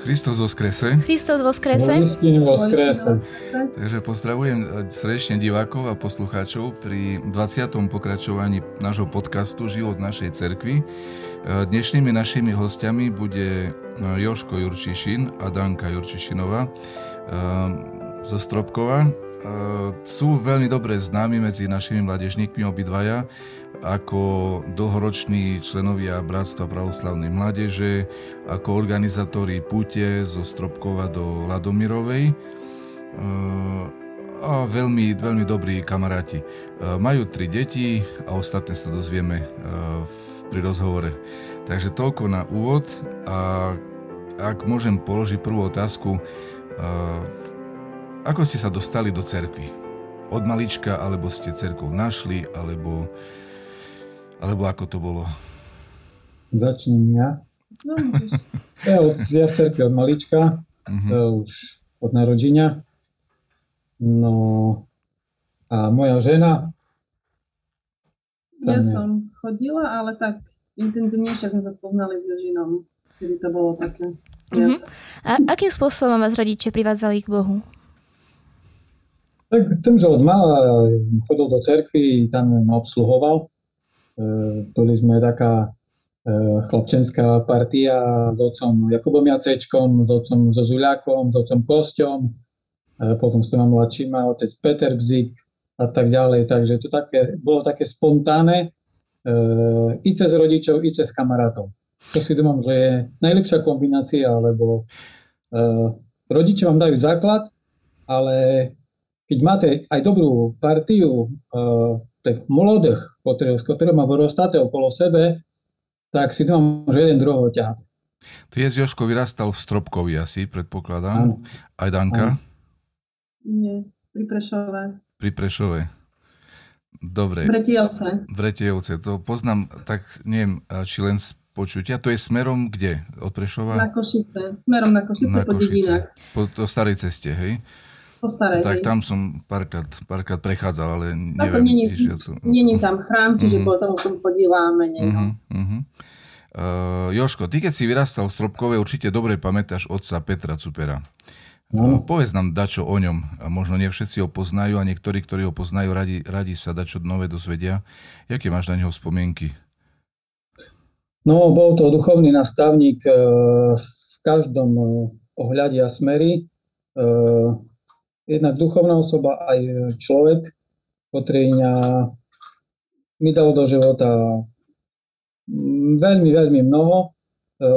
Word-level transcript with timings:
Kristus 0.00 0.40
skrese. 0.50 0.96
Kristus 1.04 1.40
skrese. 1.56 1.92
Kristus 2.00 2.60
skrese. 2.64 3.10
Takže 3.76 3.98
pozdravujem 4.00 4.88
srdečne 4.88 5.36
divákov 5.36 5.92
a 5.92 5.94
poslucháčov 5.94 6.80
pri 6.80 7.20
20. 7.28 7.92
pokračovaní 7.92 8.64
nášho 8.80 9.04
podcastu 9.04 9.68
Život 9.68 10.00
našej 10.00 10.32
cerkvi. 10.32 10.80
Dnešnými 11.44 12.12
našimi 12.12 12.56
hostiami 12.56 13.12
bude 13.12 13.76
Joško 14.00 14.56
Jurčišin 14.56 15.36
a 15.44 15.52
Danka 15.52 15.92
Jurčišinová 15.92 16.72
zo 18.24 18.36
Stropkova. 18.40 19.12
Sú 20.04 20.36
veľmi 20.36 20.68
dobre 20.68 21.00
známi 21.00 21.40
medzi 21.40 21.64
našimi 21.64 22.04
mladežníkmi 22.04 22.60
obidvaja 22.64 23.24
ako 23.80 24.60
dlhoroční 24.76 25.64
členovia 25.64 26.20
Bratstva 26.20 26.68
pravoslavnej 26.68 27.32
mládeže, 27.32 28.04
ako 28.44 28.76
organizátori 28.76 29.64
púte 29.64 30.24
zo 30.28 30.44
Stropkova 30.44 31.08
do 31.08 31.48
Ladomirovej 31.48 32.36
a 34.40 34.64
veľmi, 34.68 35.16
veľmi 35.16 35.44
dobrí 35.48 35.80
kamaráti. 35.80 36.44
Majú 36.80 37.24
tri 37.28 37.48
deti 37.48 38.04
a 38.28 38.36
ostatné 38.36 38.76
sa 38.76 38.92
dozvieme 38.92 39.44
pri 40.52 40.60
rozhovore. 40.60 41.16
Takže 41.64 41.92
toľko 41.92 42.24
na 42.28 42.44
úvod 42.52 42.84
a 43.24 43.72
ak 44.40 44.64
môžem 44.64 44.96
položiť 44.96 45.40
prvú 45.40 45.68
otázku, 45.68 46.20
ako 48.24 48.40
ste 48.44 48.60
sa 48.60 48.68
dostali 48.68 49.08
do 49.08 49.24
cerkvy? 49.24 49.68
Od 50.30 50.46
malička, 50.46 51.00
alebo 51.00 51.26
ste 51.26 51.50
cerkov 51.50 51.90
našli, 51.90 52.46
alebo 52.54 53.10
alebo 54.40 54.64
ako 54.64 54.84
to 54.88 54.98
bolo? 54.98 55.24
Začnem 56.50 57.14
ja. 57.14 57.28
No, 57.84 57.94
ja, 58.88 58.98
od, 59.00 59.16
ja 59.16 59.46
v 59.46 59.52
cerke 59.54 59.80
od 59.86 59.94
malička, 59.94 60.60
uh-huh. 60.88 61.44
už 61.44 61.80
od 62.00 62.10
narodenia. 62.16 62.82
No 64.00 64.32
a 65.68 65.92
moja 65.92 66.18
žena... 66.24 66.72
Ja 68.60 68.80
je... 68.80 68.84
som 68.84 69.32
chodila, 69.40 70.00
ale 70.00 70.16
tak 70.16 70.44
intenzívnejšie 70.76 71.52
sme 71.52 71.62
sa 71.64 71.72
spoznali 71.72 72.20
s 72.20 72.28
Jožinom, 72.28 72.84
kedy 73.20 73.36
to 73.40 73.48
bolo 73.52 73.76
také 73.76 74.16
Uh-huh. 74.50 74.74
A 75.22 75.38
akým 75.46 75.70
spôsobom 75.70 76.18
vás 76.18 76.34
rodiče 76.34 76.74
privádzali 76.74 77.22
k 77.22 77.30
Bohu? 77.30 77.62
Tak 79.46 79.78
tým, 79.78 79.94
že 79.94 80.10
od 80.10 80.26
mala 80.26 80.90
chodil 81.30 81.46
do 81.46 81.62
cerkvy, 81.62 82.26
tam 82.34 82.58
ma 82.66 82.74
obsluhoval, 82.82 83.46
boli 84.74 84.94
sme 84.96 85.20
taká 85.20 85.66
e, 85.66 85.68
chlapčenská 86.68 87.44
partia 87.48 88.30
s 88.34 88.40
otcom 88.40 88.90
Jakubom 88.92 89.24
Jacečkom, 89.26 90.04
s 90.04 90.10
otcom 90.10 90.52
so 90.52 90.64
Zuľakom, 90.64 91.32
s 91.32 91.36
otcom 91.36 91.60
Kosťom, 91.64 92.18
e, 92.24 92.30
potom 93.16 93.40
s 93.40 93.50
tým 93.52 93.64
mladším 93.64 94.12
otec 94.14 94.50
Peter 94.60 94.92
Bzik 94.96 95.32
a 95.80 95.86
tak 95.88 96.12
ďalej. 96.12 96.46
Takže 96.48 96.74
to 96.80 96.88
také, 96.92 97.40
bolo 97.40 97.64
také 97.64 97.88
spontánne 97.88 98.72
i 100.00 100.10
cez 100.16 100.32
rodičov, 100.32 100.80
i 100.80 100.88
cez 100.88 101.12
kamarátov. 101.12 101.68
To 102.16 102.18
si 102.24 102.32
domám, 102.32 102.64
že 102.64 102.72
je 102.72 102.92
najlepšia 103.20 103.60
kombinácia, 103.60 104.32
lebo 104.32 104.88
rodiče 106.24 106.64
vám 106.64 106.80
dajú 106.80 106.96
základ, 106.96 107.44
ale 108.08 108.36
keď 109.28 109.38
máte 109.44 109.68
aj 109.92 110.00
dobrú 110.00 110.56
partiu 110.56 111.28
tak 112.20 112.44
mladých, 112.48 113.00
s 113.56 113.62
ktorými 113.64 113.96
má 113.96 114.04
vyrastáte 114.04 114.60
okolo 114.60 114.92
sebe, 114.92 115.44
tak 116.10 116.34
si 116.36 116.44
tam 116.44 116.84
môže 116.84 117.00
jeden 117.00 117.18
druhého 117.22 117.48
ťahať. 117.54 117.78
Ty 118.52 118.56
je 118.68 118.84
Joško 118.84 119.08
vyrastal 119.08 119.48
v 119.48 119.58
Stropkovi 119.58 120.12
asi, 120.20 120.44
predpokladám. 120.44 121.18
Áno. 121.24 121.34
Aj 121.80 121.88
Danka? 121.88 122.36
Áno. 122.36 122.48
Nie, 123.48 123.88
pri 124.12 124.28
Prešove. 124.28 125.00
Pri 125.16 125.30
Prešove. 125.32 125.80
Dobre. 127.00 127.48
Vretejovce. 127.48 128.28
Vretejovce. 128.28 129.00
To 129.00 129.16
poznám, 129.16 129.72
tak 129.88 130.04
neviem, 130.28 130.60
či 130.84 131.00
len 131.00 131.16
z 131.16 131.32
počutia. 131.56 131.96
To 131.96 132.12
je 132.12 132.20
smerom 132.20 132.68
kde? 132.68 133.00
Od 133.16 133.32
Prešova? 133.32 133.80
Na 133.80 133.88
Košice. 133.88 134.60
Smerom 134.60 134.92
na 134.92 135.08
Košice, 135.08 135.32
na 135.32 135.48
po 135.48 135.56
Košice. 135.56 136.12
Po, 136.36 136.44
po 136.52 136.68
starej 136.68 137.00
ceste, 137.00 137.32
hej? 137.32 137.64
Po 138.20 138.28
starej. 138.28 138.60
Tak 138.60 138.84
tam 138.84 139.00
som 139.00 139.40
párkrát, 139.48 139.88
párkrát 140.04 140.36
prechádzal, 140.36 140.88
ale 140.92 141.06
neviem. 141.16 141.64
Není, 141.64 141.88
není 142.44 142.76
tam 142.76 143.00
chrám, 143.00 143.40
čiže 143.40 143.64
mm-hmm. 143.64 143.64
potom 143.64 143.96
tam 143.96 144.14
podívame. 144.20 144.92
Mm-hmm. 144.92 145.30
Uh-huh. 145.48 145.80
Uh, 146.50 147.08
Joško, 147.16 147.48
ty 147.48 147.64
keď 147.64 147.72
si 147.72 147.88
vyrastal 147.88 148.28
v 148.28 148.36
Stropkove, 148.36 148.76
určite 148.76 149.08
dobre 149.08 149.40
pamätáš 149.40 149.88
otca 149.88 150.20
Petra 150.20 150.60
Cupera. 150.60 151.00
No. 151.72 151.96
Uh, 151.96 152.04
povedz 152.04 152.36
nám 152.36 152.52
dačo 152.52 152.84
o 152.84 152.92
ňom. 153.00 153.40
Možno 153.48 153.80
nie 153.80 153.88
všetci 153.88 154.20
ho 154.20 154.28
poznajú 154.28 154.76
a 154.76 154.84
niektorí, 154.84 155.24
ktorí 155.24 155.48
ho 155.48 155.54
poznajú, 155.56 155.88
radi, 155.96 156.20
radi 156.20 156.52
sa 156.52 156.76
dačo 156.76 157.00
nové 157.00 157.24
dozvedia. 157.24 157.80
Jaké 158.28 158.52
máš 158.52 158.68
na 158.68 158.76
neho 158.76 158.92
spomienky? 158.92 159.56
No, 161.24 161.56
bol 161.56 161.72
to 161.72 161.88
duchovný 161.88 162.36
nastavník 162.36 163.00
uh, 163.08 163.72
v 163.80 164.14
každom 164.20 164.76
ohľade 165.40 165.80
a 165.80 165.88
smery. 165.88 166.44
Jednak 168.30 168.54
duchovná 168.54 168.94
osoba, 168.94 169.42
aj 169.50 169.90
človek, 169.98 170.46
ktorý 171.10 171.50
mi 173.18 173.30
dal 173.34 173.50
do 173.50 173.66
života 173.66 174.38
veľmi, 175.98 176.30
veľmi 176.30 176.60
mnoho. 176.62 176.98
E, 177.02 177.68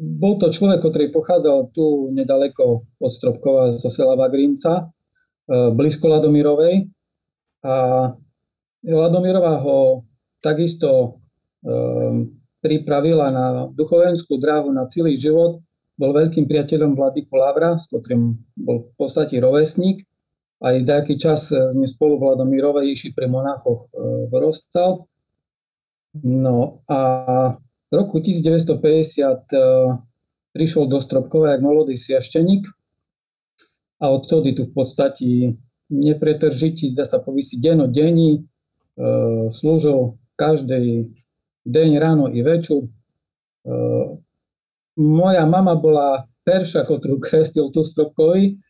bol 0.00 0.34
to 0.40 0.48
človek, 0.48 0.80
ktorý 0.80 1.12
pochádzal 1.12 1.70
tu 1.76 2.08
nedaleko 2.10 2.88
od 2.96 3.10
Stropkova 3.12 3.76
zo 3.76 3.92
sela 3.92 4.16
Vagrinca, 4.16 4.80
e, 4.80 5.70
blízko 5.76 6.08
Ladomirovej. 6.08 6.88
A 7.68 7.74
Ladomirová 8.80 9.60
ho 9.60 10.08
takisto 10.40 10.88
e, 10.88 11.08
pripravila 12.64 13.28
na 13.28 13.46
duchovenskú 13.70 14.40
dráhu 14.40 14.72
na 14.72 14.88
celý 14.88 15.20
život 15.20 15.60
bol 16.00 16.16
veľkým 16.16 16.48
priateľom 16.48 16.96
Vladyku 16.96 17.36
Lavra, 17.36 17.76
s 17.76 17.84
ktorým 17.92 18.40
bol 18.56 18.88
v 18.88 18.92
podstate 18.96 19.36
rovesník. 19.36 20.08
Aj 20.64 20.72
nejaký 20.72 21.20
čas 21.20 21.52
e, 21.52 21.60
sme 21.76 21.84
spolu 21.84 22.16
v 22.16 22.24
Vladomírove 22.24 22.80
išli 22.88 23.12
pri 23.12 23.28
monáchoch 23.28 23.84
e, 23.84 23.88
v 24.28 24.32
Rostal. 24.40 25.04
No 26.24 26.80
a 26.88 27.00
v 27.60 27.92
roku 27.92 28.24
1950 28.24 28.80
e, 28.80 29.60
prišiel 30.56 30.88
do 30.88 30.96
Stropkova 30.96 31.52
jak 31.52 31.60
mladý 31.60 32.00
siašteník 32.00 32.64
a 34.00 34.08
odtedy 34.08 34.56
tu 34.56 34.64
v 34.64 34.72
podstate 34.72 35.28
nepretržití, 35.92 36.96
dá 36.96 37.04
sa 37.04 37.20
povisiť, 37.20 37.58
denno 37.60 37.90
denní, 37.90 38.46
slúžil 39.50 40.16
každý 40.38 41.12
deň, 41.66 41.90
ráno 41.98 42.30
i 42.30 42.40
večer 42.46 42.86
moja 45.00 45.48
mama 45.48 45.72
bola 45.72 46.28
perša, 46.44 46.84
ktorú 46.84 47.16
krestil 47.16 47.72
tu 47.72 47.80
Stropkovi, 47.80 48.60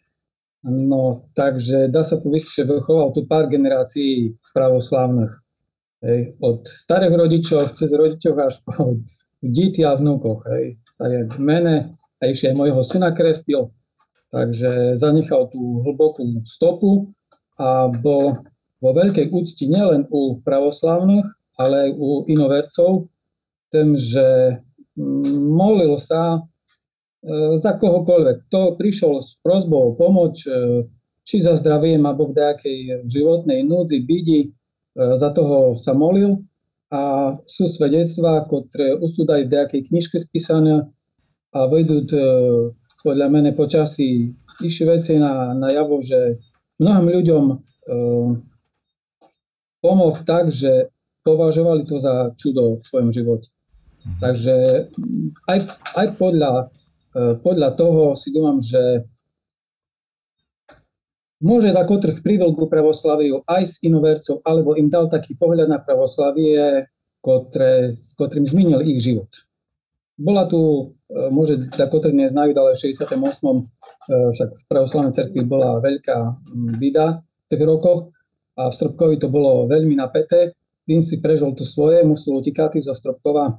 no 0.71 1.27
takže 1.35 1.91
dá 1.91 2.07
sa 2.07 2.23
povedať, 2.23 2.47
že 2.47 2.63
vychoval 2.69 3.11
tu 3.11 3.27
pár 3.27 3.51
generácií 3.51 4.39
pravoslavných. 4.55 5.35
Hej, 6.01 6.21
od 6.41 6.65
starých 6.65 7.13
rodičov, 7.13 7.77
cez 7.77 7.93
rodičov 7.93 8.33
až 8.41 8.65
po 8.65 8.97
deti 9.45 9.85
a 9.85 9.93
vnúkoch. 9.93 10.49
Hej. 10.49 10.81
Tak 10.97 11.37
mene, 11.37 12.01
a 12.17 12.23
ešte 12.25 12.53
aj 12.53 12.57
mojho 12.57 12.81
syna 12.81 13.13
krestil, 13.13 13.69
takže 14.33 14.97
zanechal 14.97 15.53
tú 15.53 15.85
hlbokú 15.85 16.41
stopu 16.49 17.13
a 17.61 17.93
bol 17.93 18.41
vo 18.81 18.91
veľkej 18.97 19.29
úcti 19.29 19.69
nielen 19.69 20.09
u 20.09 20.41
pravoslavných, 20.41 21.29
ale 21.61 21.89
aj 21.89 21.91
u 22.01 22.25
inovercov, 22.33 23.13
tým, 23.69 23.93
že 23.95 24.57
molil 25.35 25.97
sa 25.97 26.37
e, 26.37 26.41
za 27.57 27.77
kohokoľvek. 27.81 28.53
To 28.53 28.77
prišiel 28.77 29.21
s 29.25 29.41
prozbou 29.41 29.93
o 29.93 29.97
pomoč, 29.97 30.45
e, 30.47 30.87
či 31.25 31.41
za 31.41 31.55
zdravie 31.55 31.97
alebo 31.97 32.31
v 32.31 32.37
nejakej 32.37 32.79
životnej 33.07 33.65
núdzi, 33.65 33.99
bidi, 34.05 34.41
e, 34.47 34.49
za 34.95 35.31
toho 35.33 35.77
sa 35.81 35.97
molil. 35.97 36.45
A 36.91 37.35
sú 37.47 37.71
svedectvá, 37.71 38.51
ktoré 38.51 38.99
sú 39.07 39.23
aj 39.23 39.47
v 39.47 39.53
nejakej 39.55 39.83
knižke 39.95 40.19
spísané 40.19 40.91
a 41.55 41.59
vedú 41.71 42.03
podľa 43.01 43.27
mene 43.31 43.55
počasí 43.55 44.35
išli 44.61 44.85
veci 44.87 45.13
na, 45.17 45.55
na 45.57 45.73
javo, 45.73 46.03
že 46.05 46.37
mnohým 46.81 47.09
ľuďom 47.09 47.45
e, 47.49 47.57
pomoh 49.81 50.17
tak, 50.25 50.53
že 50.53 50.93
považovali 51.25 51.85
to 51.85 52.01
za 52.01 52.33
čudo 52.37 52.81
v 52.81 52.83
svojom 52.85 53.11
živote. 53.13 53.49
Mhm. 54.01 54.21
Takže 54.21 54.57
aj, 55.45 55.59
aj 55.97 56.07
podľa, 56.17 56.73
e, 57.13 57.23
podľa 57.41 57.69
toho 57.77 58.17
si 58.17 58.33
domám, 58.33 58.59
že 58.65 59.05
môže 61.41 61.73
ako 61.73 62.01
trh 62.01 62.19
privel 62.25 62.57
ku 62.57 62.69
pravoslaviu 62.69 63.45
aj 63.45 63.63
s 63.65 63.75
inovercov, 63.85 64.41
alebo 64.45 64.77
im 64.77 64.89
dal 64.89 65.09
taký 65.09 65.37
pohľad 65.37 65.69
na 65.69 65.81
pravoslavie, 65.81 66.89
ktoré, 67.21 67.93
s 67.93 68.17
ktorým 68.17 68.49
zmenil 68.49 68.81
ich 68.85 69.01
život. 69.05 69.29
bola 70.21 70.45
tu, 70.45 70.93
e, 71.09 71.33
môže 71.33 71.57
zakotrne 71.73 72.29
znajú, 72.29 72.53
ale 72.53 72.77
v 72.77 72.93
68. 72.93 73.65
E, 73.65 74.29
však 74.37 74.49
v 74.53 74.65
pravoslavnej 74.69 75.17
cerkvi 75.17 75.49
bola 75.49 75.81
veľká 75.81 76.45
bida 76.77 77.25
v 77.25 77.47
tých 77.49 77.65
rokoch 77.65 78.13
a 78.53 78.69
v 78.69 78.77
Stropkovi 78.77 79.17
to 79.17 79.33
bolo 79.33 79.65
veľmi 79.65 79.97
napäté. 79.97 80.53
Tým 80.85 81.01
si 81.01 81.25
prežil 81.25 81.57
tu 81.57 81.65
svoje, 81.65 82.05
musel 82.05 82.37
utikať 82.37 82.85
zo 82.85 82.93
Stropkova 82.93 83.57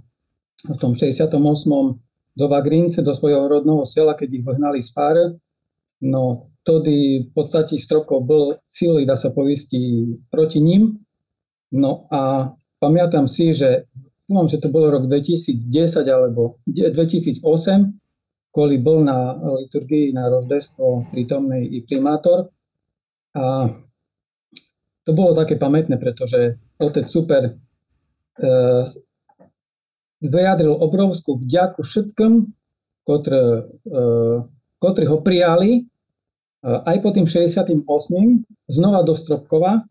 v 0.68 0.78
tom 0.78 0.94
68. 0.94 1.38
do 2.32 2.46
Vagrince, 2.48 3.02
do 3.02 3.14
svojho 3.14 3.48
rodného 3.48 3.84
sela, 3.84 4.14
keď 4.16 4.30
ich 4.30 4.46
vyhnali 4.46 4.80
z 4.80 4.90
Fáre. 4.94 5.26
No, 6.02 6.52
vtedy 6.64 7.28
v 7.28 7.32
podstate 7.34 7.78
Stropkov 7.78 8.26
bol 8.26 8.46
silný, 8.66 9.06
dá 9.06 9.18
sa 9.18 9.34
povisti, 9.34 10.14
proti 10.30 10.62
ním. 10.62 11.02
No 11.72 12.06
a 12.10 12.52
pamätám 12.82 13.30
si, 13.30 13.54
že 13.54 13.88
dúfam, 14.26 14.48
že 14.48 14.62
to 14.62 14.72
bolo 14.74 14.92
rok 14.92 15.06
2010 15.08 15.68
alebo 16.08 16.60
2008, 16.66 17.44
kvôli 18.52 18.78
bol 18.80 19.04
na 19.04 19.36
liturgii 19.38 20.12
na 20.12 20.28
rozdestvo 20.28 21.12
prítomnej 21.12 21.68
i 21.72 21.84
primátor. 21.88 22.52
A 23.32 23.72
to 25.08 25.12
bolo 25.16 25.32
také 25.32 25.56
pamätné, 25.56 25.96
pretože 25.96 26.60
otec 26.78 27.08
super 27.08 27.48
e, 27.48 27.52
vyjadril 30.22 30.78
obrovskú 30.78 31.42
vďaku 31.42 31.82
všetkým, 31.82 32.46
ktorí, 33.04 33.42
e, 33.90 34.02
ktorí 34.78 35.06
ho 35.10 35.18
prijali 35.26 35.72
e, 35.74 35.82
aj 36.66 36.98
po 37.02 37.10
tým 37.10 37.26
68. 37.26 37.82
znova 38.70 39.02
do 39.02 39.18
Stropkova 39.18 39.82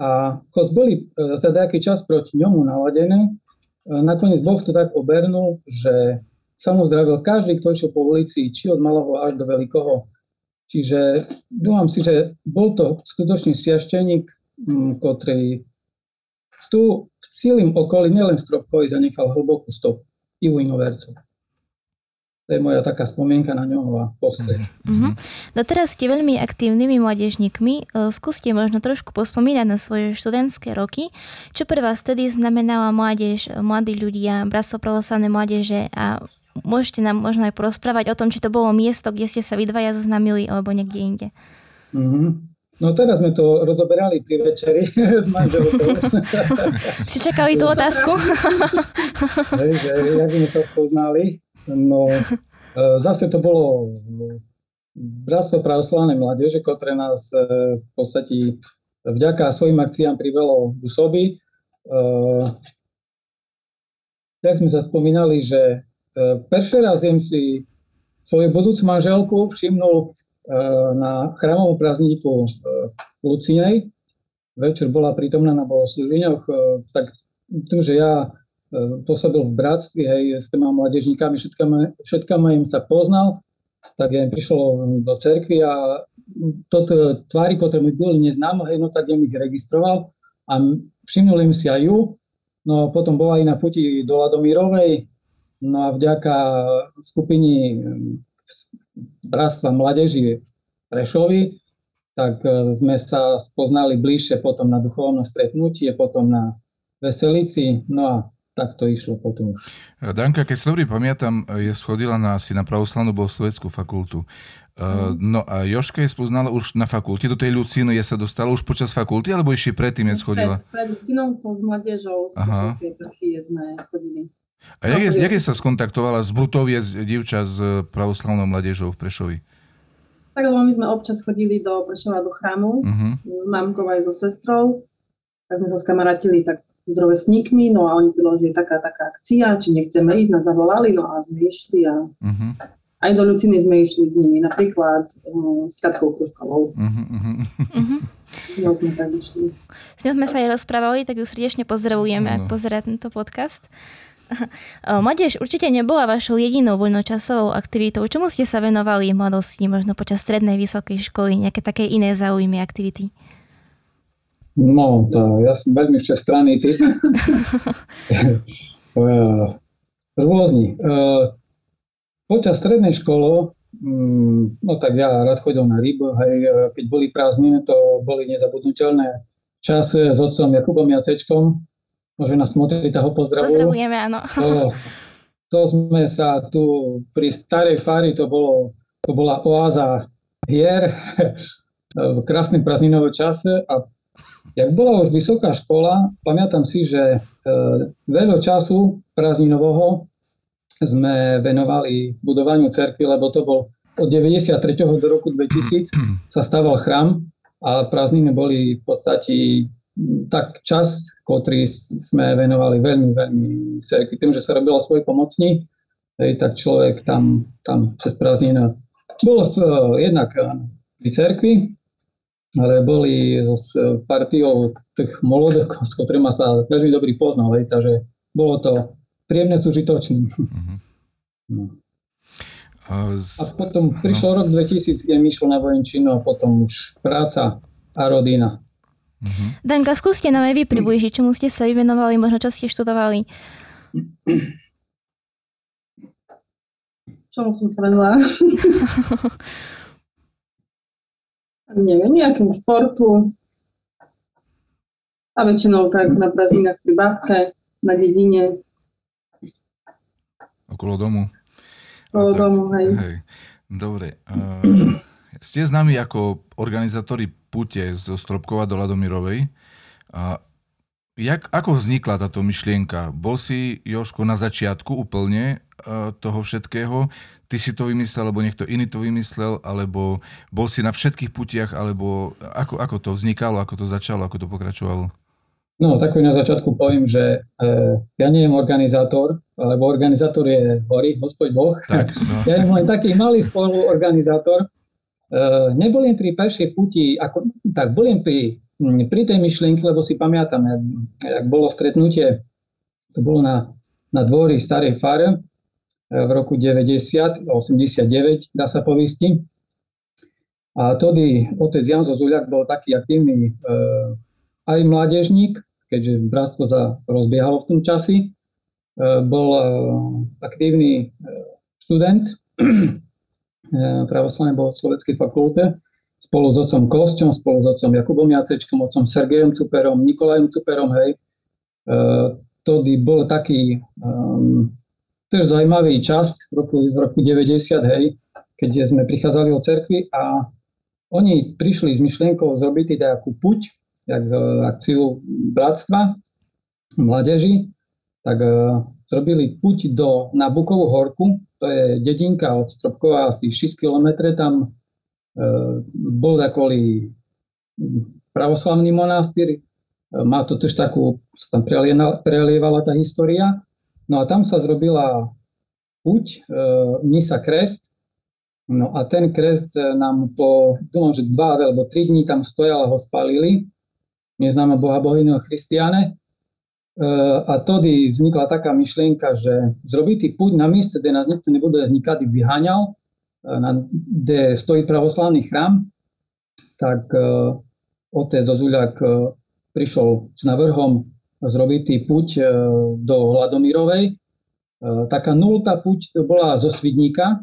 a 0.00 0.40
keď 0.48 0.66
boli 0.72 0.94
e, 0.96 1.00
za 1.36 1.52
nejaký 1.52 1.78
čas 1.78 2.08
proti 2.08 2.40
ňomu 2.40 2.64
naladené, 2.64 3.36
nakoniec 3.84 4.44
Boh 4.44 4.60
to 4.60 4.76
tak 4.76 4.92
obernul, 4.96 5.60
že 5.64 6.20
sa 6.60 6.76
mu 6.76 6.84
zdravil 6.84 7.24
každý, 7.24 7.56
kto 7.58 7.72
išiel 7.72 7.90
po 7.96 8.04
ulici, 8.04 8.52
či 8.52 8.68
od 8.68 8.76
malého 8.76 9.16
až 9.24 9.40
do 9.40 9.48
veľkého. 9.48 10.04
Čiže 10.68 11.24
dúfam 11.48 11.88
si, 11.88 12.04
že 12.04 12.36
bol 12.44 12.76
to 12.76 13.00
skutočný 13.02 13.56
sviašteník, 13.56 14.28
ktorý 15.00 15.64
tu 16.70 17.10
v 17.10 17.26
celým 17.28 17.74
okolí, 17.74 18.14
nielen 18.14 18.38
v 18.38 18.44
Stropkovi, 18.46 18.86
zanechal 18.86 19.34
hlbokú 19.34 19.68
stopu 19.74 20.06
i 20.40 20.48
u 20.48 20.62
inovercov. 20.62 21.18
To 22.50 22.58
je 22.58 22.66
moja 22.66 22.82
taká 22.82 23.06
spomienka 23.06 23.54
na 23.54 23.62
ňoho 23.62 23.90
a 24.02 24.04
poste. 24.18 24.58
Mm-hmm. 24.82 25.12
No 25.54 25.60
teraz 25.62 25.94
ste 25.94 26.10
veľmi 26.10 26.34
aktívnymi 26.42 26.98
mládežníkmi. 26.98 27.74
E, 27.78 28.10
skúste 28.10 28.50
možno 28.50 28.82
trošku 28.82 29.14
pospomínať 29.14 29.66
na 29.70 29.78
svoje 29.78 30.18
študentské 30.18 30.74
roky. 30.74 31.14
Čo 31.54 31.62
pre 31.62 31.78
vás 31.78 32.02
tedy 32.02 32.26
znamenala 32.26 32.90
mládež, 32.90 33.54
mladí 33.54 33.94
ľudia, 33.94 34.50
Bratstvo 34.50 34.82
pravoslavné 34.82 35.30
mládeže 35.30 35.94
a 35.94 36.26
môžete 36.66 37.06
nám 37.06 37.22
možno 37.22 37.46
aj 37.46 37.54
porozprávať 37.54 38.10
o 38.10 38.18
tom, 38.18 38.34
či 38.34 38.42
to 38.42 38.50
bolo 38.50 38.74
miesto, 38.74 39.14
kde 39.14 39.30
ste 39.30 39.46
sa 39.46 39.54
vy 39.54 39.70
dvaja 39.70 39.94
zoznamili 39.94 40.50
alebo 40.50 40.74
niekde 40.74 40.98
inde. 40.98 41.28
Mm-hmm. 41.94 42.50
No 42.80 42.96
teraz 42.96 43.20
sme 43.20 43.36
to 43.36 43.60
rozoberali 43.68 44.24
pri 44.24 44.40
večeri 44.40 44.88
s 45.24 45.28
manželkou. 45.28 45.84
Si 47.10 47.20
čakali 47.20 47.60
tú 47.60 47.68
otázku? 47.68 48.16
Hej, 49.60 49.72
že 49.84 49.92
jak 50.16 50.30
sme 50.32 50.48
sa 50.48 50.60
spoznali. 50.64 51.44
No 51.68 52.08
e, 52.08 52.24
zase 52.96 53.28
to 53.28 53.36
bolo 53.36 53.92
Bratstvo 55.00 55.60
pravoslavnej 55.60 56.16
mládeže, 56.16 56.64
ktoré 56.64 56.96
nás 56.96 57.30
e, 57.36 57.44
v 57.78 57.90
podstate 57.92 58.56
vďaka 59.04 59.52
svojim 59.52 59.76
akciám 59.76 60.16
privelo 60.16 60.76
k 60.76 60.84
soby. 60.88 61.24
Tak 64.44 64.60
sme 64.60 64.68
sa 64.68 64.84
spomínali, 64.84 65.40
že 65.40 65.88
prvý 66.52 66.78
raz 66.84 67.00
jem 67.00 67.16
si 67.16 67.64
svoju 68.20 68.52
budúcu 68.52 68.82
manželku 68.84 69.48
všimnul 69.56 70.12
na 70.98 71.30
chrámovom 71.38 71.78
prázdniku 71.78 72.50
Lucinej. 73.22 73.94
Večer 74.58 74.90
bola 74.90 75.14
prítomná 75.14 75.54
na 75.54 75.62
bohoslúženiach, 75.62 76.42
tak 76.90 77.14
tým, 77.48 77.80
že 77.80 78.02
ja 78.02 78.34
pôsobil 79.06 79.42
v 79.46 79.56
bratstve, 79.56 80.02
hej, 80.02 80.24
s 80.42 80.50
tými 80.50 80.66
mladežníkami, 80.66 81.38
všetkami 82.02 82.48
im 82.58 82.66
sa 82.66 82.82
poznal, 82.82 83.42
tak 83.98 84.14
ja 84.14 84.28
prišiel 84.30 85.00
do 85.06 85.14
cerkvy 85.16 85.62
a 85.62 86.04
toto 86.70 87.26
tvári, 87.26 87.58
ktoré 87.58 87.82
mi 87.82 87.90
boli 87.90 88.22
neznáme, 88.22 88.66
hej, 88.70 88.78
no 88.78 88.90
tak 88.90 89.10
ja 89.10 89.18
ich 89.18 89.34
registroval 89.34 90.14
a 90.46 90.52
všimnul 91.06 91.46
im 91.46 91.54
si 91.54 91.66
aj 91.66 91.82
ju, 91.82 92.14
no 92.66 92.94
potom 92.94 93.18
bola 93.18 93.42
aj 93.42 93.44
na 93.46 93.56
puti 93.58 94.06
do 94.06 94.22
Ladomírovej, 94.22 95.10
no 95.66 95.90
a 95.90 95.94
vďaka 95.96 96.34
skupiny 97.02 97.80
bratstva 99.30 99.70
mladeži 99.70 100.42
Prešovi, 100.90 101.54
tak 102.18 102.42
e, 102.42 102.74
sme 102.74 102.98
sa 102.98 103.38
spoznali 103.38 103.94
bližšie 103.94 104.42
potom 104.42 104.66
na 104.66 104.82
duchovnom 104.82 105.22
stretnutie, 105.22 105.94
potom 105.94 106.26
na 106.26 106.58
veselici, 106.98 107.86
no 107.86 108.02
a 108.04 108.16
tak 108.58 108.76
to 108.76 108.90
išlo 108.90 109.16
potom 109.16 109.56
už. 109.56 109.70
Danka, 110.02 110.42
keď 110.44 110.56
si 110.58 110.66
dobrý 110.66 110.84
pamätám, 110.84 111.46
je 111.62 111.72
schodila 111.72 112.18
na, 112.18 112.36
asi 112.36 112.52
na 112.52 112.66
pravoslavnú 112.66 113.14
bohosloveckú 113.14 113.70
fakultu. 113.70 114.26
Uh, 114.80 115.12
no 115.16 115.44
a 115.44 115.68
Joška 115.68 116.00
je 116.00 116.10
spoznala 116.10 116.48
už 116.48 116.72
na 116.72 116.88
fakulte, 116.88 117.28
do 117.28 117.36
tej 117.36 117.52
Lucíny 117.52 117.96
je 118.00 118.04
sa 118.04 118.16
dostala 118.16 118.48
už 118.48 118.64
počas 118.64 118.90
fakulty, 118.96 119.28
alebo 119.28 119.52
ešte 119.52 119.76
predtým 119.76 120.08
je 120.12 120.16
schodila? 120.18 120.60
Pred, 120.72 120.72
pred 120.72 120.86
Lucínou 120.96 121.26
s 121.36 121.62
mladežou, 121.62 122.20
Aha. 122.36 122.80
sme 122.80 123.64
chodili. 123.92 124.32
A 124.80 124.88
jak, 124.88 125.02
je, 125.02 125.10
jak 125.20 125.32
je 125.32 125.40
sa 125.40 125.52
skontaktovala 125.52 126.24
z 126.24 126.30
Brutovie 126.32 126.80
divča 127.04 127.44
s 127.44 127.84
pravoslavnou 127.92 128.48
mladežou 128.48 128.92
v 128.92 129.00
Prešovi? 129.00 129.36
Tak 130.32 130.46
lebo 130.46 130.62
my 130.62 130.72
sme 130.72 130.86
občas 130.88 131.20
chodili 131.20 131.60
do 131.60 131.84
Prešova 131.84 132.24
do 132.24 132.30
chrámu, 132.32 132.80
uh-huh. 132.80 133.12
s 133.20 133.46
mamkou 133.50 133.84
aj 133.90 134.08
so 134.08 134.14
sestrou, 134.14 134.86
tak 135.50 135.60
sme 135.60 135.68
sa 135.68 135.78
skamarátili 135.82 136.46
tak 136.46 136.62
s 136.86 136.96
rovesníkmi, 136.96 137.74
no 137.74 137.90
a 137.90 137.98
oni 137.98 138.14
bylo, 138.16 138.38
že 138.38 138.50
je 138.50 138.54
taká, 138.56 138.80
taká 138.80 139.12
akcia, 139.14 139.58
či 139.60 139.68
nechceme 139.76 140.10
ísť, 140.10 140.30
nás 140.32 140.44
zavolali, 140.46 140.96
no 140.96 141.06
a 141.12 141.20
sme 141.22 141.44
išli 141.44 141.84
a 141.84 141.94
uh-huh. 142.08 142.50
aj 143.04 143.10
do 143.14 143.22
Luciny 143.26 143.62
sme 143.62 143.84
išli 143.84 144.10
s 144.10 144.14
nimi, 144.16 144.38
napríklad 144.40 145.12
um, 145.28 145.68
s 145.68 145.76
Katkou 145.82 146.16
Kruškovou. 146.16 146.72
Uh-huh, 146.72 147.06
uh-huh. 147.76 148.00
S 148.30 148.56
ňou 148.58 148.74
sme 148.78 148.90
tak 148.96 149.10
išli. 149.12 149.50
S 149.98 150.02
ňou 150.06 150.14
sme 150.14 150.26
sa 150.30 150.40
aj 150.40 150.56
rozprávali, 150.56 151.04
tak 151.04 151.18
ju 151.18 151.26
srdečne 151.26 151.66
pozdravujeme, 151.66 152.26
uh-huh. 152.30 152.46
ak 152.46 152.50
pozerá 152.50 152.80
tento 152.80 153.10
podcast. 153.10 153.66
Mladež 155.04 155.38
určite 155.40 155.66
nebola 155.70 156.06
vašou 156.06 156.38
jedinou 156.38 156.78
voľnočasovou 156.78 157.52
aktivitou. 157.52 158.06
Čomu 158.06 158.30
ste 158.30 158.46
sa 158.46 158.62
venovali 158.62 159.12
v 159.12 159.18
mladosti, 159.18 159.66
možno 159.66 159.98
počas 159.98 160.22
strednej, 160.22 160.56
vysokej 160.56 161.10
školy, 161.10 161.36
nejaké 161.36 161.60
také 161.62 161.86
iné 161.86 162.14
záujmy, 162.14 162.62
aktivity? 162.62 163.10
No, 164.58 165.08
to 165.08 165.40
ja 165.46 165.54
som 165.54 165.72
veľmi 165.72 165.96
všestranný 165.96 166.60
typ. 166.60 166.76
Rôzni. 170.20 170.76
Počas 172.26 172.58
strednej 172.58 172.94
školy, 172.94 173.50
mm, 173.78 174.62
no 174.62 174.72
tak 174.78 174.94
ja 174.94 175.22
rád 175.26 175.42
chodil 175.42 175.66
na 175.66 175.78
rybu, 175.82 176.14
hej, 176.18 176.32
keď 176.78 176.84
boli 176.86 177.10
prázdniny, 177.10 177.62
to 177.66 178.02
boli 178.06 178.26
nezabudnutelné 178.26 179.26
časy 179.64 180.14
s 180.14 180.18
otcom 180.18 180.54
Jakubom 180.54 180.88
Jacečkom, 180.88 181.62
Nás 182.20 182.52
tak 182.92 183.02
ho 183.04 183.12
pozdravujú. 183.16 183.56
Pozdravujeme, 183.56 183.96
áno. 183.96 184.20
To, 184.36 184.76
to 185.48 185.60
sme 185.66 186.04
sa 186.04 186.44
tu 186.46 186.64
pri 187.16 187.32
starej 187.32 187.80
fári, 187.80 188.12
to, 188.12 188.28
bolo, 188.28 188.76
to 189.00 189.16
bola 189.16 189.40
oáza 189.42 190.06
hier 190.44 190.92
v 191.96 192.18
krásnym 192.22 192.62
prázdninovom 192.62 193.10
čase 193.10 193.66
a 193.66 193.82
jak 194.54 194.70
bola 194.74 195.02
už 195.02 195.10
vysoká 195.10 195.54
škola, 195.54 196.10
pamätám 196.22 196.62
si, 196.66 196.86
že 196.86 197.18
e, 197.18 197.18
veľa 198.06 198.38
času 198.38 199.02
prázdninového 199.14 200.06
sme 200.80 201.38
venovali 201.44 202.18
budovaniu 202.24 202.72
cerkvy, 202.72 203.04
lebo 203.04 203.28
to 203.30 203.44
bol 203.44 203.68
od 204.00 204.08
93. 204.08 204.62
do 204.80 205.06
roku 205.10 205.28
2000 205.34 205.92
sa 206.30 206.40
stával 206.40 206.80
chrám 206.80 207.26
a 207.60 207.84
prázdniny 207.90 208.32
boli 208.32 208.58
v 208.80 208.82
podstate 208.86 209.34
tak 210.30 210.62
čas, 210.62 211.10
ktorý 211.26 211.66
sme 211.66 212.38
venovali 212.38 212.78
veľmi, 212.80 213.10
veľmi 213.12 213.48
cerkvi. 213.82 214.16
Tým, 214.16 214.32
že 214.32 214.40
sa 214.40 214.56
robila 214.56 214.80
svoj 214.80 215.02
pomocní, 215.04 215.66
hej, 216.20 216.32
tak 216.38 216.56
človek 216.56 217.02
tam, 217.04 217.44
tam 217.66 217.98
cez 217.98 218.14
prázdnina 218.14 218.76
bol 219.20 219.44
v, 219.44 219.56
jednak 220.00 220.32
pri 221.00 221.10
cerkvi, 221.12 221.52
ale 222.56 222.82
boli 222.82 223.38
s 223.44 223.76
partiou 224.08 224.72
tých 224.96 225.20
molodek, 225.22 225.70
s 225.84 225.92
ktorými 225.94 226.32
sa 226.32 226.64
veľmi 226.66 226.90
dobrý 226.90 227.14
poznal, 227.20 227.54
hej, 227.58 227.68
takže 227.68 228.06
bolo 228.34 228.58
to 228.58 228.72
príjemne 229.28 229.58
súžitočné. 229.60 230.26
Mm-hmm. 230.26 230.78
No. 231.50 231.64
A 232.90 233.44
potom 233.54 233.94
prišiel 233.94 234.34
no. 234.34 234.38
rok 234.42 234.46
2000, 234.50 235.06
kde 235.06 235.16
mi 235.22 235.30
išlo 235.30 235.46
na 235.46 235.62
vojenčinu 235.62 236.10
a 236.10 236.18
potom 236.18 236.66
už 236.66 236.98
práca 236.98 237.62
a 237.94 238.02
rodina. 238.10 238.58
Uh-huh. 239.20 239.52
Danka, 239.60 239.92
skúste 239.92 240.32
nám 240.32 240.48
aj 240.48 240.54
vy 240.56 240.64
približiť, 240.64 241.20
čomu 241.20 241.36
ste 241.36 241.52
sa 241.52 241.68
vyvenovali, 241.68 242.16
možno 242.16 242.40
čo 242.40 242.48
ste 242.48 242.72
študovali. 242.72 243.28
čomu 247.28 247.52
som 247.52 247.68
sa 247.68 247.84
venovala? 247.84 248.16
Neviem, 251.70 252.10
nejakým 252.16 252.50
športu. 252.56 253.30
A 255.38 255.46
väčšinou 255.46 255.92
tak 255.92 256.10
na 256.16 256.26
prázdninách 256.32 256.82
pri 256.82 256.92
babke, 256.98 257.38
na 257.84 257.94
dedine. 257.94 258.58
Okolo 260.66 260.98
domu. 260.98 261.30
Okolo 262.10 262.30
domu, 262.34 262.62
hej. 262.74 262.88
hej. 262.98 263.14
Dobre. 263.70 264.18
Uh, 264.26 264.98
ste 265.44 265.62
známi 265.62 265.94
ako 265.94 266.42
organizátori 266.58 267.30
pute 267.50 267.92
zo 267.98 268.14
Stropkova 268.14 268.64
do 268.64 268.78
Ladomirovej. 268.78 269.50
Uh, 270.14 270.38
jak, 271.18 271.50
ako 271.52 271.76
vznikla 271.76 272.22
táto 272.22 272.40
myšlienka? 272.40 273.12
Bol 273.12 273.36
si, 273.36 273.84
Joško, 273.84 274.24
na 274.24 274.38
začiatku 274.38 274.94
úplne 274.94 275.60
uh, 275.84 276.14
toho 276.16 276.40
všetkého? 276.40 277.10
Ty 277.50 277.56
si 277.58 277.74
to 277.74 277.90
vymyslel, 277.90 278.30
alebo 278.30 278.46
niekto 278.46 278.62
iný 278.64 278.86
to 278.86 279.02
vymyslel, 279.02 279.58
alebo 279.66 280.22
bol 280.54 280.70
si 280.70 280.86
na 280.86 280.94
všetkých 280.94 281.34
putiach, 281.34 281.70
alebo 281.74 282.38
ako, 282.38 282.78
ako 282.78 282.96
to 283.02 283.10
vznikalo, 283.18 283.58
ako 283.58 283.82
to 283.82 283.86
začalo, 283.90 284.22
ako 284.22 284.38
to 284.38 284.46
pokračovalo? 284.46 285.10
No, 285.80 285.96
tak 285.96 286.12
na 286.20 286.36
začiatku 286.36 286.76
poviem, 286.76 287.08
že 287.08 287.40
e, 287.56 287.66
ja 288.20 288.28
nie 288.28 288.44
som 288.44 288.60
organizátor, 288.60 289.40
lebo 289.56 289.88
organizátor 289.88 290.44
je 290.44 290.84
hory, 290.92 291.16
hospod 291.16 291.56
Boh. 291.56 291.72
Tak, 291.88 292.12
no. 292.20 292.36
Ja 292.52 292.60
som 292.60 292.76
len 292.76 292.84
taký 292.84 293.16
malý 293.16 293.40
spoluorganizátor. 293.40 294.68
E, 295.30 295.38
nebudem 295.78 296.18
pri 296.18 296.34
pešej 296.34 296.74
puti, 296.74 297.14
ako, 297.14 297.46
tak 297.70 297.94
budem 297.94 298.26
pri, 298.26 298.58
pri 299.06 299.22
tej 299.30 299.38
myšlienke, 299.38 299.86
lebo 299.86 300.02
si 300.02 300.18
pamätám, 300.18 300.58
jak 301.22 301.46
bolo 301.46 301.70
stretnutie, 301.70 302.42
to 303.14 303.22
bolo 303.22 303.38
na, 303.38 303.70
na 304.10 304.26
dvori 304.26 304.58
starej 304.58 304.98
fare 304.98 305.30
e, 305.30 305.36
v 306.10 306.30
roku 306.34 306.58
90, 306.58 307.46
89, 307.46 308.50
dá 308.50 308.66
sa 308.66 308.82
povisti. 308.82 309.38
A 310.74 310.98
tedy 310.98 311.46
otec 311.58 311.82
Jan 311.86 312.02
Zozuľak 312.02 312.50
bol 312.50 312.66
taký 312.66 312.98
aktívny 312.98 313.54
e, 313.54 313.70
aj 314.66 314.80
mládežník, 314.82 315.62
keďže 315.90 316.26
bratstvo 316.26 316.64
sa 316.66 316.98
rozbiehalo 317.06 317.62
v 317.62 317.68
tom 317.70 317.80
časi. 317.86 318.16
E, 318.18 319.06
bol 319.30 319.48
e, 319.54 319.62
aktívny 320.42 320.90
e, 320.98 321.30
študent 321.86 322.26
pravoslavnej 324.06 324.54
bohosloveckej 324.58 325.14
fakulte 325.14 325.78
spolu 326.20 326.52
s 326.52 326.58
otcom 326.60 326.84
Kosťom, 326.90 327.30
spolu 327.32 327.58
s 327.64 327.66
otcom 327.72 327.96
Jakubom 327.96 328.28
Jacečkom, 328.28 328.84
otcom 328.84 329.08
Sergejom 329.08 329.56
Cuperom, 329.56 330.04
Nikolajom 330.04 330.52
Cuperom, 330.52 330.92
hej. 331.00 331.16
Tody 332.60 333.00
bol 333.00 333.24
taký 333.24 333.80
um, 334.04 334.68
tiež 335.32 335.48
zaujímavý 335.48 335.96
čas 336.04 336.44
v 336.52 336.60
roku, 336.60 336.76
v 336.84 336.98
roku 337.00 337.24
90, 337.24 337.56
hej, 337.88 338.20
keď 338.60 338.70
sme 338.84 339.08
prichádzali 339.08 339.48
o 339.48 339.64
cerkvi 339.64 340.12
a 340.12 340.44
oni 341.08 341.56
prišli 341.56 341.96
s 341.96 342.04
myšlienkou 342.04 342.52
zrobiť 342.52 343.00
nejakú 343.00 343.32
puť 343.40 343.80
jak 344.10 344.24
e, 344.26 344.40
akciu 344.66 345.22
bratstva 345.54 346.18
mládeži, 346.98 347.70
tak 348.26 348.42
e, 348.42 348.50
zrobili 349.10 349.58
puť 349.58 349.90
do, 349.90 350.30
na 350.38 350.46
Bukovú 350.46 350.86
horku, 350.94 351.42
to 351.58 351.66
je 351.66 351.84
dedinka 352.00 352.54
od 352.54 352.70
Stropkova 352.70 353.26
asi 353.28 353.50
6 353.50 353.74
km, 353.74 354.30
tam 354.38 354.52
e, 354.62 354.66
bol 355.90 356.38
takový 356.38 357.10
pravoslavný 358.30 358.94
monastýr, 358.94 359.58
má 360.10 360.46
to 360.46 360.58
tiež 360.58 360.74
takú, 360.74 361.18
sa 361.34 361.58
tam 361.58 361.62
prelievala 362.22 362.82
tá 362.86 362.94
história, 362.94 363.58
no 364.06 364.22
a 364.22 364.24
tam 364.26 364.42
sa 364.42 364.58
zrobila 364.58 365.30
puť, 366.02 366.50
misa 367.06 367.38
krest, 367.38 367.94
no 368.66 368.90
a 368.94 369.06
ten 369.06 369.30
krest 369.30 369.78
nám 369.78 370.34
po, 370.34 370.78
dúfam, 370.90 371.14
že 371.14 371.26
dva 371.26 371.58
alebo 371.58 371.86
tri 371.86 372.10
dní 372.10 372.26
tam 372.26 372.42
stojal 372.42 372.86
a 372.86 372.90
ho 372.90 372.98
spalili, 372.98 373.70
neznáma 374.40 374.80
Boha 374.80 374.98
Bohyného 375.04 375.38
Christiane. 375.44 376.16
E, 377.00 377.06
a 377.48 377.56
tedy 377.64 378.12
vznikla 378.12 378.44
taká 378.44 378.76
myšlienka, 378.76 379.32
že 379.32 379.72
zrobiť 379.88 380.36
púť 380.36 380.52
na 380.52 380.68
míste, 380.68 381.00
kde 381.00 381.16
nás 381.16 381.24
nikto 381.24 381.48
nebude 381.48 381.80
nikdy 381.88 382.28
vyháňal, 382.28 382.92
e, 382.92 383.60
kde 383.88 384.52
stojí 384.52 384.84
pravoslavný 384.84 385.48
chrám, 385.48 385.88
tak 386.76 387.08
e, 387.16 387.24
otec 388.12 388.44
Zozuľak 388.44 389.00
prišiel 389.72 390.28
s 390.36 390.42
navrhom 390.44 391.08
zrobiť 391.40 392.04
púť 392.10 392.42
do 392.98 393.16
Hladomírovej. 393.38 394.18
Taká 395.06 395.30
nultá 395.30 395.78
púť 395.78 396.10
bola 396.26 396.58
zo 396.58 396.66
Svidníka, 396.66 397.38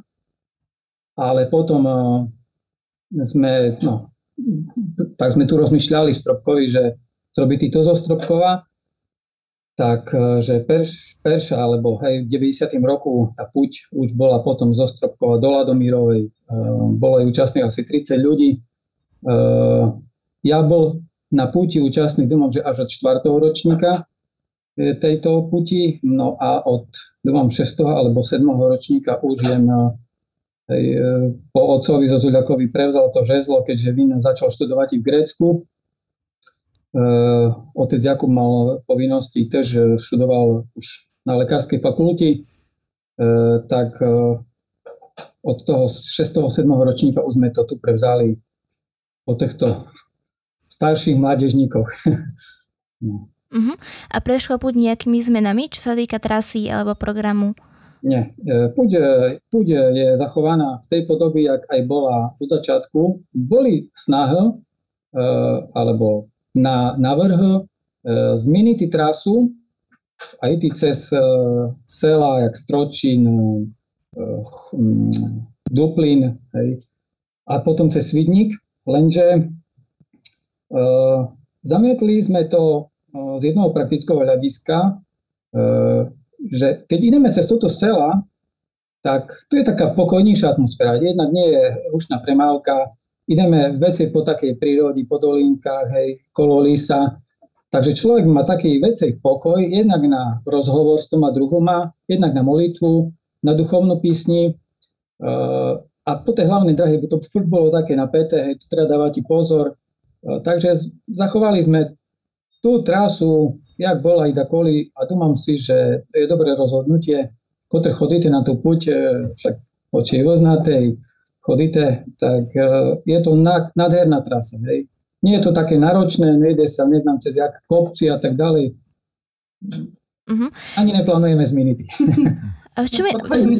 ale 1.16 1.48
potom 1.48 1.88
sme, 3.16 3.80
no, 3.80 4.12
tak 5.16 5.40
sme 5.40 5.48
tu 5.48 5.56
rozmýšľali 5.56 6.12
v 6.12 6.20
Stropkovi, 6.20 6.64
že 6.68 7.00
zrobiť 7.32 7.72
to 7.72 7.80
zo 7.80 7.96
Stropkova, 7.96 8.68
tak 9.78 10.10
e, 10.10 10.42
že 10.42 10.66
perš, 10.66 11.22
Perša, 11.22 11.62
alebo 11.62 12.02
hej, 12.02 12.26
v 12.26 12.34
90. 12.34 12.74
roku 12.82 13.30
tá 13.38 13.46
puť 13.46 13.94
už 13.94 14.18
bola 14.18 14.42
potom 14.42 14.74
zo 14.74 14.90
Stropkova 14.90 15.38
do 15.38 15.54
Ladomírovej, 15.54 16.34
uh, 16.50 16.90
bolo 16.98 17.22
aj 17.22 17.30
účastných 17.30 17.70
asi 17.70 17.86
30 17.86 18.18
ľudí. 18.18 18.58
Uh, 19.22 20.02
ja 20.42 20.66
bol 20.66 21.06
na 21.30 21.52
puti 21.54 21.78
účastný, 21.78 22.26
dúfam, 22.26 22.50
že 22.50 22.66
až 22.66 22.88
od 22.88 22.90
4. 22.90 23.22
ročníka 23.22 24.08
tejto 24.78 25.50
puti, 25.50 25.98
no 26.06 26.38
a 26.38 26.62
od, 26.62 26.86
dúfam, 27.26 27.50
6. 27.50 27.82
alebo 27.82 28.22
7. 28.22 28.46
ročníka 28.46 29.18
už 29.22 29.42
jem 29.42 29.66
Hej, 30.68 30.84
e, 30.84 31.12
po 31.56 31.80
otcovi 31.80 32.12
Zozuľakovi 32.12 32.68
prevzal 32.68 33.08
to 33.16 33.24
žezlo, 33.24 33.64
keďže 33.64 33.96
Vin 33.96 34.12
začal 34.20 34.52
študovať 34.52 35.00
v 35.00 35.04
Grécku. 35.04 35.48
E, 36.98 37.04
otec 37.78 38.02
Jakub 38.02 38.32
mal 38.34 38.82
povinnosti, 38.90 39.46
tiež 39.46 40.02
študoval 40.02 40.66
už 40.74 40.86
na 41.30 41.38
lekárskej 41.38 41.78
fakulti, 41.78 42.30
e, 42.34 42.40
tak 43.70 44.02
od 45.46 45.58
toho 45.62 45.86
6. 45.86 46.50
7. 46.50 46.66
ročníka 46.66 47.22
už 47.22 47.38
sme 47.38 47.54
to 47.54 47.62
tu 47.70 47.78
prevzali 47.78 48.42
po 49.24 49.38
týchto 49.38 49.86
starších 50.66 51.16
mládežníkoch. 51.16 51.90
no. 53.06 53.30
Uh-huh. 53.48 53.78
A 54.12 54.18
prešlo 54.20 54.60
púť 54.60 54.76
nejakými 54.76 55.24
zmenami, 55.24 55.72
čo 55.72 55.80
sa 55.80 55.94
týka 55.96 56.20
trasy 56.20 56.68
alebo 56.68 57.00
programu? 57.00 57.56
Nie. 58.04 58.36
Púď 58.76 59.68
je 59.74 60.08
zachovaná 60.20 60.84
v 60.86 60.88
tej 60.92 61.02
podobe, 61.10 61.48
jak 61.48 61.66
aj 61.66 61.82
bola 61.88 62.36
u 62.38 62.46
začiatku. 62.46 63.26
Boli 63.34 63.90
snahy, 63.96 64.54
alebo 65.74 66.30
na 66.58 66.98
navrh 66.98 67.42
e, 67.42 67.60
zmeniť 68.36 68.90
trasu 68.90 69.54
aj 70.42 70.52
ty 70.58 70.70
cez 70.74 71.14
sela, 71.86 72.42
jak 72.42 72.58
Stročín, 72.58 73.22
Duplin, 75.70 76.42
hej, 76.58 76.82
a 77.46 77.62
potom 77.62 77.94
cez 77.94 78.10
Svidník, 78.10 78.50
lenže 78.90 79.46
zamietli 81.62 82.18
sme 82.18 82.50
to 82.50 82.90
z 83.14 83.44
jednoho 83.54 83.70
praktického 83.78 84.18
hľadiska, 84.18 85.06
že 86.50 86.68
keď 86.90 87.00
ideme 87.00 87.30
cez 87.30 87.46
toto 87.46 87.70
sela, 87.70 88.26
tak 89.06 89.30
tu 89.48 89.62
je 89.62 89.64
taká 89.64 89.94
pokojnejšia 89.94 90.58
atmosféra. 90.58 90.98
Jednak 90.98 91.30
nie 91.32 91.48
je 91.54 91.64
rušná 91.94 92.20
premávka, 92.20 92.92
ideme 93.28 93.76
veci 93.78 94.10
po 94.10 94.24
takej 94.24 94.56
prírode, 94.58 95.04
po 95.06 95.20
dolinkách, 95.22 95.88
hej, 95.94 96.10
kolo 96.32 96.64
lisa. 96.64 97.20
Takže 97.68 97.92
človek 97.94 98.24
má 98.26 98.48
taký 98.48 98.80
vecej 98.80 99.20
pokoj, 99.20 99.60
jednak 99.60 100.00
na 100.08 100.40
rozhovor 100.48 101.04
s 101.04 101.12
toma 101.12 101.36
druhoma, 101.36 101.92
jednak 102.08 102.32
na 102.32 102.42
molitvu, 102.42 103.12
na 103.44 103.52
duchovnú 103.52 104.00
písni. 104.00 104.56
Uh, 105.20 105.84
a 106.08 106.12
po 106.24 106.32
tej 106.32 106.48
hlavnej 106.48 106.80
drahe, 106.80 107.04
to 107.04 107.20
furt 107.20 107.44
bolo 107.52 107.68
také 107.68 107.94
napäté, 108.00 108.40
hej, 108.40 108.56
tu 108.64 108.72
treba 108.72 108.88
dávať 108.88 109.28
pozor. 109.28 109.76
Uh, 110.24 110.40
takže 110.40 110.80
zachovali 111.12 111.60
sme 111.60 112.00
tú 112.64 112.80
trasu 112.88 113.60
jak 113.78 114.02
bola 114.02 114.28
Ida 114.28 114.50
Koli 114.50 114.90
a 114.98 115.06
dúmam 115.06 115.38
si, 115.38 115.58
že 115.58 116.04
to 116.10 116.16
je 116.18 116.28
dobré 116.28 116.58
rozhodnutie. 116.58 117.30
Kotre 117.70 117.94
chodíte 117.94 118.28
na 118.34 118.42
tú 118.42 118.58
puť, 118.58 118.82
e, 118.90 118.94
však 119.38 119.56
oči 119.94 120.26
voznatej, 120.26 120.98
chodíte, 121.48 122.04
tak 122.20 122.52
e, 122.52 122.68
je 123.08 123.20
to 123.24 123.32
nádherná 123.72 124.20
trasa. 124.20 124.60
Hej. 124.68 124.92
Nie 125.24 125.40
je 125.40 125.50
to 125.50 125.52
také 125.56 125.80
náročné, 125.80 126.36
nejde 126.36 126.68
sa, 126.68 126.84
neznám 126.84 127.24
cez 127.24 127.40
jak 127.40 127.64
kopci 127.72 128.12
a 128.12 128.20
tak 128.20 128.36
ďalej. 128.36 128.76
Uh-huh. 130.28 130.50
Ani 130.76 130.92
neplánujeme 130.92 131.48
zmeniť. 131.48 131.78
A 132.78 132.86
v 132.86 132.94
čom, 132.94 133.10
je, 133.10 133.14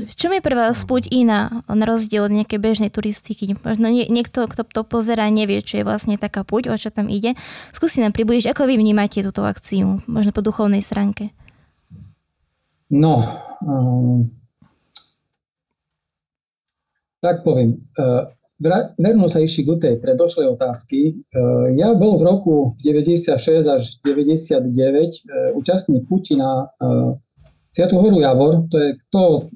v 0.06 0.16
čom 0.16 0.30
je 0.30 0.46
pre 0.46 0.54
vás 0.54 0.78
púť 0.86 1.10
iná, 1.10 1.66
na 1.66 1.86
rozdiel 1.90 2.30
od 2.30 2.34
nejakej 2.38 2.62
bežnej 2.62 2.94
turistiky? 2.94 3.58
Možno 3.66 3.90
nie, 3.90 4.06
niekto, 4.06 4.46
kto 4.46 4.62
to 4.62 4.86
pozera, 4.86 5.26
nevie, 5.34 5.58
čo 5.66 5.82
je 5.82 5.88
vlastne 5.90 6.22
taká 6.22 6.46
púť, 6.46 6.70
o 6.70 6.78
čo 6.78 6.94
tam 6.94 7.10
ide. 7.10 7.34
Skúsi 7.74 7.98
nám 7.98 8.14
približiť, 8.14 8.54
ako 8.54 8.70
vy 8.70 8.78
vnímate 8.78 9.26
túto 9.26 9.42
akciu, 9.42 9.98
možno 10.06 10.30
po 10.30 10.46
duchovnej 10.46 10.86
stránke. 10.86 11.34
No, 12.94 13.26
um, 13.66 14.37
Tak 17.24 17.42
poviem. 17.42 17.82
Verno 18.98 19.26
sa 19.30 19.42
išli 19.42 19.66
k 19.66 19.70
tej 19.78 19.96
predošlej 20.02 20.54
otázky. 20.54 21.18
Ja 21.78 21.94
bol 21.94 22.18
v 22.18 22.24
roku 22.26 22.56
96 22.82 23.38
až 23.70 24.02
99 24.02 24.74
účastník 25.58 26.06
Putina 26.10 26.70
Sviatú 27.78 28.02
horu 28.02 28.18
Javor, 28.18 28.66
to 28.74 28.82
je 28.82 28.98
to 29.14 29.54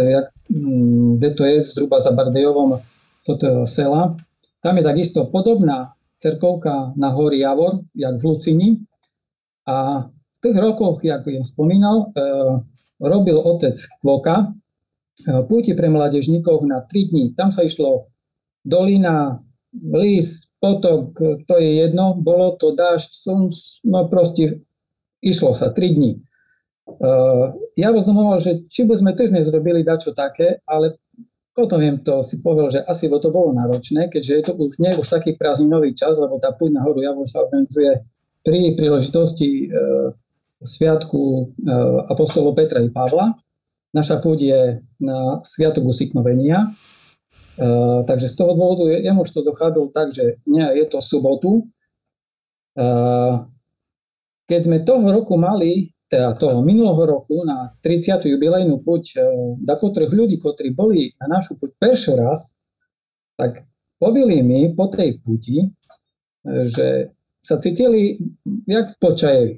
jak, 0.00 0.32
mm, 0.48 1.20
kde 1.20 1.30
to 1.36 1.44
je, 1.44 1.56
zhruba 1.64 2.00
za 2.00 2.16
Bardejovom, 2.16 2.80
toto 3.28 3.68
sela. 3.68 4.16
Tam 4.64 4.80
je 4.80 4.88
takisto 4.88 5.28
podobná 5.28 5.92
cerkovka 6.16 6.96
na 6.96 7.12
hory 7.12 7.44
Javor, 7.44 7.84
jak 7.92 8.16
v 8.16 8.24
Lucini. 8.24 8.68
A 9.68 10.08
v 10.08 10.38
tých 10.40 10.56
rokoch, 10.56 11.04
jak 11.04 11.28
som 11.28 11.44
spomínal, 11.44 12.08
e, 12.16 12.24
robil 13.04 13.36
otec 13.36 13.76
Kvoka 14.00 14.36
e, 14.40 14.44
púti 15.50 15.74
pre 15.74 15.90
mládežníkov 15.90 16.62
na 16.68 16.84
3 16.84 17.10
dní. 17.10 17.24
Tam 17.34 17.50
sa 17.50 17.66
išlo 17.66 18.10
dolina, 18.62 19.42
lis, 19.74 20.54
potok, 20.60 21.16
to 21.46 21.54
je 21.58 21.70
jedno, 21.86 22.14
bolo 22.18 22.56
to 22.58 22.74
dážď, 22.74 23.10
som, 23.10 23.48
no 23.84 24.06
proste 24.10 24.62
išlo 25.22 25.54
sa 25.54 25.70
3 25.74 25.96
dní. 25.96 26.12
Uh, 26.88 27.52
ja 27.76 27.92
rozdomoval, 27.92 28.40
že 28.40 28.64
či 28.72 28.88
by 28.88 28.96
sme 28.96 29.12
tiež 29.12 29.28
nezrobili 29.28 29.84
dačo 29.84 30.16
také, 30.16 30.64
ale 30.64 30.96
potom 31.52 31.84
viem 31.84 32.00
to 32.00 32.24
si 32.24 32.40
povedal, 32.40 32.72
že 32.72 32.80
asi 32.86 33.12
by 33.12 33.20
to 33.20 33.28
bolo 33.28 33.52
náročné, 33.52 34.08
keďže 34.08 34.32
je 34.32 34.42
to 34.48 34.52
už 34.56 34.80
nie 34.80 34.94
už 34.96 35.04
taký 35.04 35.36
prázdninový 35.36 35.92
čas, 35.92 36.16
lebo 36.16 36.40
tá 36.40 36.54
púť 36.56 36.72
na 36.72 36.80
horu 36.80 37.04
Javor 37.04 37.28
sa 37.28 37.44
organizuje 37.44 37.92
pri 38.40 38.72
príležitosti 38.72 39.68
uh, 39.68 40.16
sviatku 40.64 41.20
uh, 41.20 42.08
apostolov 42.08 42.56
Petra 42.56 42.80
i 42.80 42.88
Pavla. 42.88 43.36
Naša 43.98 44.22
púť 44.22 44.38
je 44.38 44.60
na 45.02 45.42
sviatok 45.42 45.90
usiknovenia, 45.90 46.70
uh, 46.70 48.06
takže 48.06 48.30
z 48.30 48.34
toho 48.38 48.54
dôvodu 48.54 48.86
ja 48.94 49.10
už 49.10 49.26
to 49.34 49.42
dochádzal 49.42 49.90
tak, 49.90 50.14
že 50.14 50.38
nie, 50.46 50.62
je 50.62 50.86
to 50.86 51.02
sobotu. 51.02 51.66
Uh, 52.78 53.42
keď 54.46 54.60
sme 54.62 54.86
toho 54.86 55.02
roku 55.10 55.34
mali 55.34 55.90
teda 56.08 56.40
toho 56.40 56.64
minulého 56.64 57.04
roku 57.04 57.44
na 57.44 57.76
30. 57.84 58.24
jubilejnú 58.24 58.80
puť 58.80 59.04
e, 59.12 59.16
dakotrých 59.60 60.08
ľudí, 60.08 60.40
ktorí 60.40 60.72
boli 60.72 61.12
na 61.20 61.36
našu 61.36 61.60
puť 61.60 61.76
prvý 61.76 62.16
raz, 62.16 62.64
tak 63.36 63.68
povili 64.00 64.40
mi 64.40 64.72
po 64.72 64.88
tej 64.88 65.20
puti, 65.20 65.68
e, 65.68 65.68
že 66.64 67.12
sa 67.44 67.60
cítili 67.60 68.16
jak 68.64 68.96
v 68.96 69.00
počajevi. 69.04 69.54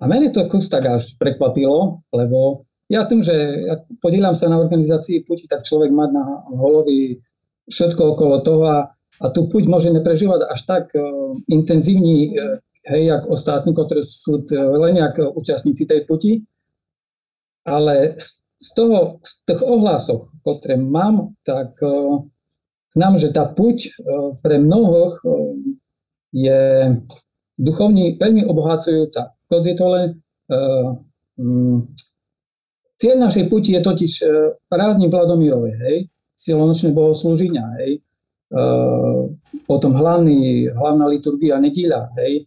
A 0.00 0.04
mene 0.08 0.28
to 0.28 0.44
kus 0.48 0.68
tak 0.68 0.84
až 0.84 1.16
prekvapilo, 1.16 2.04
lebo 2.12 2.68
ja 2.90 3.06
tým, 3.06 3.22
že 3.22 3.34
ja 3.70 3.78
podielam 4.02 4.34
sa 4.34 4.50
na 4.50 4.58
organizácii 4.58 5.22
puti, 5.22 5.46
tak 5.46 5.62
človek 5.62 5.94
má 5.94 6.10
na 6.10 6.42
holovi 6.50 7.22
všetko 7.70 8.18
okolo 8.18 8.42
toho 8.42 8.62
a, 8.66 8.78
a 9.22 9.26
tu 9.30 9.46
puť 9.46 9.70
môže 9.70 9.94
neprežívať 9.94 10.50
až 10.50 10.60
tak 10.66 10.84
uh, 10.98 11.38
intenzívny 11.46 12.34
uh, 12.34 12.58
hej, 12.90 13.14
jak 13.14 13.30
ostatní, 13.30 13.70
ktorí 13.70 14.02
sú 14.02 14.42
len 14.50 14.98
jak 14.98 15.22
účastníci 15.22 15.86
tej 15.86 16.02
puti. 16.02 16.42
Ale 17.62 18.18
z, 18.58 18.70
toho, 18.74 19.22
z 19.22 19.32
tých 19.46 19.62
ohlások, 19.62 20.26
ktoré 20.42 20.74
mám, 20.74 21.38
tak 21.46 21.78
uh, 21.86 22.26
znám, 22.90 23.14
že 23.22 23.30
tá 23.30 23.46
puť 23.46 23.78
uh, 23.86 24.34
pre 24.42 24.58
mnohoch 24.58 25.22
uh, 25.22 25.54
je 26.34 26.90
duchovní 27.54 28.18
veľmi 28.18 28.42
obohacujúca. 28.50 29.30
Keď 29.46 29.62
je 29.62 29.76
to 29.78 29.86
len 29.86 30.08
uh, 30.50 30.98
cieľ 33.00 33.16
našej 33.16 33.48
puti 33.48 33.72
je 33.72 33.80
totiž 33.80 34.12
uh, 34.22 34.28
prázdni 34.68 35.08
Vladomírove, 35.08 35.72
hej, 35.88 35.96
silonočné 36.36 36.92
bohoslúženia, 36.92 37.64
hej, 37.80 38.04
uh, 38.52 39.24
potom 39.64 39.96
hlavný, 39.96 40.68
hlavná 40.68 41.08
liturgia 41.08 41.56
nedíľa, 41.56 42.12
hej, 42.20 42.44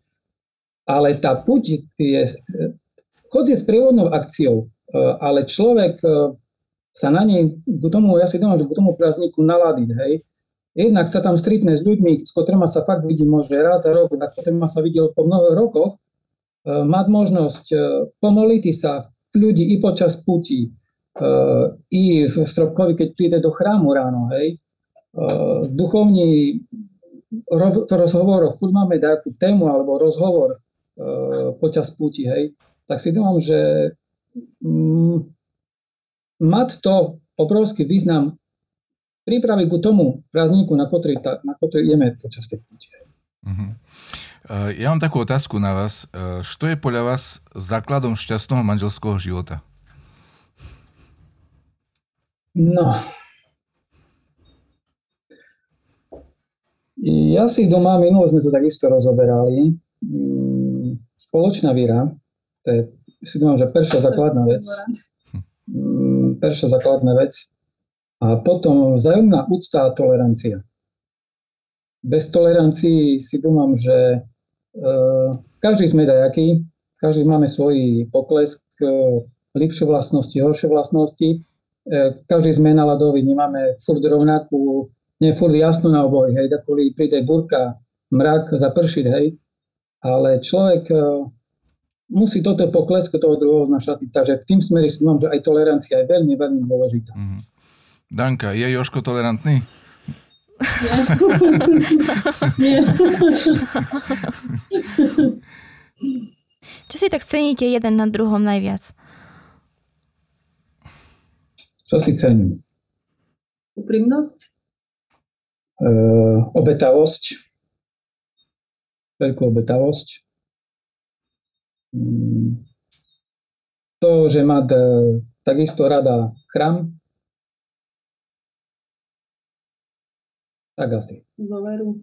ale 0.84 1.20
tá 1.20 1.36
puť 1.40 1.64
je, 1.96 2.24
chod 3.32 3.46
je 3.48 3.56
sprievodnou 3.56 4.12
akciou, 4.12 4.68
e, 4.92 5.00
ale 5.00 5.48
človek 5.48 5.96
e, 6.04 6.36
sa 6.92 7.10
na 7.10 7.24
nej, 7.24 7.56
k 7.64 7.86
tomu, 7.90 8.20
ja 8.20 8.28
si 8.28 8.38
domám, 8.38 8.60
že 8.60 8.68
k 8.68 8.78
tomu 8.78 8.94
prázdniku 8.94 9.42
naladiť, 9.42 9.90
hej. 10.04 10.14
Jednak 10.74 11.06
sa 11.06 11.22
tam 11.22 11.38
stretne 11.38 11.78
s 11.78 11.86
ľuďmi, 11.86 12.26
s 12.26 12.34
ktorými 12.34 12.66
sa 12.66 12.82
fakt 12.82 13.06
vidí 13.06 13.26
možno 13.30 13.62
raz 13.62 13.86
za 13.86 13.94
rok, 13.94 14.10
a 14.18 14.26
ktorými 14.26 14.66
sa 14.66 14.82
videl 14.82 15.14
po 15.14 15.24
mnoho 15.26 15.56
rokoch, 15.56 15.92
e, 16.68 16.70
mať 16.84 17.06
možnosť 17.08 17.66
pomoliť 18.20 18.64
sa 18.76 19.13
ľudí 19.34 19.74
i 19.74 19.82
počas 19.82 20.22
putí, 20.22 20.72
i 21.94 22.04
v 22.26 22.36
Stropkovi, 22.42 22.98
keď 22.98 23.10
príde 23.14 23.38
do 23.38 23.54
chrámu 23.54 23.94
ráno, 23.94 24.34
hej. 24.34 24.58
Duchovní 25.70 26.58
v 27.30 27.94
rozhovoroch, 27.94 28.58
furt 28.58 28.74
máme 28.74 28.98
nejakú 28.98 29.38
tému 29.38 29.70
alebo 29.70 30.02
rozhovor, 30.02 30.58
E, 30.94 31.58
počas 31.58 31.90
púti, 31.90 32.30
hej, 32.30 32.54
tak 32.86 33.02
si 33.02 33.10
domám, 33.10 33.42
že 33.42 33.90
mm, 34.62 35.26
mať 36.38 36.70
to 36.86 37.18
obrovský 37.34 37.82
význam 37.82 38.38
prípravy 39.26 39.66
ku 39.66 39.82
tomu 39.82 40.22
prázdniku, 40.30 40.78
na 40.78 40.86
ktorý, 40.86 41.18
na 41.42 41.58
ktorý 41.58 41.82
ideme 41.82 42.14
počas 42.14 42.46
tej 42.46 42.62
púti. 42.62 42.94
Uh-huh. 43.42 43.74
Ja 44.52 44.92
mám 44.92 45.00
takú 45.00 45.24
otázku 45.24 45.56
na 45.56 45.72
vás. 45.72 46.04
Čo 46.44 46.68
je 46.68 46.76
podľa 46.76 47.16
vás 47.16 47.40
základom 47.56 48.20
šťastného 48.20 48.60
manželského 48.60 49.16
života? 49.16 49.64
No. 52.52 52.92
Ja 57.04 57.48
si 57.48 57.72
doma, 57.72 58.00
minulo 58.00 58.28
sme 58.28 58.44
to 58.44 58.52
takisto 58.52 58.88
rozoberali, 58.88 59.76
spoločná 61.16 61.72
víra, 61.76 62.12
to 62.64 62.68
je, 62.72 62.80
si 63.24 63.40
domám, 63.40 63.58
že 63.60 63.72
prvá 63.72 64.00
základná 64.00 64.44
vec. 64.48 64.64
Mm, 65.68 66.40
prvá 66.40 66.54
základná 66.54 67.14
vec. 67.16 67.52
A 68.24 68.40
potom 68.40 68.96
vzájomná 68.96 69.48
úcta 69.52 69.88
a 69.88 69.96
tolerancia. 69.96 70.64
Bez 72.04 72.32
tolerancii 72.32 73.20
si 73.20 73.36
domám, 73.40 73.76
že 73.76 74.24
každý 75.62 75.86
sme 75.86 76.10
dajaký, 76.10 76.66
každý 76.98 77.24
máme 77.30 77.46
svoj 77.46 78.08
poklesk, 78.10 78.64
uh, 78.82 79.22
lepšie 79.54 79.86
vlastnosti, 79.86 80.34
horšie 80.34 80.68
vlastnosti. 80.72 81.46
Uh, 81.86 82.18
každý 82.26 82.52
sme 82.56 82.74
naladový, 82.74 83.22
nemáme 83.22 83.78
furt 83.82 84.02
rovnakú, 84.02 84.90
nie 85.22 85.36
furt 85.38 85.54
jasnú 85.54 85.94
na 85.94 86.04
oboji, 86.04 86.36
hej, 86.36 86.50
kvôli 86.66 86.92
príde 86.92 87.22
burka, 87.22 87.78
mrak, 88.12 88.56
zapršiť, 88.58 89.06
hej 89.08 89.38
ale 90.04 90.44
človek 90.44 90.92
musí 92.12 92.44
toto 92.44 92.68
poklesko 92.68 93.16
toho 93.18 93.40
druhého 93.40 93.66
znašať. 93.72 94.12
Takže 94.12 94.34
v 94.44 94.46
tým 94.46 94.60
smere 94.60 94.92
si 94.92 95.02
mám, 95.08 95.18
že 95.18 95.32
aj 95.32 95.40
tolerancia 95.42 96.04
je 96.04 96.06
veľmi, 96.12 96.36
veľmi 96.36 96.62
dôležitá. 96.68 97.16
Mm-hmm. 97.16 97.40
Danka, 98.14 98.54
je 98.54 98.68
Joško 98.70 99.02
tolerantný? 99.02 99.64
Nie. 102.62 102.80
Čo 106.88 106.96
si 106.96 107.08
tak 107.10 107.24
ceníte 107.26 107.66
jeden 107.66 107.98
na 107.98 108.08
druhom 108.08 108.42
najviac? 108.44 108.94
Čo 111.90 111.98
si 112.00 112.14
cením? 112.18 112.62
Úprimnosť? 113.78 114.38
Uh, 115.84 116.54
obetavosť 116.54 117.54
veľkú 119.24 119.44
obetavosť. 119.56 120.08
Mm. 121.96 122.60
To, 124.04 124.28
že 124.28 124.44
má 124.44 124.66
takisto 125.48 125.88
rada 125.88 126.36
chrám, 126.52 126.92
tak 130.74 130.90
asi. 130.94 131.22
Dôveru. 131.38 132.02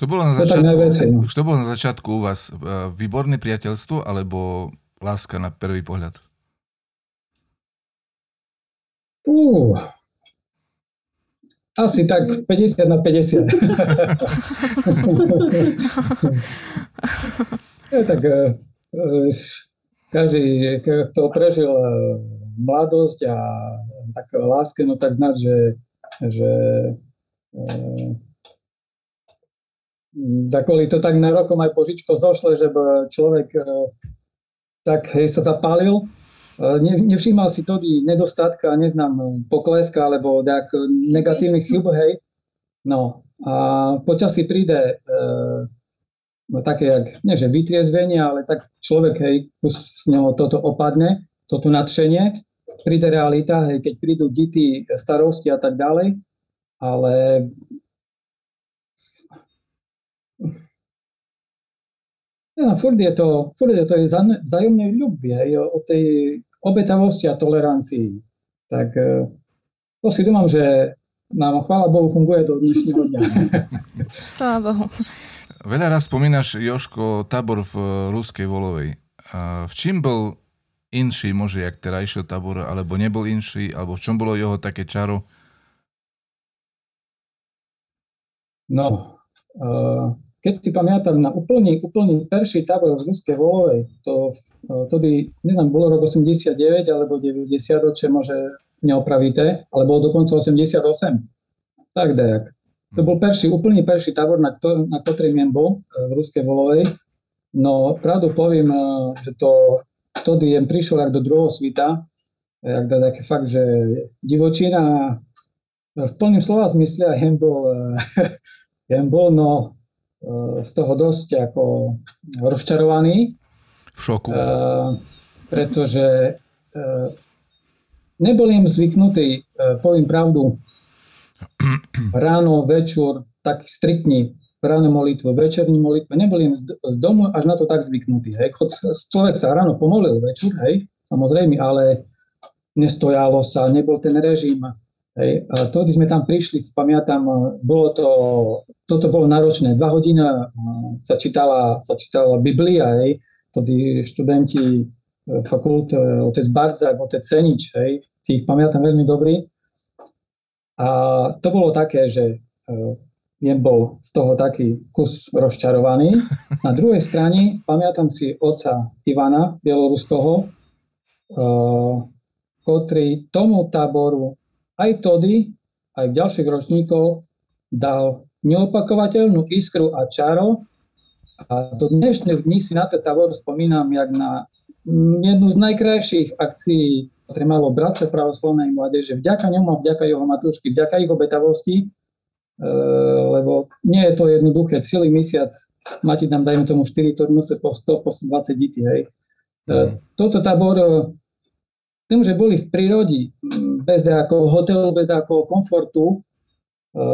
Čo 0.00 0.08
bolo 0.08 0.24
na 0.24 0.32
začiatku, 0.32 1.28
čo 1.28 1.44
bolo 1.44 1.60
na 1.60 1.68
začiatku 1.76 2.08
u 2.08 2.24
vás? 2.24 2.48
E, 2.48 2.88
výborné 2.96 3.36
priateľstvo 3.36 4.00
alebo 4.00 4.72
láska 4.96 5.36
na 5.36 5.52
prvý 5.52 5.84
pohľad? 5.84 6.16
Uh, 9.28 9.76
asi 11.76 12.08
tak 12.08 12.48
50 12.48 12.88
na 12.88 12.96
50. 13.04 13.44
ja, 17.92 18.00
tak 18.08 18.20
uh, 18.24 18.56
každý, 20.08 20.80
kto 20.80 21.28
prežil 21.28 21.68
mladosť 22.56 23.28
a 23.28 23.36
tak 24.20 24.28
láske, 24.36 24.84
no 24.84 25.00
tak 25.00 25.16
znáš, 25.16 25.40
že, 25.40 25.56
že 26.28 26.52
uh, 27.56 28.12
to 30.92 30.98
tak 31.00 31.16
na 31.16 31.32
rokom 31.32 31.56
aj 31.64 31.72
požičko 31.72 32.12
zošle, 32.12 32.60
že 32.60 32.68
človek 33.08 33.48
uh, 33.56 33.88
tak 34.84 35.08
hej, 35.16 35.32
sa 35.32 35.40
zapálil 35.40 36.04
nevšímal 36.82 37.48
si 37.48 37.64
tedy 37.64 38.04
nedostatka, 38.04 38.76
neznám, 38.76 39.44
pokleska 39.48 40.04
alebo 40.04 40.44
tak 40.44 40.68
negatívnych 41.08 41.64
chyb, 41.64 41.88
hej. 41.96 42.20
No 42.84 43.24
a 43.44 43.96
počasí 44.04 44.44
príde 44.44 44.76
e, 44.76 45.16
no, 46.52 46.58
také, 46.60 46.84
jak, 46.92 47.06
nie 47.24 47.36
že 47.36 47.48
vytriezvenie, 47.48 48.20
ale 48.20 48.44
tak 48.44 48.68
človek, 48.84 49.16
hej, 49.20 49.48
z 49.64 50.04
neho 50.12 50.36
toto 50.36 50.60
opadne, 50.60 51.24
toto 51.48 51.72
nadšenie, 51.72 52.40
príde 52.84 53.08
realita, 53.10 53.68
hej, 53.68 53.84
keď 53.84 53.94
prídu 54.00 54.26
dity, 54.28 54.86
starosti 54.96 55.52
a 55.52 55.58
tak 55.60 55.76
ďalej, 55.76 56.16
ale 56.80 57.14
ja, 62.56 62.76
furt 62.76 62.98
je 63.00 63.12
to, 63.12 63.52
furt 63.56 63.72
je 63.72 63.86
to 63.86 63.94
je 63.96 64.06
vzájomnej 64.44 64.90
ľubie, 64.96 65.34
hej, 65.36 65.60
o 65.60 65.78
tej 65.84 66.04
obetavosti 66.60 67.28
a 67.28 67.36
tolerancii. 67.36 68.20
Tak 68.68 68.88
e, 68.96 69.28
to 70.04 70.08
si 70.12 70.22
domám, 70.24 70.48
že 70.48 70.94
nám, 71.32 71.62
chvála 71.64 71.88
Bohu, 71.88 72.10
funguje 72.10 72.44
do 72.44 72.58
dnešného 72.58 73.02
dňa. 73.06 73.20
Sláva 74.36 74.72
Bohu. 74.74 74.90
Veľa 75.60 75.92
raz 75.92 76.08
spomínaš, 76.08 76.56
Joško, 76.56 77.28
tábor 77.28 77.60
v 77.60 77.74
Ruskej 78.16 78.48
Volovej. 78.48 78.96
V 79.68 79.72
čím 79.76 80.00
bol 80.00 80.39
inší 80.90 81.30
možno, 81.32 81.62
jak 81.62 81.78
terajší 81.78 82.26
tábor, 82.26 82.66
alebo 82.66 82.98
nebol 82.98 83.26
inší, 83.26 83.70
alebo 83.74 83.94
v 83.94 84.02
čom 84.02 84.18
bolo 84.18 84.34
jeho 84.34 84.58
také 84.58 84.86
čaro? 84.86 85.22
No, 88.70 89.18
uh, 89.58 90.14
keď 90.40 90.54
si 90.56 90.70
pamätám 90.70 91.18
na 91.20 91.34
úplný, 91.34 91.82
úplný 91.84 92.24
perší 92.24 92.62
tábor 92.62 92.96
v 92.96 93.12
Ruskej 93.12 93.36
Volovej, 93.36 93.90
to 94.00 94.32
vtedy, 94.88 95.28
neviem, 95.44 95.68
bolo 95.68 95.92
rok 95.92 96.08
89 96.08 96.56
alebo 96.88 97.20
90, 97.20 97.50
čo 97.92 98.06
môže 98.08 98.36
neopravíte, 98.80 99.68
ale 99.68 99.82
bolo 99.84 100.08
dokonca 100.08 100.38
88. 100.38 100.80
Tak 101.92 102.08
dejak. 102.16 102.56
To 102.96 103.06
bol 103.06 103.20
perší, 103.22 103.52
úplný 103.52 103.84
perší 103.86 104.16
tábor, 104.16 104.40
na, 104.40 104.56
kto, 104.56 104.88
na 104.90 104.98
ktorým 104.98 105.52
bol 105.54 105.78
e, 105.78 106.10
v 106.10 106.12
Ruskej 106.18 106.42
Volovej. 106.42 106.82
No, 107.54 107.98
pravdu 107.98 108.34
poviem, 108.34 108.70
že 109.18 109.34
to 109.34 109.82
vtedy 110.20 110.54
jem 110.54 110.66
prišiel 110.68 110.98
jak 110.98 111.12
do 111.12 111.20
druhého 111.20 111.50
svita, 111.50 112.04
jak 112.62 112.84
da 112.88 113.00
také 113.00 113.22
fakt, 113.24 113.48
že 113.48 113.64
divočina 114.22 115.16
v 115.96 116.12
plným 116.16 116.40
slova 116.40 116.68
zmysle 116.68 117.08
a 117.08 117.14
jem 117.16 117.36
bol, 117.40 117.72
jem 118.92 119.06
bol 119.08 119.32
no, 119.32 119.74
z 120.60 120.70
toho 120.76 120.92
dosť 120.94 121.50
ako 121.50 121.62
rozčarovaný. 122.44 123.34
V 123.96 124.00
šoku. 124.00 124.28
Pretože 125.48 126.36
nebol 128.20 128.48
im 128.52 128.68
zvyknutý, 128.68 129.48
poviem 129.80 130.04
pravdu, 130.04 130.60
ráno, 132.14 132.68
večer, 132.68 133.24
tak 133.40 133.64
striktní 133.64 134.36
ráno 134.62 134.90
molitvu, 134.92 135.34
večerní 135.34 135.80
molitvu, 135.80 136.16
neboli 136.16 136.44
im 136.44 136.56
z, 136.56 136.76
domu 137.00 137.32
až 137.32 137.44
na 137.44 137.56
to 137.56 137.66
tak 137.66 137.82
zvyknutí. 137.82 138.36
Hej. 138.36 138.52
Chod, 138.52 138.68
človek 139.08 139.40
sa 139.40 139.56
ráno 139.56 139.80
pomolil 139.80 140.20
večer, 140.20 140.52
hej, 140.68 140.84
samozrejme, 141.08 141.56
ale 141.56 142.04
nestojalo 142.76 143.40
sa, 143.40 143.72
nebol 143.72 143.96
ten 143.98 144.16
režim, 144.20 144.60
Hej. 145.18 145.42
A 145.50 145.66
vtedy 145.66 145.90
sme 145.90 146.06
tam 146.06 146.22
prišli, 146.22 146.62
pamätám, 146.70 147.26
bolo 147.66 147.90
to, 147.90 148.08
toto 148.86 149.10
bolo 149.10 149.26
náročné. 149.26 149.74
Dva 149.74 149.90
hodiny 149.90 150.22
sa 151.02 151.18
čítala, 151.18 151.82
sa 151.82 151.98
čítala 151.98 152.38
Biblia, 152.38 152.94
hej. 153.02 153.18
Vtedy 153.50 154.06
študenti 154.06 154.62
e, 154.62 154.82
fakult, 155.42 155.90
e, 155.90 155.98
otec 156.22 156.46
Bardzak, 156.54 156.94
otec 156.94 157.26
Cenič, 157.26 157.74
hej, 157.74 158.06
si 158.22 158.30
ich 158.38 158.44
pamätám 158.46 158.78
veľmi 158.86 159.02
dobrý. 159.02 159.42
A 160.78 160.88
to 161.42 161.48
bolo 161.50 161.74
také, 161.74 162.06
že 162.06 162.38
jem 163.40 163.58
bol 163.58 163.96
z 164.04 164.10
toho 164.12 164.36
taký 164.36 164.84
kus 164.92 165.32
rozčarovaný. 165.32 166.20
Na 166.60 166.76
druhej 166.76 167.00
strane 167.00 167.64
pamätám 167.64 168.12
si 168.12 168.36
otca 168.36 168.92
Ivana 169.08 169.56
Bieloruského, 169.64 170.44
ktorý 172.60 173.32
tomu 173.32 173.66
táboru 173.72 174.36
aj 174.76 175.00
tody, 175.00 175.56
aj 175.96 176.06
v 176.12 176.16
ďalších 176.16 176.48
ročníkoch 176.48 177.24
dal 177.72 178.28
neopakovateľnú 178.44 179.48
iskru 179.48 179.96
a 179.96 180.04
čaro 180.08 180.68
a 181.48 181.72
do 181.72 181.88
dnešných 181.88 182.44
dní 182.44 182.60
si 182.60 182.76
na 182.76 182.84
ten 182.84 183.00
tábor 183.00 183.32
spomínam, 183.32 183.88
jak 183.88 184.12
na 184.12 184.44
jednu 185.24 185.48
z 185.48 185.56
najkrajších 185.56 186.28
akcií, 186.36 187.08
ktoré 187.28 187.44
malo 187.48 187.72
Bratstvo 187.72 188.12
pravoslavnej 188.12 188.72
mládeže. 188.72 189.16
Vďaka 189.16 189.48
ňomu 189.48 189.80
vďaka 189.80 190.04
jeho 190.04 190.24
matúšky, 190.28 190.72
vďaka 190.72 191.00
ich 191.00 191.08
obetavosti, 191.08 191.88
lebo 193.34 193.72
nie 193.82 194.04
je 194.04 194.12
to 194.12 194.28
jednoduché. 194.28 194.84
Celý 194.84 195.08
mesiac 195.08 195.48
máte 196.04 196.28
tam, 196.28 196.44
dajme 196.44 196.68
tomu, 196.68 196.84
4 196.84 197.16
turnuse 197.16 197.56
po 197.56 197.72
100, 197.72 198.04
po 198.04 198.10
120 198.12 198.60
detí. 198.60 198.84
Hej. 198.84 199.08
Mm. 199.64 199.96
Toto 200.12 200.44
tábor 200.44 200.76
tým, 202.10 202.26
že 202.26 202.34
boli 202.34 202.58
v 202.58 202.66
prírodi, 202.66 203.22
bez 203.86 204.02
nejakého 204.02 204.50
hotelu, 204.50 204.90
bez 204.90 205.06
nejakého 205.06 205.46
komfortu, 205.46 206.26
e, 206.90 207.04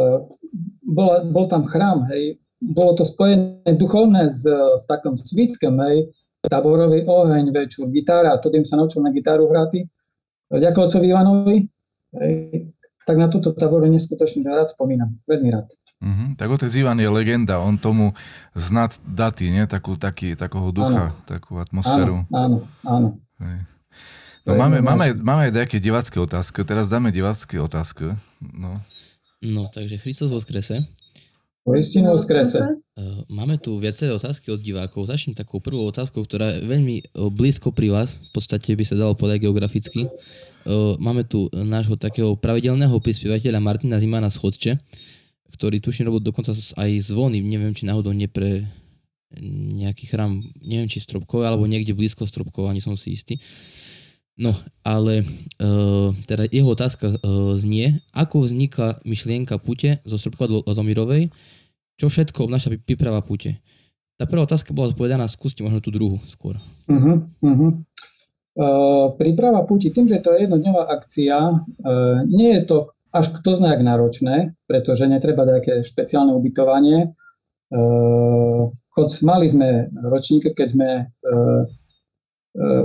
bol, 0.81 1.09
bol 1.29 1.45
tam 1.45 1.69
chrám, 1.69 2.09
hej, 2.09 2.41
bolo 2.57 2.97
to 2.97 3.05
spojené 3.05 3.77
duchovné 3.77 4.25
s, 4.25 4.49
s 4.49 4.83
takým 4.89 5.13
svítkem, 5.13 5.77
hej, 5.85 6.09
taborový 6.41 7.05
oheň, 7.05 7.53
večer, 7.53 7.85
gitára, 7.93 8.41
to 8.41 8.49
tým 8.49 8.65
sa 8.65 8.73
naučil 8.73 9.05
na 9.05 9.13
gitáru 9.13 9.45
hrať. 9.45 9.85
Ďakujem 10.49 11.05
Ivanovi, 11.05 11.69
hej, 12.17 12.33
tak 13.07 13.15
na 13.15 13.31
túto 13.31 13.55
taboru 13.55 13.87
neskutočne 13.87 14.43
rád 14.43 14.67
spomínam, 14.67 15.15
veľmi 15.23 15.47
rád. 15.47 15.71
Mm-hmm. 16.03 16.29
Tak 16.35 16.47
otec 16.51 16.71
Ivan 16.75 16.99
je 16.99 17.07
legenda, 17.07 17.63
on 17.63 17.79
tomu 17.79 18.11
znad 18.51 18.99
datý, 19.07 19.47
nie? 19.47 19.63
Takú, 19.63 19.95
taký, 19.95 20.35
takého 20.35 20.69
ducha, 20.75 21.15
áno. 21.15 21.23
takú 21.23 21.55
atmosféru. 21.55 22.27
Áno, 22.29 22.67
áno, 22.83 23.15
áno. 23.39 23.63
No 24.43 24.55
máme, 24.55 24.83
máme, 24.83 25.15
máme 25.15 25.41
aj 25.47 25.51
nejaké 25.55 25.77
divácké 25.79 26.19
otázky. 26.19 26.63
Teraz 26.67 26.87
dáme 26.87 27.11
divácké 27.11 27.59
otázky. 27.59 28.15
No. 28.39 28.79
no, 29.43 29.67
takže 29.71 29.99
Christos 29.99 30.31
skrese. 30.43 30.87
Kristinu 31.67 32.15
skrese. 32.15 32.79
Uh, 32.95 33.27
máme 33.27 33.59
tu 33.59 33.75
viaceré 33.75 34.15
otázky 34.15 34.55
od 34.55 34.63
divákov. 34.63 35.11
Začnem 35.11 35.35
takou 35.35 35.59
prvou 35.59 35.91
otázkou, 35.91 36.23
ktorá 36.23 36.55
je 36.55 36.63
veľmi 36.63 37.11
blízko 37.11 37.75
pri 37.75 37.91
vás. 37.91 38.15
V 38.31 38.39
podstate 38.39 38.71
by 38.71 38.83
sa 38.87 38.95
dalo 38.95 39.19
povedať 39.19 39.43
geograficky. 39.43 40.07
Máme 40.99 41.23
tu 41.23 41.47
nášho 41.55 41.95
takého 41.95 42.35
pravidelného 42.35 42.99
prispievateľa 42.99 43.63
Martina 43.63 43.95
Zimana 44.03 44.27
z 44.27 44.37
Chodče, 44.43 44.71
ktorý 45.55 45.79
tuším 45.79 46.11
robil 46.11 46.19
dokonca 46.21 46.51
aj 46.51 46.91
zvony. 47.01 47.39
Neviem, 47.39 47.71
či 47.71 47.87
náhodou 47.87 48.11
nie 48.11 48.27
pre 48.27 48.67
nejaký 49.73 50.07
chrám, 50.07 50.39
neviem, 50.59 50.87
či 50.87 51.03
Stropkov, 51.03 51.43
alebo 51.43 51.67
niekde 51.67 51.91
blízko 51.91 52.23
Stropkov, 52.23 52.67
ani 52.67 52.79
som 52.79 52.95
si 52.95 53.15
istý. 53.15 53.39
No, 54.37 54.53
ale 54.85 55.25
uh, 55.57 56.13
teda 56.29 56.45
jeho 56.53 56.69
otázka 56.69 57.09
uh, 57.09 57.57
znie, 57.57 58.05
ako 58.13 58.45
vznikla 58.45 59.01
myšlienka 59.01 59.57
pute 59.57 59.97
zo 60.05 60.15
Srbka 60.15 60.45
do 60.45 60.61
Ladomírovej, 60.61 61.33
čo 61.97 62.05
všetko 62.05 62.45
obnáša 62.45 62.69
príprava 62.77 63.17
pute. 63.25 63.57
Tá 64.21 64.29
prvá 64.29 64.45
otázka 64.45 64.77
bola 64.77 64.93
zodpovedaná, 64.93 65.25
skúste 65.25 65.65
možno 65.65 65.81
tú 65.81 65.89
druhú 65.89 66.21
skôr. 66.29 66.53
Uh-huh, 66.85 67.25
uh-huh. 67.41 67.81
Uh, 68.57 69.13
príprava 69.21 69.61
puti, 69.69 69.93
tým, 69.93 70.09
že 70.09 70.17
to 70.17 70.33
je 70.33 70.49
jednodňová 70.49 70.89
akcia, 70.89 71.37
uh, 71.37 72.25
nie 72.25 72.57
je 72.57 72.65
to 72.65 72.77
až 73.13 73.29
kto 73.37 73.53
zná 73.53 73.77
náročné, 73.77 74.57
pretože 74.65 75.05
netreba 75.05 75.45
také 75.45 75.85
špeciálne 75.85 76.33
ubytovanie. 76.33 77.13
Uh, 77.69 78.73
mali 79.21 79.45
sme 79.45 79.93
ročník, 79.93 80.57
keď 80.57 80.67
sme 80.73 80.89
Eh, 82.57 82.83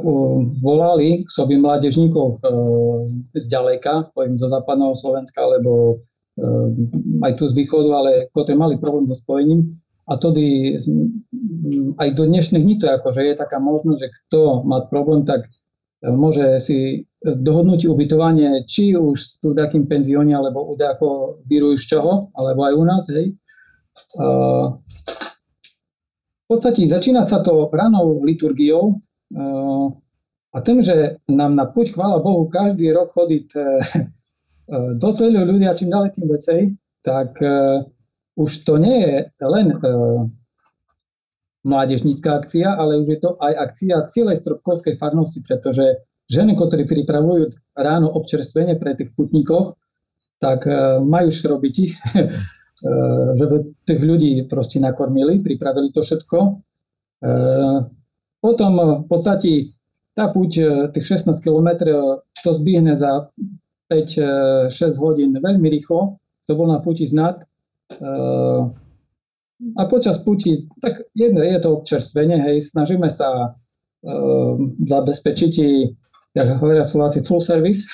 volali 0.60 1.24
k 1.24 1.28
sobi 1.32 1.56
mládežníkov 1.56 2.44
eh, 2.44 3.40
z 3.40 3.46
ďaleka, 3.48 4.12
poviem 4.12 4.36
zo 4.36 4.52
západného 4.52 4.92
Slovenska, 4.92 5.40
alebo 5.40 6.04
eh, 6.36 7.24
aj 7.24 7.40
tu 7.40 7.48
z 7.48 7.56
východu, 7.56 7.88
ale 7.88 8.10
ktorí 8.36 8.52
mali 8.52 8.76
problém 8.76 9.08
so 9.08 9.16
spojením. 9.16 9.80
A 10.04 10.20
tedy 10.20 10.76
aj 11.96 12.08
do 12.12 12.28
dnešných 12.28 12.60
dní 12.60 12.76
to 12.76 12.84
je 12.84 12.96
ako, 13.00 13.08
že 13.16 13.22
je 13.32 13.34
taká 13.38 13.64
možnosť, 13.64 13.96
že 13.96 14.12
kto 14.12 14.60
má 14.68 14.84
problém, 14.92 15.24
tak 15.24 15.48
môže 16.02 16.58
si 16.58 17.06
dohodnúť 17.22 17.86
ubytovanie, 17.86 18.66
či 18.66 18.98
už 18.98 19.42
v 19.42 19.54
takým 19.54 19.86
penzióne, 19.86 20.34
alebo 20.34 20.74
u 20.74 20.74
ako 20.74 21.38
z 21.78 21.84
čoho, 21.86 22.26
alebo 22.34 22.66
aj 22.66 22.74
u 22.74 22.84
nás, 22.84 23.04
hej. 23.06 23.38
V 26.42 26.46
podstate 26.50 26.82
začínať 26.82 27.26
sa 27.30 27.38
to 27.40 27.70
ranou 27.70 28.18
liturgiou, 28.26 28.98
a 30.52 30.60
tým, 30.60 30.84
že 30.84 31.24
nám 31.32 31.56
na 31.56 31.64
puť, 31.64 31.96
chvála 31.96 32.20
Bohu, 32.20 32.44
každý 32.52 32.92
rok 32.92 33.08
chodí 33.16 33.48
e, 33.48 33.72
dosť 35.00 35.18
veľa 35.24 35.48
ľudí 35.48 35.64
a 35.64 35.72
čím 35.72 35.88
ďalej 35.88 36.10
tým 36.12 36.28
vecej, 36.28 36.60
tak 37.02 37.34
uh, 37.42 37.82
už 38.38 38.62
to 38.62 38.78
nie 38.78 39.02
je 39.02 39.16
len 39.42 39.74
mládežnícká 41.62 42.42
akcia, 42.42 42.74
ale 42.74 42.98
už 42.98 43.08
je 43.08 43.18
to 43.22 43.38
aj 43.38 43.52
akcia 43.70 44.06
celej 44.10 44.42
Stropkovskej 44.42 44.98
farnosti, 44.98 45.40
pretože 45.46 46.02
ženy, 46.26 46.58
ktoré 46.58 46.86
pripravujú 46.86 47.54
ráno 47.78 48.10
občerstvenie 48.10 48.74
pre 48.82 48.98
tých 48.98 49.14
putníkov, 49.14 49.78
tak 50.42 50.66
majú 51.06 51.30
šrobiti, 51.30 51.94
že 53.38 53.44
tých 53.86 54.02
ľudí 54.02 54.50
proste 54.50 54.82
nakormili, 54.82 55.38
pripravili 55.38 55.94
to 55.94 56.02
všetko. 56.02 56.38
Potom 58.42 58.72
v 59.02 59.06
podstate 59.06 59.70
tá 60.18 60.34
púť 60.34 60.52
tých 60.90 61.06
16 61.14 61.30
km 61.38 61.94
to 62.42 62.50
zbihne 62.50 62.98
za 62.98 63.30
5-6 63.86 64.72
hodín 64.98 65.38
veľmi 65.38 65.68
rýchlo. 65.78 66.18
To 66.50 66.52
bol 66.58 66.66
na 66.66 66.82
púti 66.82 67.06
znát. 67.06 67.46
A 69.78 69.86
počas 69.86 70.18
puti, 70.18 70.66
tak 70.82 71.06
jedno 71.14 71.38
je 71.38 71.58
to 71.62 71.78
občerstvenie, 71.78 72.34
hej, 72.42 72.66
snažíme 72.66 73.06
sa 73.06 73.54
uh, 73.54 74.52
zabezpečiť, 74.82 75.54
jak 76.34 76.48
hovoria 76.58 76.82
Slováci, 76.82 77.22
full 77.22 77.38
service, 77.38 77.86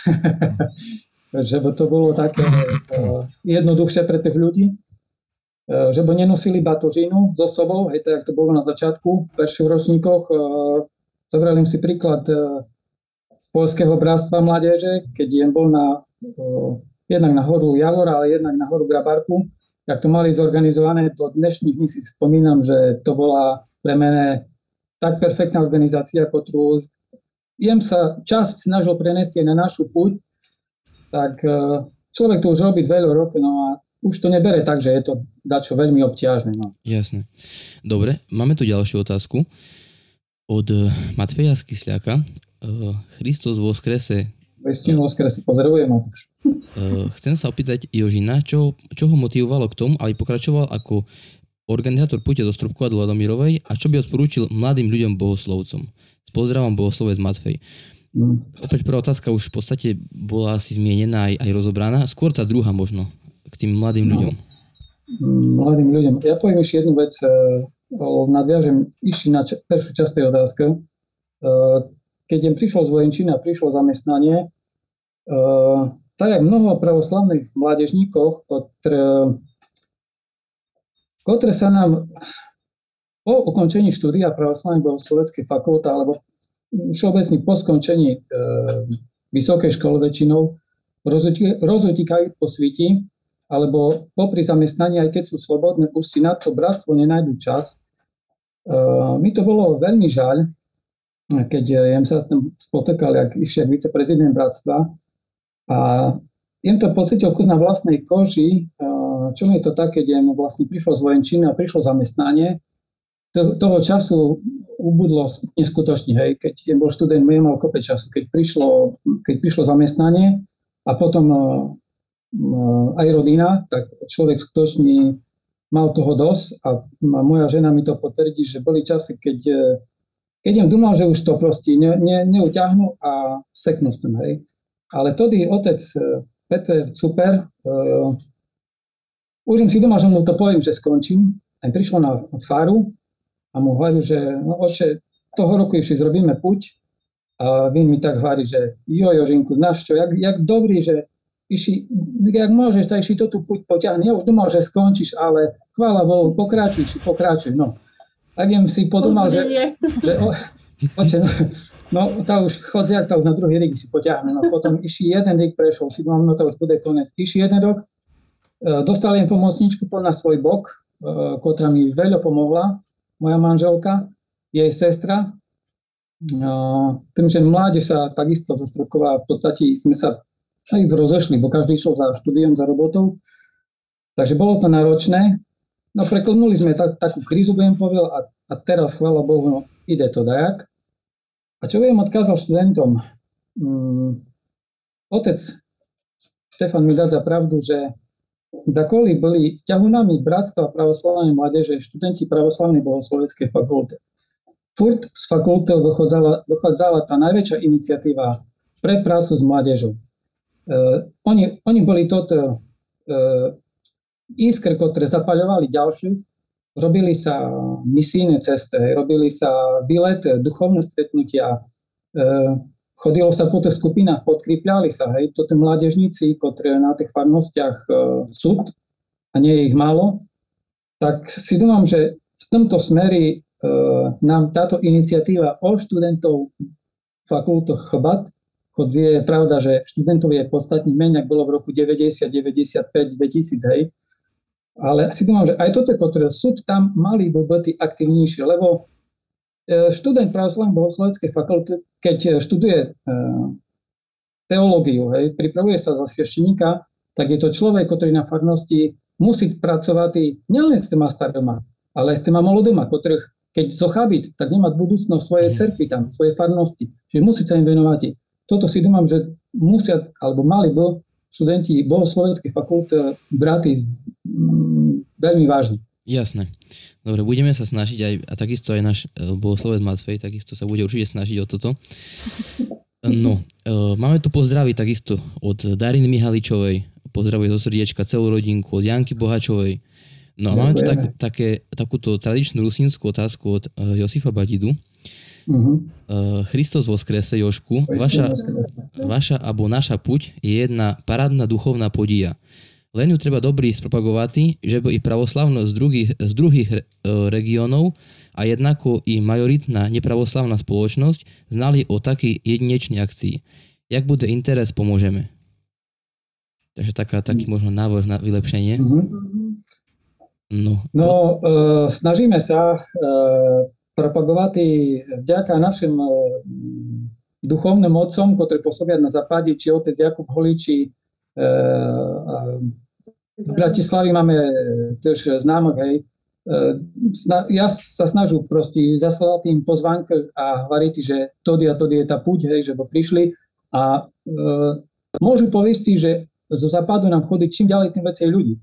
že 1.48 1.57
by 1.61 1.70
to 1.76 1.85
bolo 1.85 2.16
také 2.16 2.48
uh, 2.48 3.20
jednoduchšie 3.44 4.02
pre 4.09 4.16
tých 4.16 4.37
ľudí, 4.37 4.66
uh, 4.72 5.92
že 5.92 6.00
by 6.00 6.16
nenosili 6.16 6.64
batožinu 6.64 7.37
so 7.37 7.44
sobou, 7.44 7.92
hej, 7.92 8.00
tak 8.00 8.24
to 8.24 8.33
bolo 8.33 8.57
na 8.57 8.64
začiatku 8.64 9.28
v 9.28 9.33
prvých 9.37 9.68
ročníkoch. 9.68 10.24
Uh, 10.33 10.88
zobrali 11.28 11.68
si 11.68 11.85
príklad 11.85 12.24
uh, 12.33 12.64
z 13.37 13.46
Polského 13.52 13.92
bratstva 14.00 14.40
mládeže, 14.40 15.12
keď 15.12 15.28
jem 15.28 15.52
bol 15.52 15.68
na, 15.68 16.00
uh, 16.00 16.81
jednak 17.12 17.37
na 17.37 17.44
horu 17.44 17.76
Javora, 17.76 18.24
ale 18.24 18.40
jednak 18.40 18.57
na 18.57 18.64
horu 18.72 18.88
Grabarku, 18.88 19.52
jak 19.88 19.98
to 20.05 20.09
mali 20.12 20.37
zorganizované, 20.37 21.09
do 21.16 21.33
dnešných 21.33 21.74
dní 21.81 21.88
si 21.88 22.05
spomínam, 22.05 22.61
že 22.61 23.01
to 23.01 23.16
bola 23.16 23.64
pre 23.81 23.96
mene 23.96 24.44
tak 25.01 25.16
perfektná 25.16 25.64
organizácia, 25.64 26.29
ktorú 26.29 26.77
jem 27.57 27.81
sa 27.81 28.20
čas 28.29 28.61
snažil 28.61 28.92
preniesť 29.01 29.40
aj 29.40 29.46
na 29.48 29.57
našu 29.57 29.88
púť, 29.88 30.20
tak 31.09 31.40
e, 31.40 31.88
človek 32.12 32.44
to 32.44 32.53
už 32.53 32.61
robí 32.68 32.85
veľa 32.85 33.16
rokov, 33.16 33.40
no 33.40 33.51
a 33.51 33.68
už 34.05 34.20
to 34.20 34.29
nebere 34.29 34.61
tak, 34.62 34.85
že 34.85 34.92
je 34.94 35.03
to 35.09 35.14
dačo 35.42 35.74
veľmi 35.74 36.05
obťažné. 36.05 36.53
No. 36.55 36.77
Jasne. 36.85 37.27
Dobre, 37.83 38.20
máme 38.29 38.55
tu 38.55 38.68
ďalšiu 38.68 39.03
otázku 39.03 39.42
od 40.46 40.66
e, 40.68 40.92
Matveja 41.16 41.57
z 41.57 41.64
Kysľaka. 41.64 42.20
E, 42.20 42.22
Christos 43.18 43.57
vo 43.57 43.72
skrese 43.72 44.38
Vestinu 44.59 45.07
si 45.07 45.40
pozdravujem, 45.47 45.87
Matúš. 45.87 46.27
Uh, 46.42 47.07
chcem 47.14 47.38
sa 47.38 47.47
opýtať 47.47 47.87
Jožina, 47.94 48.42
čo, 48.42 48.75
čo 48.94 49.07
ho 49.07 49.16
motivovalo 49.16 49.71
k 49.71 49.79
tomu, 49.79 49.94
aby 50.03 50.18
pokračoval 50.18 50.66
ako 50.71 51.07
organizátor 51.68 52.18
púte 52.25 52.42
do 52.42 52.51
Stropkova 52.51 52.90
do 52.90 52.99
Ladomírovej 52.99 53.62
a 53.62 53.77
čo 53.77 53.92
by 53.92 54.03
odporúčil 54.03 54.49
mladým 54.51 54.88
ľuďom 54.88 55.21
bohoslovcom. 55.21 55.87
Pozdravom 56.33 56.77
bohoslovec 56.77 57.16
Matfej. 57.21 57.61
Mm. 58.16 58.40
Opäť 58.64 58.85
prvá 58.85 59.01
otázka 59.05 59.33
už 59.33 59.53
v 59.53 59.55
podstate 59.55 59.88
bola 60.11 60.57
asi 60.57 60.77
zmienená 60.77 61.33
aj, 61.33 61.35
aj 61.44 61.51
rozobraná. 61.53 62.01
Skôr 62.09 62.33
tá 62.33 62.44
druhá 62.44 62.73
možno, 62.73 63.09
k 63.49 63.55
tým 63.64 63.77
mladým 63.77 64.09
no. 64.09 64.12
ľuďom. 64.16 64.35
Mladým 65.61 65.88
ľuďom. 65.92 66.14
Ja 66.25 66.37
poviem 66.37 66.61
ešte 66.61 66.85
jednu 66.85 66.92
vec, 66.97 67.12
eh, 67.25 67.64
nadviažem 68.29 68.92
išli 69.01 69.33
na 69.33 69.44
č- 69.44 69.61
prvú 69.64 69.92
časť 69.92 70.12
tej 70.21 70.25
otázky. 70.29 70.64
Keď 72.29 72.41
im 72.45 72.55
prišlo 72.55 72.85
z 72.85 72.93
vojenčiny 72.93 73.29
a 73.33 73.41
prišlo 73.41 73.73
zamestnanie, 73.73 74.53
uh, 75.33 75.83
tak 76.19 76.29
aj 76.35 76.43
mnoho 76.43 76.77
pravoslavných 76.83 77.55
mládežníkov, 77.55 78.45
ktoré 81.25 81.53
sa 81.55 81.69
nám 81.71 82.11
po 83.23 83.35
ukončení 83.45 83.93
štúdia 83.93 84.33
pravoslavnej 84.33 84.81
bohosloveckej 84.81 85.45
fakulty 85.45 85.87
alebo 85.87 86.25
všeobecne 86.73 87.45
po 87.45 87.53
skončení 87.53 88.09
e, 88.17 88.19
vysokej 89.33 89.77
školy 89.77 90.09
väčšinou 90.09 90.57
rozutíkajú 91.61 92.37
po 92.37 92.47
sviti, 92.49 93.05
alebo 93.49 94.12
popri 94.12 94.45
zamestnaní, 94.45 95.01
aj 95.01 95.09
keď 95.12 95.25
sú 95.29 95.37
slobodné, 95.41 95.88
už 95.97 96.05
si 96.05 96.21
na 96.21 96.37
to 96.37 96.53
bratstvo 96.53 96.93
nenajdu 96.93 97.41
čas. 97.41 97.88
E, 98.64 98.77
mi 99.17 99.33
to 99.33 99.41
bolo 99.45 99.81
veľmi 99.81 100.05
žaľ, 100.05 100.49
keď 101.29 101.64
jem 101.93 102.05
sa 102.09 102.25
tam 102.25 102.57
spotykal, 102.57 103.12
jak 103.12 103.31
išiel 103.37 103.69
viceprezident 103.69 104.33
bratstva 104.33 104.88
a 105.69 105.79
jem 106.64 106.77
to 106.81 106.88
pocitil 106.97 107.37
kus 107.37 107.45
na 107.45 107.61
vlastnej 107.61 108.01
koži, 108.09 108.64
čo 109.37 109.45
mi 109.45 109.61
je 109.61 109.69
to 109.69 109.73
tak, 109.77 109.93
keď 109.93 110.09
jem 110.09 110.33
vlastne 110.33 110.64
prišlo 110.64 110.97
z 110.97 111.05
vojenčiny 111.05 111.45
a 111.45 111.53
prišlo 111.53 111.85
zamestnanie, 111.85 112.64
to, 113.37 113.61
toho 113.61 113.77
času 113.85 114.41
ubudlo 114.81 115.29
neskutočne, 115.59 116.17
hej, 116.17 116.31
keď 116.41 116.79
bol 116.81 116.88
študent, 116.88 117.21
mal 117.21 117.61
kope 117.61 117.83
času, 117.83 118.09
keď 118.09 118.25
prišlo, 118.33 118.97
keď 119.27 119.37
prišlo 119.43 119.62
zamestnanie 119.69 120.49
a 120.88 120.91
potom 120.97 121.25
aj 122.97 123.07
rodina, 123.12 123.69
tak 123.69 123.93
človek 124.09 124.41
skutočne 124.41 125.21
mal 125.69 125.93
toho 125.93 126.17
dosť 126.17 126.64
a 126.64 126.69
moja 127.05 127.53
žena 127.53 127.69
mi 127.69 127.85
to 127.85 128.01
potvrdí, 128.01 128.41
že 128.49 128.64
boli 128.64 128.81
časy, 128.81 129.21
keď 129.21 129.38
keď 130.49 130.65
im 130.65 130.73
dúmal, 130.73 130.97
že 130.97 131.05
už 131.05 131.29
to 131.29 131.37
proste 131.37 131.77
ne, 131.77 131.93
ne, 132.01 132.25
neuťahnú 132.25 132.97
a 133.05 133.45
seknú 133.53 133.93
s 133.93 134.01
tým, 134.01 134.17
hej. 134.25 134.49
Ale 134.89 135.13
tedy 135.13 135.45
otec 135.45 135.77
e, 135.77 136.25
Peter 136.49 136.89
Super, 136.97 137.45
uh, 137.45 138.09
už 139.45 139.61
im 139.61 139.69
si 139.69 139.77
doma, 139.77 140.01
že 140.01 140.09
mu 140.09 140.25
to 140.25 140.33
poviem, 140.33 140.65
že 140.65 140.73
skončím. 140.73 141.37
A 141.61 141.69
prišlo 141.69 142.01
na 142.01 142.25
faru 142.41 142.97
a 143.53 143.61
mu 143.61 143.77
hovorí, 143.77 144.01
že 144.01 144.17
no 144.17 144.57
oče, 144.65 145.05
toho 145.37 145.53
roku 145.61 145.77
ešte 145.77 146.01
zrobíme 146.01 146.41
puť. 146.41 146.81
A 147.45 147.69
vy 147.69 147.85
mi 147.85 148.01
tak 148.01 148.25
hovorí, 148.25 148.49
že 148.49 148.81
jo, 148.89 149.13
Jožinku, 149.13 149.61
znaš 149.61 149.85
čo, 149.85 149.93
jak, 150.01 150.17
jak 150.17 150.41
dobrý, 150.41 150.81
že 150.81 151.05
iši, 151.53 151.85
jak 152.33 152.49
môžeš, 152.49 152.89
tak 152.89 153.05
ešte 153.05 153.21
to 153.21 153.27
tu 153.29 153.39
puť 153.45 153.69
poťahne. 153.69 154.09
Ja 154.09 154.17
už 154.17 154.25
dúmal, 154.25 154.49
že 154.49 154.65
skončíš, 154.65 155.21
ale 155.21 155.61
chvála 155.77 156.09
Bohu, 156.09 156.33
pokračuj, 156.33 157.05
pokračuj. 157.05 157.53
No 157.53 157.77
tak 158.38 158.46
jem 158.55 158.70
si 158.70 158.87
podúmal, 158.87 159.27
že, 159.35 159.42
že 159.98 160.14
o, 160.22 160.31
oče, 160.94 161.18
no, 161.90 162.14
no 162.14 162.22
to 162.22 162.35
už 162.46 162.55
chodzia, 162.70 163.03
to 163.03 163.18
už 163.18 163.27
na 163.27 163.35
druhý 163.35 163.59
rík 163.59 163.74
si 163.74 163.90
poťahne. 163.90 164.31
No 164.31 164.46
potom 164.46 164.79
iši 164.79 165.11
jeden 165.11 165.35
rík 165.35 165.59
prešiel, 165.59 165.90
si 165.90 166.07
dúmam, 166.07 166.22
no 166.22 166.38
to 166.38 166.46
už 166.46 166.55
bude 166.55 166.79
konec. 166.87 167.11
Iši 167.18 167.42
jeden 167.42 167.59
rok, 167.59 167.83
e, 168.62 168.87
dostal 168.87 169.18
jem 169.18 169.27
pomocničku 169.27 169.90
na 169.98 170.14
svoj 170.14 170.38
bok, 170.38 170.70
e, 170.70 171.42
ktorá 171.42 171.66
mi 171.74 171.90
veľa 171.90 172.22
pomohla, 172.22 172.79
moja 173.18 173.38
manželka, 173.42 174.07
jej 174.55 174.70
sestra. 174.70 175.35
E, 176.22 176.51
tým, 177.18 177.27
že 177.27 177.42
mládež 177.42 177.90
sa 177.90 178.14
takisto 178.14 178.55
zostroková, 178.55 179.27
v 179.27 179.35
podstate 179.35 179.74
sme 179.74 179.98
sa 179.98 180.22
aj 180.70 180.87
rozešli, 180.87 181.42
bo 181.42 181.51
každý 181.51 181.74
išiel 181.74 181.98
za 181.98 182.14
štúdiom, 182.22 182.55
za 182.55 182.70
robotou. 182.70 183.18
Takže 184.14 184.38
bolo 184.38 184.62
to 184.62 184.70
náročné, 184.70 185.42
No 185.96 186.05
preklnuli 186.05 186.55
sme 186.57 186.77
tak, 186.77 187.01
takú 187.01 187.24
krízu, 187.24 187.57
budem 187.57 187.77
povedal, 187.77 188.07
a, 188.12 188.18
a 188.29 188.55
teraz, 188.61 188.96
chvála 188.96 189.24
Bohu, 189.24 189.48
no, 189.48 189.59
ide 189.88 190.09
to 190.12 190.24
dajak. 190.24 190.68
A 191.59 191.64
čo 191.66 191.83
budem 191.83 191.98
odkázal 191.98 192.38
študentom? 192.38 193.03
Mm, 193.59 194.22
otec 195.11 195.38
Štefan 196.59 196.83
mi 196.83 196.94
dá 196.94 197.07
za 197.07 197.22
pravdu, 197.22 197.62
že 197.62 197.94
dakoli 198.66 199.14
boli 199.14 199.62
ťahunami 199.62 200.18
Bratstva 200.27 200.74
pravoslavnej 200.74 201.31
mládeže 201.31 201.79
študenti 201.79 202.27
pravoslavnej 202.27 202.83
bohosloveckej 202.83 203.55
fakulty. 203.55 203.94
Furt 204.74 205.07
z 205.11 205.22
fakulty 205.31 205.74
vychádzala, 205.74 206.46
vychádzala 206.51 206.98
tá 207.07 207.14
najväčšia 207.14 207.62
iniciatíva 207.62 208.42
pre 208.83 209.03
prácu 209.07 209.38
s 209.38 209.42
mládežou. 209.42 209.94
Uh, 210.68 211.11
oni, 211.27 211.62
oni 211.62 211.81
boli 211.87 212.11
toto 212.11 212.59
uh, 212.59 213.55
iskr, 214.37 214.77
ktoré 214.77 215.09
zapaľovali 215.09 215.73
ďalších, 215.73 216.17
robili 216.79 217.14
sa 217.17 217.49
misijné 217.85 218.38
cesty, 218.45 218.79
robili 218.95 219.33
sa 219.33 219.83
výlet, 219.88 220.23
duchovné 220.23 220.85
stretnutia, 220.85 221.59
e, 222.14 222.25
chodilo 222.95 223.31
sa 223.35 223.51
po 223.51 223.59
tých 223.59 223.79
skupinách, 223.79 224.23
podkrypľali 224.27 224.91
sa, 224.93 225.11
hej, 225.19 225.35
toto 225.35 225.59
mládežníci, 225.59 226.38
ktorí 226.38 226.79
na 226.79 226.95
tých 226.95 227.11
farnostiach 227.11 227.77
e, 227.88 227.93
sú, 228.31 228.62
a 229.33 229.37
nie 229.38 229.53
je 229.55 229.62
ich 229.73 229.77
málo, 229.77 230.27
tak 230.99 231.31
si 231.31 231.59
dúfam, 231.59 231.87
že 231.87 232.19
v 232.19 232.45
tomto 232.51 232.79
smeri 232.79 233.25
e, 233.31 233.37
nám 234.23 234.55
táto 234.55 234.79
iniciatíva 234.83 235.62
o 235.62 235.79
študentov 235.79 236.55
fakultoch 237.27 237.91
chbat, 237.91 238.31
hoď 238.79 238.88
je 238.95 239.12
pravda, 239.27 239.59
že 239.59 239.73
študentov 239.83 240.31
je 240.31 240.47
podstatne 240.47 240.95
menej, 240.95 241.27
ako 241.27 241.31
bolo 241.31 241.43
v 241.51 241.55
roku 241.59 241.71
90, 241.75 242.31
95, 242.31 243.19
2000, 243.19 243.75
hej, 243.75 243.91
ale 244.79 245.11
si 245.11 245.27
dúfam, 245.27 245.47
že 245.47 245.59
aj 245.59 245.71
toto, 245.75 245.93
ktoré 245.99 246.31
súd 246.31 246.62
tam 246.62 246.95
mali 246.95 247.35
by 247.35 247.43
byť 247.43 247.64
aktivnejšie, 247.83 248.43
lebo 248.47 248.67
e, 249.67 249.91
študent 249.91 250.31
pravoslavnej 250.31 250.75
bohosloveckej 250.75 251.31
fakulty, 251.35 251.83
keď 251.99 252.19
e, 252.19 252.31
študuje 252.38 252.79
e, 252.79 252.88
teológiu, 254.47 255.11
hej, 255.19 255.35
pripravuje 255.35 255.77
sa 255.77 255.99
za 255.99 256.07
svešteníka, 256.07 256.87
tak 257.19 257.27
je 257.35 257.38
to 257.43 257.51
človek, 257.51 257.91
ktorý 257.91 258.14
na 258.14 258.25
farnosti 258.25 258.95
musí 259.19 259.59
pracovať 259.59 260.47
nielen 260.47 260.79
s 260.79 260.87
týma 260.95 261.11
starými, 261.11 261.59
ale 261.99 262.14
aj 262.14 262.19
s 262.23 262.25
týma 262.25 262.38
mladými, 262.38 262.87
ktorých 262.87 263.25
keď 263.49 263.67
zochabit, 263.75 264.25
tak 264.38 264.55
nemá 264.55 264.71
budúcnosť 264.71 265.25
svojej 265.25 265.51
mhm. 265.51 265.57
cerky 265.57 265.83
tam, 265.91 266.03
svojej 266.14 266.38
farnosti. 266.38 266.87
Čiže 267.11 267.23
musí 267.25 267.43
sa 267.43 267.59
im 267.59 267.67
venovať. 267.67 268.14
Toto 268.47 268.71
si 268.71 268.79
domám, 268.79 269.05
že 269.05 269.35
musia, 269.57 270.07
alebo 270.23 270.47
mali 270.47 270.71
bo 270.71 271.03
študenti 271.29 271.85
bohoslovenských 271.85 272.55
fakult 272.55 272.95
brať 273.29 273.62
mm, 273.77 274.08
veľmi 275.19 275.45
vážne. 275.49 275.79
Jasné. 276.09 276.49
Dobre, 277.05 277.21
budeme 277.21 277.53
sa 277.53 277.69
snažiť 277.69 277.99
aj, 278.01 278.14
a 278.29 278.35
takisto 278.37 278.73
aj 278.73 278.81
náš 278.81 278.99
uh, 279.12 279.37
bohoslovec 279.37 279.85
Matfej, 279.85 280.17
takisto 280.17 280.57
sa 280.57 280.64
bude 280.64 280.81
určite 280.81 281.12
snažiť 281.12 281.37
o 281.45 281.47
toto. 281.47 281.77
No, 283.05 283.45
uh, 283.45 283.93
máme 283.95 284.17
tu 284.19 284.33
pozdravy 284.33 284.73
takisto 284.73 285.21
od 285.45 285.77
Dariny 285.77 286.09
Mihaličovej, 286.09 286.88
pozdravuje 287.12 287.53
zo 287.53 287.61
srdiečka 287.61 288.09
celú 288.09 288.33
rodinku, 288.33 288.81
od 288.81 288.85
Janky 288.88 289.12
Bohačovej. 289.12 289.85
No 290.41 290.55
a 290.55 290.55
máme 290.57 290.73
tu 290.79 290.87
tak, 290.87 291.12
také, 291.19 291.67
takúto 291.75 292.17
tradičnú 292.17 292.62
rusínskú 292.64 293.12
otázku 293.12 293.45
od 293.61 293.64
uh, 293.77 293.93
Josifa 293.99 294.33
Badidu. 294.33 294.73
Uh-huh. 295.49 295.81
Uh, 296.09 296.45
Christos 296.49 296.88
skrese, 296.88 297.41
Jošku, 297.41 297.88
vaša, 297.88 298.37
vaša 299.01 299.37
alebo 299.41 299.64
naša 299.64 299.97
puť 299.97 300.37
je 300.45 300.64
jedna 300.64 301.01
parádna 301.09 301.49
duchovná 301.49 301.88
podía. 301.88 302.37
Len 302.96 303.12
ju 303.12 303.18
treba 303.20 303.44
dobrý 303.44 303.68
spropagovať, 303.68 304.64
že 304.64 304.79
by 304.81 304.96
i 304.96 305.01
pravoslavnosť 305.05 305.68
z 305.68 305.74
druhých, 305.77 306.11
z 306.16 306.33
druhých 306.33 306.70
uh, 306.72 307.29
regiónov 307.29 307.92
a 308.33 308.48
jednako 308.48 309.05
i 309.05 309.20
majoritná 309.20 309.92
nepravoslavná 309.92 310.57
spoločnosť 310.57 311.53
znali 311.53 311.85
o 311.90 312.01
takej 312.01 312.40
jedinečnej 312.40 313.03
akcii. 313.05 313.44
Jak 313.92 314.09
bude 314.09 314.24
interes, 314.24 314.72
pomôžeme. 314.72 315.29
Takže 316.79 316.94
taká, 316.94 317.18
taký 317.20 317.51
možno 317.51 317.74
návrh 317.74 318.07
na 318.07 318.16
vylepšenie. 318.22 318.79
Mm-hmm. 318.79 319.05
No, 320.48 320.81
no 320.94 321.09
e, 321.11 321.33
snažíme 321.92 322.40
sa 322.40 322.72
e, 322.72 322.79
propagovať 323.92 324.55
vďaka 325.27 325.59
našim 325.61 325.98
e, 325.98 326.09
duchovným 327.42 327.92
otcom, 327.92 328.38
ktorí 328.38 328.62
pôsobia 328.62 328.96
na 328.96 329.12
západe, 329.12 329.53
či 329.59 329.74
otec 329.74 329.92
Jakub 329.92 330.31
Holíči. 330.31 330.88
E, 331.38 331.46
e, 331.46 332.37
v 333.38 333.51
Bratislavi 333.55 334.11
máme 334.11 334.35
tiež 334.98 335.38
známok, 335.38 335.79
hej, 335.79 336.03
ja 337.55 337.70
sa 337.70 338.09
snažím 338.09 338.51
proste 338.51 338.81
zaslať 338.98 339.46
tým 339.46 339.62
pozvánk 339.62 340.11
a 340.35 340.66
hovoriť, 340.66 340.94
že 340.98 341.38
tody 341.46 341.70
a 341.70 341.79
tody 341.79 342.03
je 342.03 342.07
tá 342.11 342.18
púť, 342.18 342.51
hej, 342.51 342.66
že 342.66 342.74
bo 342.74 342.83
prišli 342.83 343.31
a 343.72 344.09
e, 344.09 344.31
môžu 345.20 345.53
povieť, 345.53 345.96
že 345.96 346.24
zo 346.48 346.68
západu 346.72 347.12
nám 347.12 347.29
chodí 347.29 347.53
čím 347.53 347.68
ďalej 347.68 347.92
tým 347.92 348.05
viacej 348.05 348.29
ľudí. 348.33 348.55
E, 348.57 348.61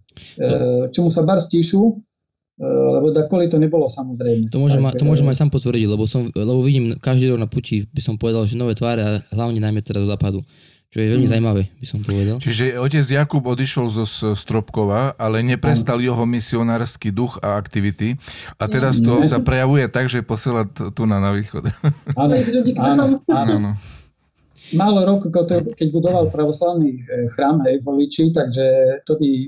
čomu 0.90 1.14
sa 1.14 1.22
bar 1.22 1.38
stíšu, 1.38 1.82
e, 1.86 2.66
lebo 2.66 3.14
kvôli 3.30 3.46
to 3.46 3.62
nebolo 3.62 3.86
samozrejme. 3.86 4.50
To 4.50 4.58
môžem, 4.58 4.82
tak, 4.82 4.98
to 4.98 5.06
môžem 5.06 5.30
aj 5.30 5.38
sám 5.38 5.54
potvrdiť, 5.54 5.86
lebo, 5.86 6.10
som, 6.10 6.26
lebo 6.34 6.66
vidím 6.66 6.98
každý 6.98 7.30
rok 7.30 7.46
na 7.46 7.50
puti, 7.50 7.86
by 7.86 8.02
som 8.02 8.18
povedal, 8.18 8.50
že 8.50 8.58
nové 8.58 8.74
tváre 8.74 9.02
a 9.06 9.12
hlavne 9.30 9.62
najmä 9.62 9.86
teda 9.86 10.02
do 10.02 10.10
západu. 10.10 10.42
Čo 10.94 10.98
je 11.04 11.08
veľmi 11.12 11.28
mm. 11.28 11.34
zaujímavé, 11.36 11.62
by 11.76 11.88
som 11.88 12.00
povedal. 12.04 12.38
Čiže 12.40 12.80
otec 12.80 13.04
Jakub 13.04 13.44
odišiel 13.44 13.86
zo 13.92 14.06
Stropkova, 14.34 15.20
ale 15.20 15.44
neprestal 15.44 16.00
jeho 16.00 16.24
misionársky 16.24 17.12
duch 17.12 17.36
a 17.44 17.60
aktivity. 17.60 18.16
A 18.56 18.64
teraz 18.72 19.04
to 19.04 19.20
sa 19.28 19.44
prejavuje 19.44 19.92
tak, 19.92 20.08
že 20.08 20.24
posiela 20.24 20.64
tu 20.68 21.04
na, 21.04 21.20
na 21.20 21.36
východ. 21.36 21.68
Áno, 22.16 22.36
áno, 22.80 23.04
áno. 23.28 23.72
Málo 24.74 25.06
rok, 25.06 25.30
keď 25.78 25.88
budoval 25.94 26.34
pravoslavný 26.34 27.06
e, 27.06 27.30
chrám 27.38 27.62
hej, 27.70 27.82
v 27.82 27.86
Holiči, 27.86 28.34
takže 28.34 28.66
to 29.06 29.14
by 29.22 29.46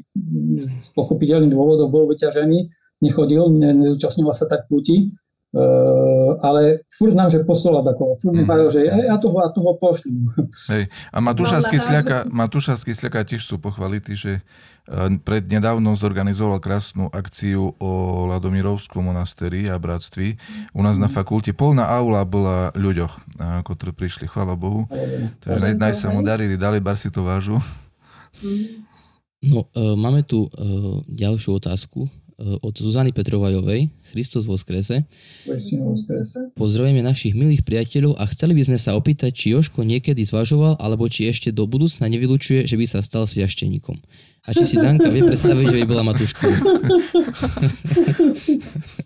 z 0.62 0.94
pochopiteľných 0.94 1.50
dôvodov 1.50 1.90
bol 1.90 2.06
vyťažený, 2.06 2.70
nechodil, 3.02 3.50
nezúčastňoval 3.50 4.36
sa 4.38 4.46
tak 4.46 4.70
púti. 4.70 5.10
Uh, 5.48 6.36
ale 6.44 6.84
furt 6.92 7.16
znám, 7.16 7.32
že 7.32 7.48
poslala 7.48 7.80
takého. 7.80 8.20
Furt 8.20 8.36
mi 8.36 8.44
mm. 8.44 8.68
že 8.68 8.84
ja, 8.84 9.00
ja 9.00 9.16
toho 9.16 9.40
a 9.40 9.48
toho 9.48 9.80
pošlím. 9.80 10.28
Hej. 10.72 10.92
A 11.08 11.18
Matúša 11.24 11.64
z 11.64 11.72
Kysliaka, 11.72 12.28
Matúša 12.28 12.76
z 12.76 12.92
Kysliaka 12.92 13.24
tiež 13.24 13.48
sú 13.48 13.56
pochvality, 13.56 14.12
že 14.12 14.44
uh, 14.92 15.08
pred 15.24 15.48
nedávno 15.48 15.96
zorganizoval 15.96 16.60
krásnu 16.60 17.08
akciu 17.16 17.80
o 17.80 17.92
Ladomírovskom 18.28 19.00
monasteri 19.00 19.72
a 19.72 19.80
bratství. 19.80 20.36
U 20.76 20.84
nás 20.84 21.00
mm. 21.00 21.08
na 21.08 21.10
fakulte 21.10 21.56
polná 21.56 21.88
aula 21.88 22.28
bola 22.28 22.76
ľuďoch, 22.76 23.40
uh, 23.40 23.64
ktorí 23.64 23.96
prišli, 23.96 24.28
chvála 24.28 24.60
Bohu. 24.60 24.84
Takže 25.48 25.64
naj, 25.64 25.74
naj 25.80 25.94
sa 25.96 26.12
mu 26.12 26.28
darili, 26.28 26.60
dali, 26.60 26.84
bar 26.84 27.00
si 27.00 27.08
to 27.08 27.24
vážu. 27.24 27.56
No, 29.40 29.64
uh, 29.64 29.96
máme 29.96 30.28
tu 30.28 30.52
uh, 30.52 31.00
ďalšiu 31.08 31.56
otázku 31.64 32.06
Eh, 32.06 32.27
od 32.38 32.74
Zuzany 32.78 33.10
Petrovajovej, 33.10 33.90
Christos 34.14 34.46
vo 34.46 34.62
skrese. 34.62 35.10
Pozdravujeme 36.54 37.02
našich 37.02 37.34
milých 37.34 37.66
priateľov 37.66 38.14
a 38.14 38.30
chceli 38.30 38.54
by 38.54 38.70
sme 38.70 38.78
sa 38.78 38.94
opýtať, 38.94 39.34
či 39.34 39.58
Joško 39.58 39.82
niekedy 39.82 40.22
zvažoval, 40.22 40.78
alebo 40.78 41.10
či 41.10 41.26
ešte 41.26 41.50
do 41.50 41.66
budúcna 41.66 42.06
nevylučuje, 42.06 42.70
že 42.70 42.78
by 42.78 42.86
sa 42.86 43.02
stal 43.02 43.26
sviašteníkom. 43.26 43.98
A 44.46 44.54
či 44.54 44.70
si 44.70 44.78
Danka 44.78 45.10
vie 45.10 45.26
predstaviť, 45.26 45.66
že 45.66 45.78
by 45.82 45.86
bola 45.90 46.04
Matuškou. 46.06 46.52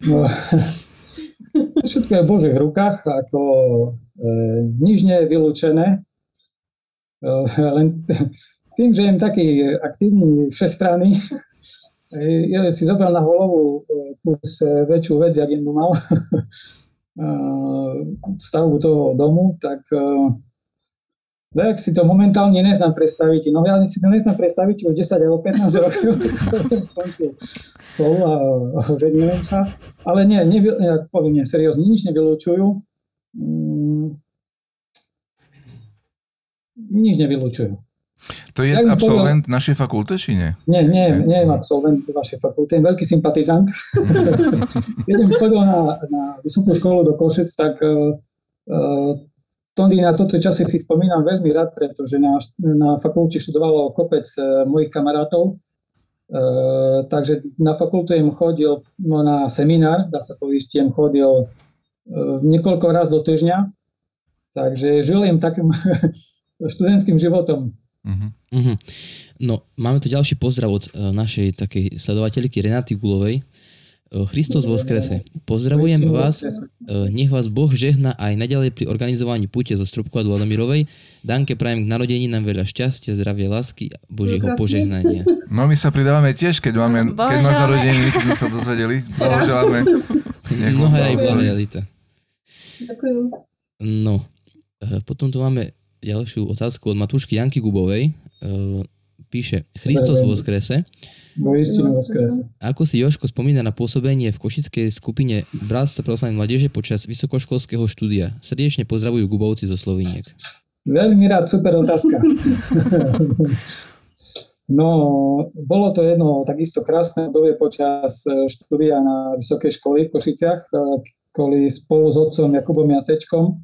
No, 0.02 0.28
všetko 1.88 2.12
je 2.12 2.22
v 2.22 2.28
Božích 2.28 2.56
rukách, 2.58 3.06
ako 3.06 3.40
e, 3.48 4.28
nič 4.82 5.08
nie 5.08 5.18
je 5.18 5.30
vylúčené. 5.30 6.04
E, 7.24 7.28
len 7.80 8.02
tým, 8.76 8.90
že 8.92 9.08
jem 9.08 9.18
taký 9.22 9.78
aktívny 9.80 10.52
všestranný, 10.52 11.16
ja 12.52 12.72
si 12.72 12.84
zobral 12.84 13.16
na 13.16 13.24
hlavu 13.24 13.88
e, 13.88 14.20
plus 14.20 14.60
e, 14.62 14.84
väčšiu 14.88 15.16
vec, 15.24 15.38
jak 15.38 15.50
jednu 15.50 15.72
mal, 15.72 15.96
stavbu 18.48 18.80
toho 18.80 19.14
domu, 19.20 19.60
tak 19.62 19.84
tak 21.52 21.84
si 21.84 21.92
to 21.92 22.08
momentálne 22.08 22.64
neznám 22.64 22.96
predstaviť. 22.96 23.52
No 23.52 23.68
ja 23.68 23.76
si 23.84 24.00
to 24.00 24.08
neznám 24.08 24.40
predstaviť 24.40 24.88
už 24.88 24.96
10 24.96 25.20
alebo 25.20 25.44
15 25.44 25.84
rokov, 25.84 26.16
školu 27.92 28.18
a 28.24 28.34
oženujem 28.88 29.44
sa. 29.44 29.68
Ale 30.08 30.24
nie, 30.24 30.40
nevy, 30.48 30.72
ja 30.80 31.04
poviem 31.12 31.44
nie, 31.44 31.46
seriózne, 31.46 31.84
nič 31.84 32.08
nevylučujú. 32.08 32.80
Mm, 33.36 34.16
nič 36.88 37.16
nevylučujú. 37.20 37.76
To 38.54 38.62
je 38.62 38.78
ja 38.78 38.86
absolvent 38.86 39.48
povedal, 39.48 39.56
našej 39.58 39.76
fakulte, 39.76 40.14
či 40.14 40.38
nie? 40.38 40.52
Nie, 40.70 40.86
nie, 40.86 41.26
nie 41.26 41.40
je 41.42 41.48
absolvent 41.50 42.06
vašej 42.06 42.38
fakulte, 42.38 42.78
je 42.78 42.84
veľký 42.86 43.06
sympatizant. 43.08 43.68
Keď 45.08 45.16
som 45.18 45.30
chodil 45.42 45.62
na, 45.66 45.80
na 46.06 46.24
vysokú 46.46 46.72
školu 46.78 47.02
do 47.02 47.14
Košec, 47.18 47.50
tak 47.58 47.82
uh, 47.82 48.14
uh, 48.70 49.12
na 49.82 50.14
toto 50.14 50.38
časy 50.38 50.70
si 50.70 50.78
spomínam 50.78 51.26
veľmi 51.26 51.50
rád, 51.50 51.74
pretože 51.74 52.22
na, 52.22 52.38
na 52.62 53.02
fakulte 53.02 53.42
študovalo 53.42 53.90
kopec 53.98 54.30
uh, 54.38 54.70
mojich 54.70 54.94
kamarátov, 54.94 55.58
uh, 55.58 57.08
takže 57.10 57.42
na 57.58 57.74
fakultu 57.74 58.14
im 58.14 58.30
chodil 58.38 58.86
no, 59.02 59.18
na 59.26 59.50
seminár, 59.50 60.06
dá 60.14 60.22
sa 60.22 60.38
povedať, 60.38 60.78
im 60.78 60.94
chodil 60.94 61.50
uh, 61.50 62.38
niekoľko 62.46 62.86
raz 62.94 63.10
do 63.10 63.26
týždňa, 63.26 63.74
takže 64.54 65.02
žil 65.02 65.26
im 65.26 65.42
takým 65.42 65.74
študentským 66.74 67.18
životom. 67.18 67.74
Uh-huh. 68.02 68.34
Uh-huh. 68.50 68.76
No, 69.38 69.62
máme 69.78 70.02
tu 70.02 70.10
ďalší 70.10 70.34
pozdrav 70.42 70.74
od 70.74 70.90
uh, 70.92 71.14
našej 71.14 71.54
takej 71.54 72.02
sledovateľky 72.02 72.58
Renaty 72.66 72.98
Gulovej. 72.98 73.46
Uh, 74.12 74.26
Christos 74.26 74.66
vo 74.66 74.76
skrese. 74.76 75.22
Pozdravujem 75.46 76.10
vás, 76.10 76.42
uh, 76.42 77.08
nech 77.14 77.30
vás 77.30 77.46
Boh 77.48 77.70
žehna 77.70 78.18
aj 78.18 78.36
naďalej 78.42 78.74
pri 78.74 78.90
organizovaní 78.90 79.46
púte 79.46 79.78
zo 79.78 79.86
Strupku 79.86 80.18
a 80.18 80.26
Dôlomirovej. 80.26 80.90
Danke 81.22 81.54
prajem 81.54 81.86
k 81.86 81.92
narodení 81.94 82.26
nám 82.26 82.44
veľa 82.50 82.66
šťastia, 82.66 83.14
zdravie, 83.14 83.46
lásky 83.46 83.94
a 83.94 83.98
Božieho 84.10 84.58
požehnania. 84.58 85.24
No 85.52 85.68
my 85.68 85.76
sa 85.76 85.92
pridávame 85.92 86.32
tiež, 86.32 86.64
keď, 86.64 86.80
máme, 86.80 87.12
keď 87.12 87.40
máš 87.44 87.60
narodení, 87.60 88.08
keď 88.08 88.24
sme 88.24 88.36
sa 88.40 88.48
dozvedeli. 88.48 89.04
Blahoželáme. 89.20 89.80
Mnohé 90.80 91.00
aj 91.12 91.16
blahoželíte. 91.20 91.80
Ďakujem. 92.88 93.36
No, 93.84 94.24
potom 95.04 95.28
tu 95.28 95.44
máme 95.44 95.76
ďalšiu 96.02 96.50
otázku 96.50 96.92
od 96.92 96.98
Matúšky 96.98 97.38
Janky 97.38 97.62
Gubovej. 97.62 98.12
Uh, 98.42 98.82
píše 99.32 99.64
Christos 99.78 100.20
vo 100.26 100.36
skrese. 100.36 100.84
Ako 102.60 102.84
si 102.84 103.00
Joško 103.00 103.32
spomína 103.32 103.64
na 103.64 103.72
pôsobenie 103.72 104.36
v 104.36 104.42
košickej 104.42 104.92
skupine 104.92 105.48
Bratstva 105.56 106.04
pravoslavnej 106.04 106.36
mládeže 106.36 106.68
počas 106.68 107.08
vysokoškolského 107.08 107.88
štúdia. 107.88 108.36
Srdečne 108.44 108.84
pozdravujú 108.84 109.24
Gubovci 109.32 109.72
zo 109.72 109.80
Sloviniek. 109.80 110.28
Veľmi 110.84 111.32
rád, 111.32 111.48
super 111.48 111.80
otázka. 111.80 112.20
no, 114.80 114.90
bolo 115.56 115.88
to 115.96 116.04
jedno 116.04 116.44
takisto 116.44 116.84
krásne 116.84 117.30
obdobie 117.30 117.54
počas 117.56 118.26
e, 118.26 118.50
štúdia 118.50 118.98
na 119.00 119.38
vysokej 119.38 119.78
školy 119.78 120.10
v 120.10 120.14
Košiciach, 120.18 120.62
e, 120.68 121.06
kvôli 121.32 121.70
spolu 121.70 122.10
s 122.12 122.18
otcom 122.18 122.50
Jakubom 122.52 122.90
Jacečkom. 122.92 123.62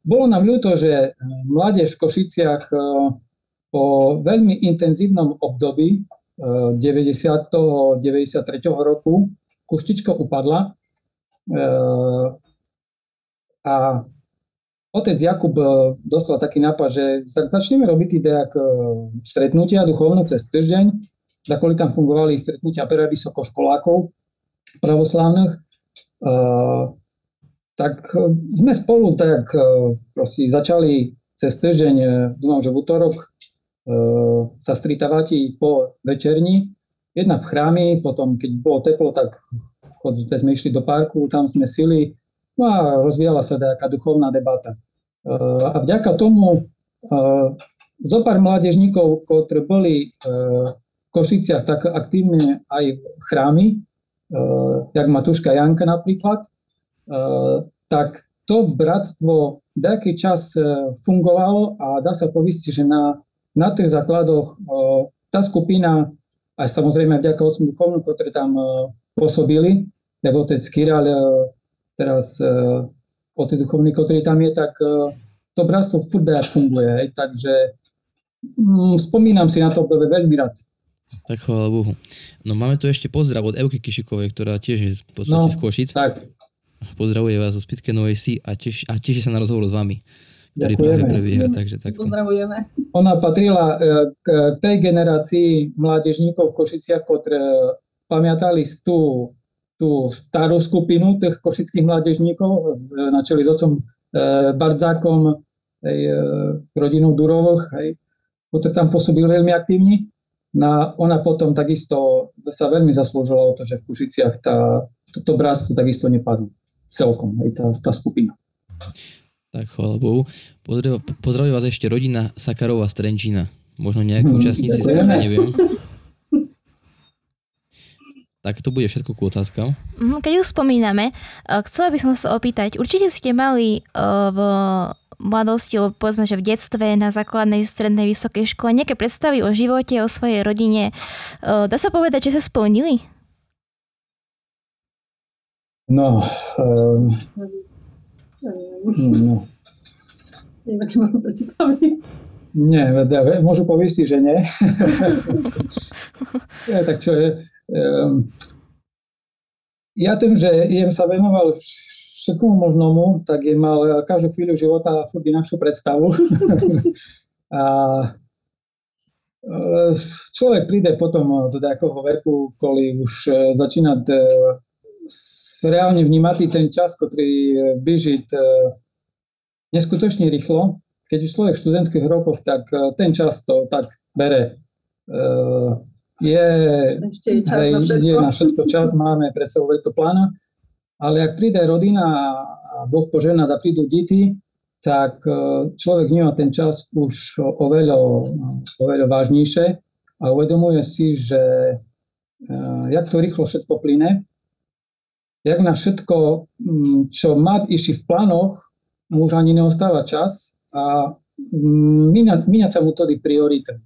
Bolo 0.00 0.24
nám 0.24 0.48
ľúto, 0.48 0.72
že 0.76 1.12
mládež 1.44 1.96
v 1.96 2.00
Košiciach 2.00 2.72
e, 2.72 2.76
po 3.68 3.84
veľmi 4.24 4.64
intenzívnom 4.64 5.36
období 5.36 6.04
90. 6.40 6.80
E, 6.80 7.62
93. 8.00 8.72
roku 8.72 9.28
kuštičko 9.68 10.18
upadla 10.18 10.74
a 13.64 13.74
otec 14.90 15.18
Jakub 15.18 15.54
dostal 16.02 16.42
taký 16.42 16.58
nápad, 16.58 16.88
že 16.90 17.04
začneme 17.26 17.86
robiť 17.86 18.10
jak 18.18 18.50
stretnutia 19.22 19.86
duchovné 19.86 20.26
cez 20.26 20.50
týždeň, 20.50 20.90
kvôli 21.46 21.78
tam 21.78 21.94
fungovali 21.94 22.34
stretnutia 22.34 22.86
pre 22.90 23.06
vysokoškolákov 23.06 24.10
pravoslávnych, 24.82 25.58
tak 27.80 28.12
sme 28.52 28.76
spolu 28.76 29.16
tak 29.16 29.48
proste 30.12 30.52
začali 30.52 31.16
cez 31.40 31.56
týždeň, 31.56 31.96
dúfam, 32.36 32.60
že 32.60 32.68
v 32.68 32.76
útorok 32.76 33.16
sa 34.60 34.76
stritávať 34.76 35.56
po 35.56 35.96
večerni, 36.04 36.68
jednak 37.16 37.48
v 37.48 37.48
chrámi, 37.48 37.86
potom 38.04 38.36
keď 38.36 38.50
bolo 38.60 38.84
teplo, 38.84 39.16
tak 39.16 39.40
sme 40.04 40.52
išli 40.52 40.68
do 40.68 40.84
parku, 40.84 41.24
tam 41.32 41.48
sme 41.48 41.64
sili, 41.64 42.12
no 42.60 42.68
a 42.68 43.00
rozvíjala 43.00 43.40
sa 43.40 43.56
nejaká 43.56 43.88
duchovná 43.88 44.28
debata. 44.28 44.76
A 45.64 45.80
vďaka 45.80 46.20
tomu 46.20 46.68
zo 48.04 48.18
pár 48.20 48.36
mládežníkov, 48.44 49.24
ktorí 49.24 49.60
boli 49.64 49.94
v 50.20 51.08
Košiciach 51.16 51.64
tak 51.64 51.88
aktívne 51.88 52.60
aj 52.68 52.84
v 53.00 53.22
chrámi, 53.32 53.66
jak 54.92 55.06
Matuška 55.08 55.56
Janka 55.56 55.88
napríklad, 55.88 56.44
tak 57.90 58.22
to 58.46 58.56
bratstvo 58.70 59.62
nejaký 59.74 60.14
čas 60.14 60.54
fungovalo 61.02 61.78
a 61.78 61.86
dá 61.98 62.14
sa 62.14 62.30
povieť, 62.30 62.70
že 62.70 62.86
na, 62.86 63.18
na 63.54 63.74
tých 63.74 63.90
základoch 63.90 64.58
tá 65.30 65.42
skupina, 65.42 66.10
aj 66.58 66.68
samozrejme 66.70 67.18
vďaka 67.18 67.42
otcom 67.42 67.66
duchovnú, 67.70 67.98
ktoré 68.02 68.30
tam 68.34 68.54
pôsobili, 69.14 69.86
ako 70.22 70.46
otec 70.46 70.62
Kiral, 70.66 71.06
teraz 71.94 72.42
otec 73.38 73.58
duchovný, 73.62 73.94
ktorý 73.94 74.22
tam 74.26 74.38
je, 74.42 74.50
tak 74.54 74.74
to 75.54 75.62
bratstvo 75.66 76.02
furt 76.10 76.26
funguje. 76.50 77.10
Takže 77.14 77.54
mm, 78.56 78.96
spomínam 78.98 79.48
si 79.50 79.60
na 79.60 79.70
to 79.70 79.86
veľmi 79.86 80.34
rád. 80.38 80.54
Tak 81.26 81.42
chvála 81.42 81.68
Bohu. 81.70 81.92
No 82.46 82.54
máme 82.54 82.78
tu 82.78 82.86
ešte 82.86 83.10
pozdrav 83.10 83.42
od 83.42 83.58
Evky 83.58 83.82
Kišikovej, 83.82 84.30
ktorá 84.30 84.62
tiež 84.62 84.78
je 84.78 84.92
v 85.02 85.12
podstate 85.12 85.42
no, 85.42 85.50
z 85.50 85.58
Košic. 85.58 85.90
Tak. 85.90 86.22
Pozdravuje 86.96 87.36
vás 87.36 87.56
zo 87.56 87.60
Spické 87.60 87.92
Novej 87.92 88.16
Si 88.16 88.32
a 88.40 88.56
teší, 88.56 88.88
a 88.88 88.96
teší 88.96 89.20
sa 89.20 89.32
na 89.32 89.40
rozhovor 89.40 89.68
s 89.68 89.72
vami, 89.72 90.00
ktorý 90.56 90.74
Ďakujeme. 90.76 90.80
práve 90.80 91.02
prebieha. 91.08 91.46
Takže 91.52 91.76
takto. 91.80 92.04
Pozdravujeme. 92.04 92.56
Ona 92.96 93.12
patrila 93.20 93.66
e, 93.72 94.12
k 94.20 94.28
tej 94.60 94.76
generácii 94.80 95.76
mládežníkov 95.76 96.52
v 96.52 96.56
Košiciach, 96.56 97.04
ktoré 97.04 97.40
pamätali 98.08 98.64
tú, 98.84 99.32
tú 99.76 100.08
starú 100.12 100.60
skupinu 100.60 101.20
tých 101.20 101.38
košických 101.38 101.84
mládežníkov 101.84 102.76
na 103.12 103.20
čeli 103.24 103.44
s 103.44 103.52
otcom 103.52 103.76
e, 103.76 103.80
Bardzákom, 104.56 105.40
hej, 105.84 106.00
e, 106.10 106.16
rodinou 106.76 107.16
Durovoch, 107.16 107.70
hej, 107.80 107.96
ktorí 108.50 108.74
tam 108.76 108.92
pôsobili 108.92 109.24
veľmi 109.24 109.52
aktívni. 109.56 110.10
Na, 110.50 110.90
ona 110.98 111.22
potom 111.22 111.54
takisto 111.54 112.28
sa 112.50 112.66
veľmi 112.66 112.90
zaslúžila 112.90 113.54
o 113.54 113.54
to, 113.54 113.62
že 113.62 113.78
v 113.78 113.86
Kušiciach 113.86 114.42
tá, 114.42 114.82
toto 115.14 115.38
bratstvo 115.38 115.78
takisto 115.78 116.10
nepadlo 116.10 116.50
celkom, 116.90 117.38
aj 117.46 117.50
tá, 117.54 117.64
tá 117.70 117.92
skupina. 117.94 118.34
Tak 119.54 119.70
chvála 119.74 119.98
Bohu. 119.98 120.26
Pozdravujem 121.22 121.54
vás 121.54 121.66
ešte 121.66 121.86
rodina 121.86 122.34
Sakarova 122.34 122.90
z 122.90 122.94
Trenčína. 122.98 123.46
Možno 123.78 124.02
nejaké 124.02 124.30
hmm, 124.30 124.38
účastníci, 124.38 124.82
neviem. 124.84 125.54
Tak 128.40 128.64
to 128.64 128.72
bude 128.72 128.88
všetko 128.88 129.12
ku 129.12 129.28
otázkam. 129.28 129.76
Mhm, 130.00 130.24
keď 130.24 130.40
už 130.40 130.56
spomíname, 130.56 131.12
eh, 131.12 131.60
chcela 131.68 131.92
by 131.92 131.98
som 132.00 132.12
sa 132.16 132.32
opýtať, 132.32 132.80
určite 132.80 133.12
ste 133.12 133.36
mali 133.36 133.84
uh, 133.92 134.32
v 134.32 134.40
mladosti, 135.20 135.76
povedzme, 135.76 136.24
že 136.24 136.40
v 136.40 136.46
detstve, 136.48 136.96
na 136.96 137.12
základnej, 137.12 137.68
strednej, 137.68 138.08
vysokej 138.08 138.56
škole, 138.56 138.72
nejaké 138.72 138.96
predstavy 138.96 139.44
o 139.44 139.52
živote, 139.52 140.00
o 140.00 140.08
svojej 140.08 140.40
rodine. 140.40 140.96
Dá 141.44 141.76
sa 141.76 141.92
povedať, 141.92 142.32
že 142.32 142.40
sa 142.40 142.42
splnili? 142.48 143.04
No, 145.90 146.22
um, 146.56 147.10
no. 148.94 149.46
Nie, 152.50 152.90
môžu 153.42 153.66
povieť 153.66 154.06
že 154.06 154.18
nie. 154.22 154.38
ja, 156.70 156.78
tak 156.86 157.02
čo 157.02 157.10
je, 157.14 157.26
um, 157.74 158.30
ja 159.98 160.14
tým, 160.16 160.38
že 160.38 160.48
jem 160.70 160.94
sa 160.94 161.10
venoval 161.10 161.50
všetkomu 161.50 162.54
možnomu, 162.54 163.26
tak 163.26 163.42
je 163.44 163.58
mal 163.58 164.06
každú 164.06 164.30
chvíľu 164.32 164.54
života 164.54 165.10
furt 165.10 165.26
inakšiu 165.26 165.58
predstavu. 165.58 166.14
a 167.50 167.62
e, 169.42 169.92
človek 170.32 170.70
príde 170.70 170.94
potom 170.94 171.50
do 171.50 171.58
nejakého 171.58 171.98
veku, 172.00 172.54
koli 172.56 173.02
už 173.02 173.12
e, 173.28 173.34
začína 173.58 174.06
e, 174.06 174.16
reálne 175.66 176.02
vnímať 176.04 176.36
ten 176.50 176.66
čas, 176.72 176.96
ktorý 176.96 177.76
beží 177.80 178.24
neskutočne 179.74 180.30
rýchlo. 180.30 180.80
Keď 181.10 181.18
už 181.26 181.30
človek 181.34 181.54
v 181.58 181.62
študentských 181.66 182.06
rokoch, 182.06 182.40
tak 182.46 182.70
ten 182.94 183.10
čas 183.10 183.42
to 183.42 183.66
tak 183.66 183.90
bere. 184.14 184.62
Je, 186.20 186.46
je, 187.02 187.40
čas 187.42 187.58
hej, 187.58 187.72
na 187.74 187.80
je 187.82 188.14
na 188.14 188.30
všetko 188.30 188.62
čas, 188.68 188.92
máme 188.92 189.32
pred 189.32 189.48
sebou 189.48 189.72
veľký 189.72 189.90
plán 189.96 190.36
ale 191.00 191.24
ak 191.24 191.40
príde 191.40 191.64
rodina 191.64 192.04
a 192.44 192.84
Boh 192.84 193.08
požena 193.08 193.48
a 193.48 193.56
prídu 193.56 193.88
deti, 193.88 194.36
tak 194.84 195.24
e, 195.24 195.36
človek 195.76 196.12
vníma 196.12 196.32
ten 196.36 196.52
čas 196.52 196.92
už 196.92 197.40
oveľa, 197.40 197.96
oveľa 198.80 199.06
vážnejšie 199.08 199.66
a 200.20 200.24
uvedomuje 200.28 200.80
si, 200.84 201.16
že 201.16 201.40
e, 201.40 202.56
jak 202.92 203.08
to 203.08 203.20
rýchlo 203.20 203.44
všetko 203.48 203.80
plyne, 203.80 204.24
jak 205.44 205.60
na 205.60 205.72
všetko, 205.72 206.46
čo 207.10 207.28
má 207.40 207.64
išli 207.68 208.00
v 208.00 208.06
plánoch, 208.06 208.60
mu 209.10 209.26
už 209.26 209.32
ani 209.34 209.56
neostáva 209.56 210.06
čas 210.06 210.60
a 210.70 211.14
míňať 212.46 212.70
sa 212.70 212.80
mu 212.84 212.92
tedy 212.92 213.18
priority 213.18 213.80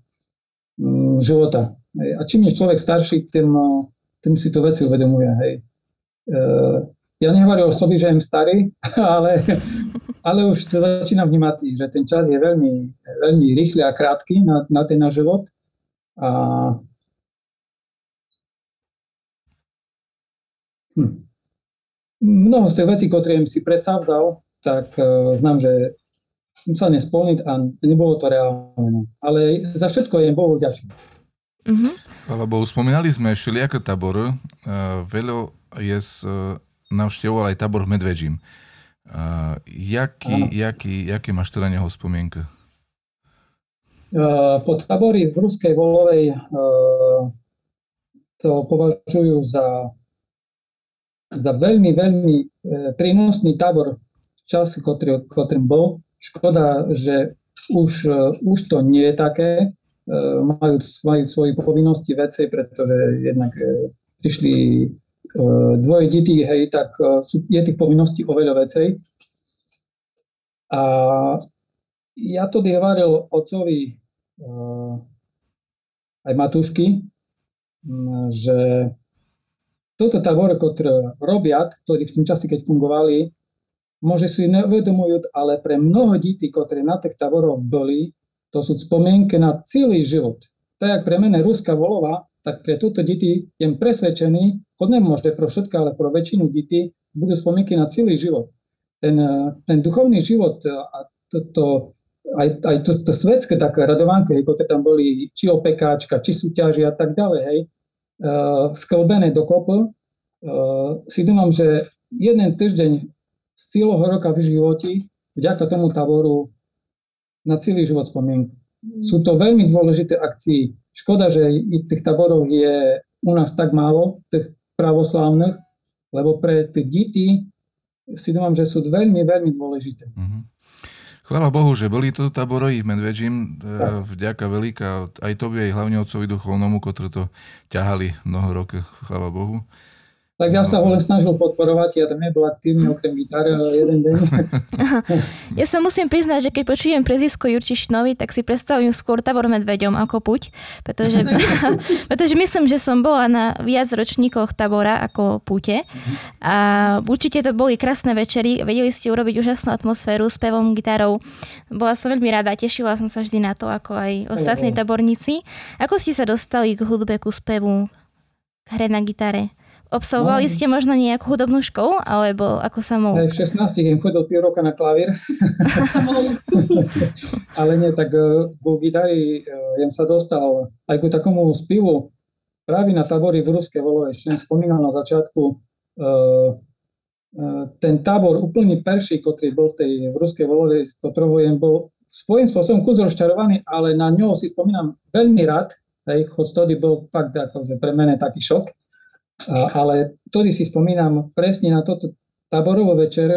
života. 1.22 1.78
A 1.94 2.22
čím 2.26 2.50
je 2.50 2.58
človek 2.58 2.78
starší, 2.78 3.30
tým, 3.30 3.54
tým 4.18 4.34
si 4.34 4.50
to 4.50 4.62
veci 4.62 4.82
uvedomuje. 4.82 5.30
Hej. 5.30 5.52
E, 6.26 6.40
ja 7.22 7.30
nehovorím 7.30 7.70
o 7.70 7.72
sobi, 7.72 7.94
že 7.94 8.10
jem 8.10 8.18
starý, 8.18 8.74
ale, 8.98 9.38
ale 10.26 10.40
už 10.50 10.58
to 10.66 10.82
začínam 10.82 11.30
vnímať, 11.30 11.78
že 11.78 11.86
ten 11.94 12.02
čas 12.02 12.26
je 12.26 12.34
veľmi, 12.34 12.90
veľmi 13.22 13.46
rýchly 13.54 13.82
a 13.86 13.94
krátky 13.94 14.42
na, 14.42 14.66
na 14.66 14.82
ten 14.82 14.98
náš 14.98 15.22
život. 15.22 15.46
A 16.18 16.28
hm. 20.98 21.23
Mnoho 22.24 22.64
z 22.64 22.80
tých 22.80 22.88
vecí, 22.88 23.04
ktoré 23.12 23.44
si 23.44 23.60
predsavzal, 23.60 24.40
tak 24.64 24.96
uh, 24.96 25.36
znám, 25.36 25.60
že 25.60 26.00
sa 26.72 26.88
nesplniť 26.88 27.44
a 27.44 27.60
nebolo 27.84 28.16
to 28.16 28.32
reálne. 28.32 29.04
Ale 29.20 29.68
za 29.76 29.92
všetko 29.92 30.24
je 30.24 30.32
Bohu 30.32 30.56
vďačný. 30.56 30.88
Mm-hmm. 31.68 31.94
Lebo 32.32 32.64
spomínali 32.64 33.12
sme 33.12 33.36
všelijaké 33.36 33.84
tabory. 33.84 34.32
Uh, 34.64 35.04
veľa 35.04 35.52
je 35.76 35.98
z 36.00 36.12
uh, 36.24 36.56
navštevoval 36.88 37.52
aj 37.52 37.60
tábor 37.60 37.84
v 37.84 37.92
Medvedžím. 37.96 38.36
Uh, 39.04 39.60
jaký, 39.68 40.48
jaký, 40.48 41.04
jaký 41.12 41.30
máš 41.36 41.52
tu 41.52 41.60
na 41.60 41.68
neho 41.68 41.84
spomienka? 41.92 42.48
Uh, 44.14 44.62
po 44.64 44.80
tábori 44.80 45.28
v 45.28 45.36
Ruskej 45.36 45.76
Volovej 45.76 46.32
uh, 46.32 47.28
to 48.40 48.64
považujú 48.64 49.44
za, 49.44 49.90
za 51.36 51.52
veľmi, 51.54 51.90
veľmi 51.94 52.36
uh, 52.42 52.48
prínosný 52.98 53.54
tábor 53.58 53.98
v 54.38 54.42
čase, 54.46 54.80
ktorý, 54.80 55.26
ktorým 55.28 55.66
bol. 55.66 56.04
Škoda, 56.18 56.88
že 56.94 57.36
už, 57.68 57.92
uh, 58.08 58.32
už 58.44 58.68
to 58.70 58.80
nie 58.80 59.08
je 59.10 59.14
také, 59.14 59.50
majú, 60.44 60.76
majú 60.84 61.24
svoje 61.24 61.56
povinnosti 61.56 62.12
veci, 62.12 62.44
pretože 62.52 63.24
jednak 63.24 63.56
prišli 64.20 64.84
dvoje 65.80 66.06
deti, 66.12 66.44
hej, 66.44 66.68
tak 66.68 66.92
sú, 67.24 67.48
je 67.48 67.60
tých 67.64 67.80
povinností 67.80 68.20
oveľa 68.28 68.68
vecej. 68.68 69.00
A 70.76 70.82
ja 72.20 72.44
to 72.52 72.60
hovoril 72.60 73.32
ocovi 73.32 73.96
aj 76.20 76.32
Matúšky, 76.36 77.00
že 78.28 78.92
toto 79.94 80.18
tábor, 80.18 80.54
ktoré 80.58 81.14
robia, 81.22 81.70
ktorí 81.70 82.06
v 82.06 82.14
tom 82.20 82.24
čase, 82.26 82.50
keď 82.50 82.66
fungovali, 82.66 83.30
môže 84.04 84.28
si 84.28 84.50
neuvedomujú, 84.50 85.32
ale 85.32 85.62
pre 85.62 85.80
mnoho 85.80 86.20
detí, 86.20 86.50
ktoré 86.50 86.84
na 86.84 87.00
tých 87.00 87.16
táboroch 87.16 87.62
boli, 87.62 88.12
to 88.52 88.60
sú 88.60 88.76
spomienky 88.78 89.40
na 89.40 89.58
celý 89.66 90.04
život. 90.04 90.38
Tak, 90.78 90.88
jak 90.90 91.02
pre 91.06 91.16
mene 91.18 91.42
Ruska 91.42 91.74
Volova, 91.74 92.26
tak 92.44 92.60
pre 92.60 92.76
túto 92.76 93.00
deti 93.00 93.48
jem 93.56 93.80
presvedčený, 93.80 94.76
to 94.76 94.84
nemôže 94.84 95.32
pro 95.32 95.48
všetko, 95.48 95.74
ale 95.74 95.90
pro 95.96 96.12
väčšinu 96.12 96.52
detí, 96.52 96.92
budú 97.16 97.32
spomienky 97.32 97.78
na 97.78 97.88
celý 97.88 98.20
život. 98.20 98.52
Ten, 99.00 99.16
ten 99.64 99.78
duchovný 99.80 100.20
život 100.20 100.60
a 100.68 101.08
to, 101.32 101.38
to 101.50 101.64
aj, 102.36 102.48
aj 102.64 102.76
to, 102.84 102.92
to 103.04 103.12
svetské 103.12 103.54
také 103.56 103.84
radovánky, 103.84 104.36
hej, 104.36 104.44
tam 104.68 104.80
boli 104.84 105.28
či 105.32 105.48
opekáčka, 105.48 106.20
či 106.20 106.32
súťaži 106.32 106.84
a 106.84 106.92
tak 106.92 107.12
ďalej, 107.12 107.40
hej, 107.48 107.58
sklbené 108.74 109.34
dokopy, 109.34 109.90
uh, 109.90 111.02
si 111.10 111.26
domám, 111.26 111.50
že 111.50 111.90
jeden 112.14 112.54
týždeň 112.54 112.92
z 113.54 113.62
celého 113.70 113.98
roka 113.98 114.30
v 114.34 114.40
živote, 114.42 114.90
vďaka 115.34 115.66
tomu 115.66 115.90
taboru, 115.90 116.50
na 117.44 117.60
celý 117.60 117.84
život 117.84 118.08
spomienky. 118.08 118.56
Sú 119.00 119.20
to 119.20 119.36
veľmi 119.36 119.68
dôležité 119.68 120.16
akcie. 120.16 120.76
Škoda, 120.92 121.28
že 121.28 121.44
tých 121.88 122.00
taborov 122.04 122.48
je 122.48 123.00
u 123.24 123.32
nás 123.32 123.52
tak 123.52 123.72
málo, 123.72 124.24
tých 124.32 124.52
pravoslávnych, 124.76 125.56
lebo 126.12 126.40
pre 126.40 126.68
tie 126.72 126.84
deti 126.84 127.26
si 128.12 128.30
domám, 128.36 128.52
že 128.52 128.68
sú 128.68 128.84
veľmi, 128.84 129.24
veľmi 129.24 129.50
dôležité. 129.56 130.12
Mm-hmm. 130.12 130.42
Chvála 131.24 131.48
Bohu, 131.48 131.72
že 131.72 131.88
boli 131.88 132.12
to 132.12 132.28
táboroví 132.28 132.84
medvedžím, 132.84 133.56
e, 133.56 134.04
vďaka 134.04 134.44
veľká 134.44 134.90
aj 135.24 135.32
tobie, 135.40 135.72
aj 135.72 135.72
hlavne 135.72 135.96
otcovi 136.04 136.28
duchovnomu, 136.28 136.84
ktorí 136.84 137.08
to 137.08 137.32
ťahali 137.72 138.12
mnoho 138.28 138.52
rokov, 138.52 138.84
chvála 139.08 139.32
Bohu. 139.32 139.64
Tak 140.44 140.52
ja 140.52 140.60
sa 140.60 140.84
ho 140.84 140.92
len 140.92 141.00
snažil 141.00 141.32
podporovať, 141.40 142.04
ja 142.04 142.04
tam 142.04 142.20
nebol 142.20 142.44
aktívny 142.44 142.84
okrem 142.92 143.16
gitary, 143.16 143.56
ale 143.56 143.80
jeden 143.80 144.04
deň. 144.04 144.14
ja 145.60 145.64
sa 145.64 145.80
musím 145.80 146.12
priznať, 146.12 146.44
že 146.44 146.50
keď 146.52 146.64
počujem 146.68 147.00
prezvisko 147.00 147.48
Jurčišinovi, 147.48 148.12
tak 148.12 148.28
si 148.28 148.44
predstavujem 148.44 148.92
skôr 148.92 149.24
Tabor 149.24 149.48
Medveďom 149.48 149.96
ako 149.96 150.20
Puť, 150.20 150.52
pretože, 150.84 151.24
pretože 152.12 152.36
myslím, 152.36 152.68
že 152.68 152.76
som 152.76 153.00
bola 153.00 153.24
na 153.24 153.44
viac 153.64 153.88
ročníkoch 153.88 154.52
Tabora 154.52 155.00
ako 155.08 155.40
Pute 155.40 155.88
a 156.44 156.56
určite 157.08 157.40
to 157.40 157.56
boli 157.56 157.80
krásne 157.80 158.12
večery, 158.12 158.60
vedeli 158.68 158.92
ste 158.92 159.08
urobiť 159.08 159.40
úžasnú 159.40 159.72
atmosféru 159.72 160.28
s 160.28 160.36
pevom, 160.36 160.76
gitarou. 160.76 161.24
Bola 161.72 161.96
som 161.96 162.12
veľmi 162.12 162.28
rada, 162.28 162.52
tešila 162.52 163.00
som 163.00 163.08
sa 163.08 163.24
vždy 163.24 163.40
na 163.40 163.56
to, 163.56 163.72
ako 163.72 163.96
aj 163.96 164.28
ostatní 164.28 164.76
taborníci. 164.76 165.40
Ako 165.80 165.96
ste 165.96 166.12
sa 166.12 166.28
dostali 166.28 166.76
k 166.76 166.84
hudbe, 166.84 167.16
ku 167.16 167.32
spevu, 167.32 167.88
k 168.68 168.68
hre 168.76 168.92
na 168.92 169.00
gitare? 169.00 169.63
Absolvovali 169.94 170.50
no. 170.50 170.50
ste 170.50 170.66
možno 170.66 170.98
nejakú 170.98 171.30
hudobnú 171.30 171.62
školu, 171.62 172.02
alebo 172.02 172.58
ako 172.58 172.80
sa 172.82 172.98
mu... 172.98 173.14
V 173.14 173.30
16 173.30 173.62
im 173.86 174.02
chodil 174.02 174.26
pol 174.26 174.42
roka 174.42 174.58
na 174.58 174.74
klavír. 174.74 175.06
Ale 177.60 177.78
nie, 177.78 177.94
tak 177.94 178.10
ku 178.58 178.70
eh, 178.74 178.80
gitari 178.82 179.46
ja 179.78 179.86
sa 179.94 180.02
dostal 180.02 180.74
aj 180.90 180.96
ku 180.98 181.06
takomu 181.06 181.46
spivu 181.54 182.10
práve 182.66 182.90
na 182.90 183.06
tabori 183.06 183.46
v 183.46 183.54
Ruskej 183.54 183.78
volove. 183.78 184.10
Ešte 184.10 184.34
spomínal 184.34 184.82
na 184.82 184.90
začiatku 184.90 185.42
eh, 186.02 186.50
eh, 187.38 187.64
ten 187.78 188.02
tábor 188.02 188.42
úplný 188.42 188.82
perší, 188.82 189.22
ktorý 189.22 189.54
bol 189.54 189.70
v 189.70 189.76
tej 189.78 189.90
v 190.10 190.16
Ruskej 190.18 190.46
volove, 190.50 190.82
z 190.82 190.92
ktorého 190.98 191.38
bol 191.62 191.94
svojím 192.10 192.50
spôsobom 192.50 192.82
kus 192.82 192.98
rozčarovaný, 192.98 193.62
ale 193.62 193.94
na 193.94 194.10
ňo 194.10 194.34
si 194.34 194.50
spomínam 194.50 194.98
veľmi 195.14 195.42
rád, 195.46 195.70
hej, 196.10 196.30
chod 196.34 196.50
bol 196.82 197.06
fakt 197.14 197.34
akože 197.34 197.78
pre 197.78 197.94
mene 197.94 198.18
taký 198.18 198.42
šok 198.42 198.83
ale 199.74 200.20
vtedy 200.30 200.50
si 200.54 200.64
spomínam 200.64 201.34
presne 201.34 201.74
na 201.74 201.82
toto 201.82 202.14
táborové 202.48 203.06
večer, 203.08 203.34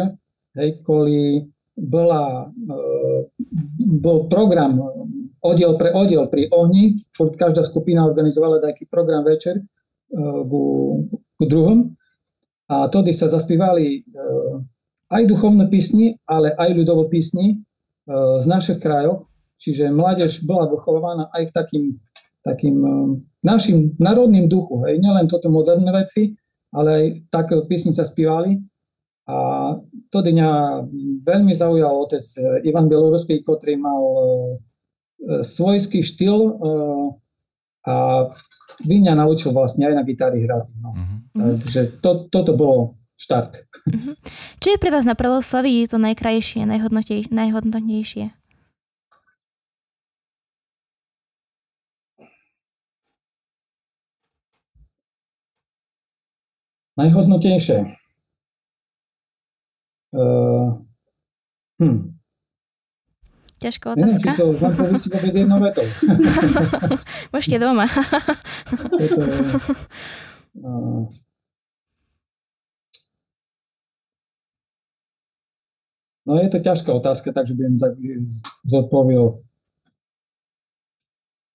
hej, 0.54 0.80
kvôli 0.86 1.42
bola, 1.74 2.50
e, 2.50 2.76
bol 3.98 4.26
program 4.30 4.78
oddiel 5.42 5.78
pre 5.78 5.94
oddiel 5.94 6.26
pri 6.26 6.50
ohni, 6.50 6.98
furt 7.14 7.38
každá 7.38 7.62
skupina 7.62 8.06
organizovala 8.06 8.62
taký 8.62 8.86
program 8.90 9.22
večer 9.22 9.58
e, 9.58 9.62
ku, 10.46 10.62
ku 11.10 11.44
druhom. 11.46 11.94
A 12.68 12.90
tedy 12.92 13.14
sa 13.14 13.30
zaspívali 13.30 13.86
e, 13.86 14.10
aj 15.08 15.22
duchovné 15.24 15.66
písni, 15.72 16.18
ale 16.28 16.52
aj 16.52 16.68
ľudovo 16.76 17.08
písni 17.08 17.64
z 18.40 18.46
našich 18.48 18.80
krajov, 18.80 19.28
čiže 19.60 19.92
mládež 19.92 20.40
bola 20.48 20.64
vychovaná 20.64 21.28
aj 21.28 21.48
k 21.48 21.52
takým 21.52 21.84
takým 22.48 22.76
našim 23.42 23.94
národným 23.98 24.50
duchu. 24.50 24.82
Hej. 24.86 24.98
Nielen 24.98 25.30
toto 25.30 25.50
moderné 25.52 25.90
veci, 25.94 26.34
ale 26.74 26.88
aj 26.90 27.04
také 27.30 27.54
písni 27.66 27.94
sa 27.94 28.04
spívali. 28.04 28.58
A 29.28 29.36
to 30.08 30.18
dňa 30.24 30.80
veľmi 31.20 31.52
zaujal 31.52 31.92
otec 32.08 32.24
eh, 32.24 32.68
Ivan 32.68 32.88
Bieloruský, 32.88 33.44
ktorý 33.44 33.76
mal 33.76 34.02
eh, 34.02 35.44
svojský 35.44 36.00
štýl 36.00 36.56
a 37.88 37.94
mňa 38.84 39.12
naučil 39.16 39.56
vlastne 39.56 39.88
aj 39.88 39.94
na 39.96 40.02
gitári 40.04 40.44
hrať. 40.44 40.64
No. 40.80 40.90
Uh-huh. 40.92 41.56
Takže 41.64 42.00
to, 42.04 42.28
toto 42.28 42.52
bolo 42.52 43.00
štart. 43.16 43.64
Uh-huh. 43.88 44.14
Čo 44.60 44.76
je 44.76 44.78
pre 44.78 44.92
vás 44.92 45.08
na 45.08 45.16
pravoslaví 45.16 45.88
to 45.88 45.96
najkrajšie, 45.96 46.68
najhodnotnejšie? 46.68 48.37
Najhodnotnejšie. 56.98 57.78
Uh, 60.10 60.82
hm. 61.78 62.18
Ťažká 63.58 63.86
otázka. 63.94 64.30
Neviem, 64.34 64.38
to 64.38 64.46
vám 64.58 64.74
vôbec 64.78 65.34
jednou 65.34 65.58
vetou. 65.62 65.86
Môžete 67.34 67.58
doma. 67.62 67.86
je 69.02 69.08
to, 69.10 69.18
uh, 70.62 71.06
No 76.28 76.36
je 76.36 76.48
to 76.52 76.58
ťažká 76.60 76.92
otázka, 76.92 77.32
takže 77.32 77.56
by 77.56 77.80
tak 77.80 77.96
zodpovedal. 78.68 79.40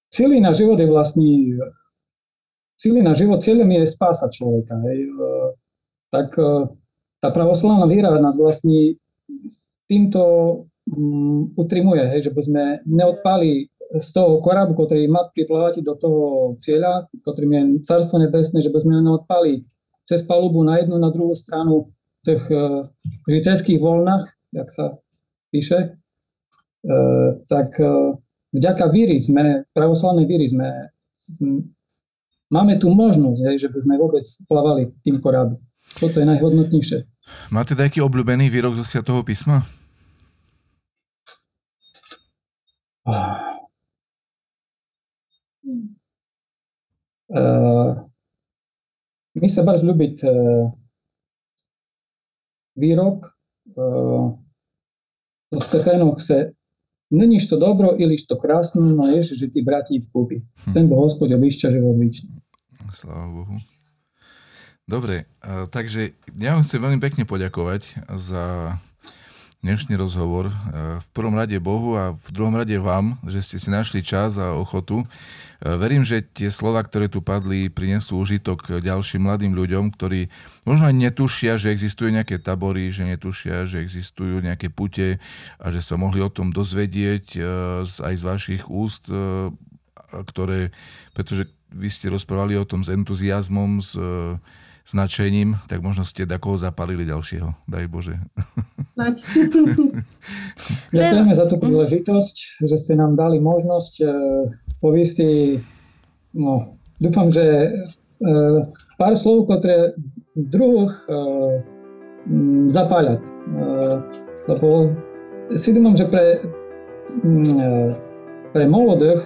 Celý 0.09 0.41
na 0.41 0.49
život 0.49 0.81
je 0.81 0.89
vlastní 0.89 1.53
cíli 2.77 2.99
na 3.01 3.13
život, 3.15 3.39
cieľom 3.39 3.69
je 3.69 3.83
spása 3.87 4.27
človeka. 4.27 4.75
Hej. 4.89 4.99
E, 5.07 5.11
tak 6.13 6.35
e, 6.37 6.67
tá 7.23 7.31
pravoslavná 7.31 7.87
viera 7.87 8.11
nás 8.19 8.35
vlastne 8.35 8.99
týmto 9.87 10.21
um, 10.91 11.47
utrimuje, 11.55 12.03
hej, 12.11 12.27
že 12.27 12.31
by 12.35 12.41
sme 12.43 12.63
neodpali 12.83 13.71
z 13.93 14.09
toho 14.09 14.41
korábu, 14.41 14.73
ktorý 14.73 15.05
má 15.05 15.29
priplávať 15.31 15.85
do 15.85 15.93
toho 15.93 16.23
cieľa, 16.57 17.07
ktorým 17.21 17.51
je 17.53 17.63
Carstvo 17.85 18.17
nebesné, 18.17 18.59
že 18.59 18.73
by 18.73 18.79
sme 18.81 18.99
neodpali 18.99 19.63
cez 20.03 20.25
palubu 20.25 20.65
na 20.65 20.81
jednu, 20.81 20.97
na 20.97 21.13
druhú 21.13 21.31
stranu 21.37 21.93
tých 22.27 22.43
uh, 22.51 22.89
žiteľských 23.29 23.79
voľnách, 23.79 24.25
jak 24.55 24.69
sa 24.71 24.97
píše, 25.53 25.95
uh, 25.95 27.39
tak 27.47 27.77
uh, 27.79 28.17
vďaka 28.51 28.89
víry 28.91 29.15
sme, 29.19 29.67
pravoslavnej 29.71 30.27
víry 30.27 30.47
sme, 30.49 30.89
máme 32.53 32.77
tu 32.77 32.93
možnosť, 32.93 33.39
hej, 33.49 33.65
že 33.65 33.69
by 33.73 33.79
sme 33.81 33.97
vôbec 33.97 34.21
plavali 34.45 34.93
tým 35.01 35.17
korábom. 35.17 35.57
Toto 35.97 36.21
je 36.21 36.25
najhodnotnejšie. 36.29 37.09
Máte 37.49 37.73
nejaký 37.73 38.05
obľúbený 38.05 38.53
výrok 38.53 38.77
zo 38.77 38.85
Sviatého 38.85 39.25
písma? 39.25 39.65
Uh, 47.33 48.05
mi 49.33 49.49
sa 49.49 49.65
bardzo 49.65 49.89
ľúbiť 49.89 50.15
uh, 50.21 50.69
výrok 52.77 53.33
uh, 53.73 54.37
zo 55.49 55.59
Stefánov 55.59 56.21
chce 56.21 56.53
Není 57.13 57.37
to 57.49 57.57
dobro 57.59 57.95
ili 57.97 58.15
to 58.27 58.35
krásno, 58.35 58.81
no 58.81 59.05
jež, 59.07 59.37
ti 59.53 59.61
bratí 59.61 60.01
v 60.01 60.11
kúpi. 60.11 60.37
Chcem 60.65 60.89
bo 60.89 60.97
Hospod 60.97 61.29
obišťa 61.29 61.69
život 61.69 61.93
výčný. 61.93 62.42
Sláva 62.91 63.31
Bohu. 63.31 63.55
Dobre, 64.83 65.23
takže 65.71 66.11
ja 66.35 66.59
vám 66.59 66.67
chcem 66.67 66.83
veľmi 66.83 66.99
pekne 66.99 67.23
poďakovať 67.23 68.03
za 68.19 68.75
dnešný 69.63 69.95
rozhovor. 69.95 70.51
V 70.99 71.07
prvom 71.15 71.39
rade 71.39 71.55
Bohu 71.63 71.95
a 71.95 72.11
v 72.11 72.27
druhom 72.35 72.51
rade 72.51 72.75
vám, 72.75 73.15
že 73.23 73.39
ste 73.39 73.55
si 73.63 73.71
našli 73.71 74.03
čas 74.03 74.35
a 74.35 74.51
ochotu. 74.59 75.07
Verím, 75.63 76.03
že 76.03 76.19
tie 76.19 76.51
slova, 76.51 76.83
ktoré 76.83 77.07
tu 77.07 77.23
padli, 77.23 77.71
prinesú 77.71 78.19
užitok 78.19 78.83
ďalším 78.83 79.23
mladým 79.23 79.55
ľuďom, 79.55 79.95
ktorí 79.95 80.27
možno 80.67 80.91
aj 80.91 80.95
netušia, 80.99 81.55
že 81.55 81.71
existujú 81.71 82.11
nejaké 82.11 82.43
tabory, 82.43 82.91
že 82.91 83.07
netušia, 83.07 83.63
že 83.63 83.79
existujú 83.79 84.43
nejaké 84.43 84.67
pute 84.67 85.23
a 85.63 85.65
že 85.71 85.79
sa 85.79 85.95
mohli 85.95 86.19
o 86.19 86.27
tom 86.27 86.51
dozvedieť 86.51 87.39
aj 88.03 88.13
z 88.19 88.23
vašich 88.27 88.67
úst, 88.67 89.07
ktoré, 90.11 90.75
pretože 91.15 91.47
vy 91.73 91.89
ste 91.89 92.13
rozprávali 92.13 92.55
o 92.55 92.65
tom 92.65 92.85
s 92.85 92.89
entuziasmom, 92.93 93.81
s 93.81 93.97
značením, 94.83 95.55
tak 95.71 95.79
možno 95.79 96.03
ste 96.03 96.27
koho 96.39 96.59
zapalili 96.59 97.07
ďalšieho. 97.07 97.55
Daj 97.67 97.85
Bože. 97.87 98.19
Ďakujeme 100.93 101.33
za 101.33 101.45
tú 101.47 101.55
príležitosť, 101.57 102.35
že 102.67 102.75
ste 102.75 102.93
nám 102.99 103.15
dali 103.15 103.39
možnosť 103.39 103.93
e, 104.03 104.05
poviesť 104.83 105.17
no, 106.35 106.77
dúfam, 106.99 107.31
že 107.31 107.43
e, 107.43 107.69
pár 108.99 109.15
slov, 109.15 109.47
ktoré 109.47 109.95
druhých 110.35 110.93
e, 111.07 111.15
zapáľať. 112.71 113.19
Lebo 114.47 114.95
si 115.59 115.75
domám, 115.75 115.95
že 115.99 116.07
pre, 116.07 116.39
mm, 117.19 117.91
pre 118.55 118.63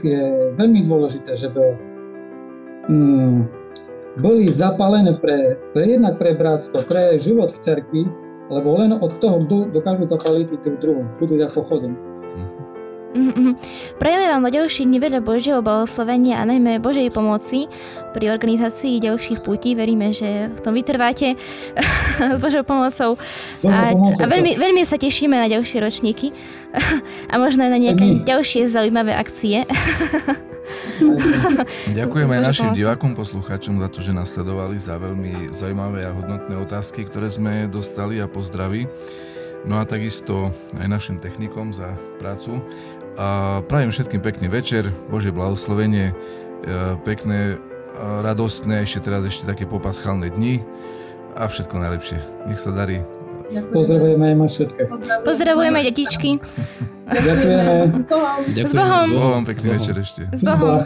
je 0.01 0.21
veľmi 0.57 0.81
dôležité, 0.81 1.37
že 1.37 1.53
by 1.53 1.86
boli 4.17 4.49
zapálené 4.49 5.13
pre, 5.21 5.59
pre 5.75 5.83
jednak 5.85 6.17
pre 6.17 6.33
bratstvo, 6.33 6.81
pre 6.89 7.21
život 7.21 7.53
v 7.53 7.59
cerkvi, 7.61 8.01
lebo 8.49 8.79
len 8.79 8.95
od 8.97 9.19
toho 9.19 9.43
dokážu 9.69 10.07
zapaliť 10.07 10.57
tú 10.63 10.79
druhú, 10.79 11.03
budú 11.19 11.37
ako 11.43 11.59
chodom. 11.67 11.93
Mm-hmm. 13.17 13.51
Prajeme 13.97 14.25
vám 14.29 14.45
na 14.45 14.51
ďalšie 14.53 14.85
dni 14.85 14.99
veľa 15.01 15.19
Božieho 15.25 15.65
blahoslovenia 15.65 16.37
a 16.37 16.45
najmä 16.45 16.77
Božej 16.77 17.09
pomoci 17.09 17.65
pri 18.13 18.29
organizácii 18.29 19.01
ďalších 19.01 19.41
putí. 19.41 19.73
Veríme, 19.73 20.13
že 20.13 20.53
v 20.53 20.59
tom 20.61 20.77
vytrváte 20.77 21.33
s 22.37 22.39
Božou 22.43 22.61
pomocou. 22.61 23.17
A, 23.65 23.95
a 23.95 24.25
veľmi, 24.27 24.59
veľmi 24.59 24.85
sa 24.85 25.01
tešíme 25.01 25.33
na 25.33 25.49
ďalšie 25.49 25.81
ročníky 25.81 26.29
a 27.31 27.41
možno 27.41 27.65
aj 27.65 27.71
na 27.73 27.79
nejaké 27.81 28.05
ďalšie 28.21 28.69
zaujímavé 28.69 29.17
akcie. 29.17 29.65
Ďakujem 31.97 32.29
aj 32.29 32.41
našim 32.43 32.69
divákom, 32.75 33.15
poslucháčom 33.15 33.79
za 33.79 33.87
to, 33.91 33.99
že 34.03 34.11
nás 34.15 34.31
sledovali, 34.31 34.75
za 34.79 34.99
veľmi 34.99 35.51
zaujímavé 35.55 36.03
a 36.07 36.15
hodnotné 36.15 36.55
otázky, 36.59 37.07
ktoré 37.07 37.31
sme 37.31 37.71
dostali 37.71 38.19
a 38.19 38.27
pozdraví. 38.27 38.87
No 39.67 39.79
a 39.81 39.87
takisto 39.87 40.51
aj 40.79 40.87
našim 40.87 41.17
technikom 41.19 41.75
za 41.75 41.95
prácu. 42.21 42.63
A 43.17 43.59
prajem 43.65 43.89
všetkým 43.89 44.21
pekný 44.21 44.47
večer, 44.47 44.93
Bože 45.09 45.33
blahoslovenie, 45.33 46.13
e, 46.13 46.15
pekné, 47.01 47.57
radostné, 47.97 48.85
ešte 48.85 49.09
teraz 49.09 49.25
ešte 49.25 49.49
také 49.49 49.65
popaschalné 49.65 50.29
dni 50.29 50.61
a 51.33 51.49
všetko 51.49 51.81
najlepšie. 51.81 52.17
Nech 52.45 52.61
sa 52.61 52.69
darí. 52.69 53.16
Pozdravujeme 53.71 54.25
aj 54.31 54.35
ma 54.35 54.47
všetké. 54.47 54.81
Pozdravujeme 55.23 55.79
detičky. 55.87 56.39
Ďakujeme. 57.07 57.73
Ďakujem. 58.51 58.67
S 58.67 58.73
Bohom. 58.75 59.07
S 59.07 59.13
Bohom, 59.15 59.41
pekný 59.47 59.67
večer 59.79 59.95
ešte. 59.95 60.21
S 60.35 60.41
Bohom. 60.43 60.83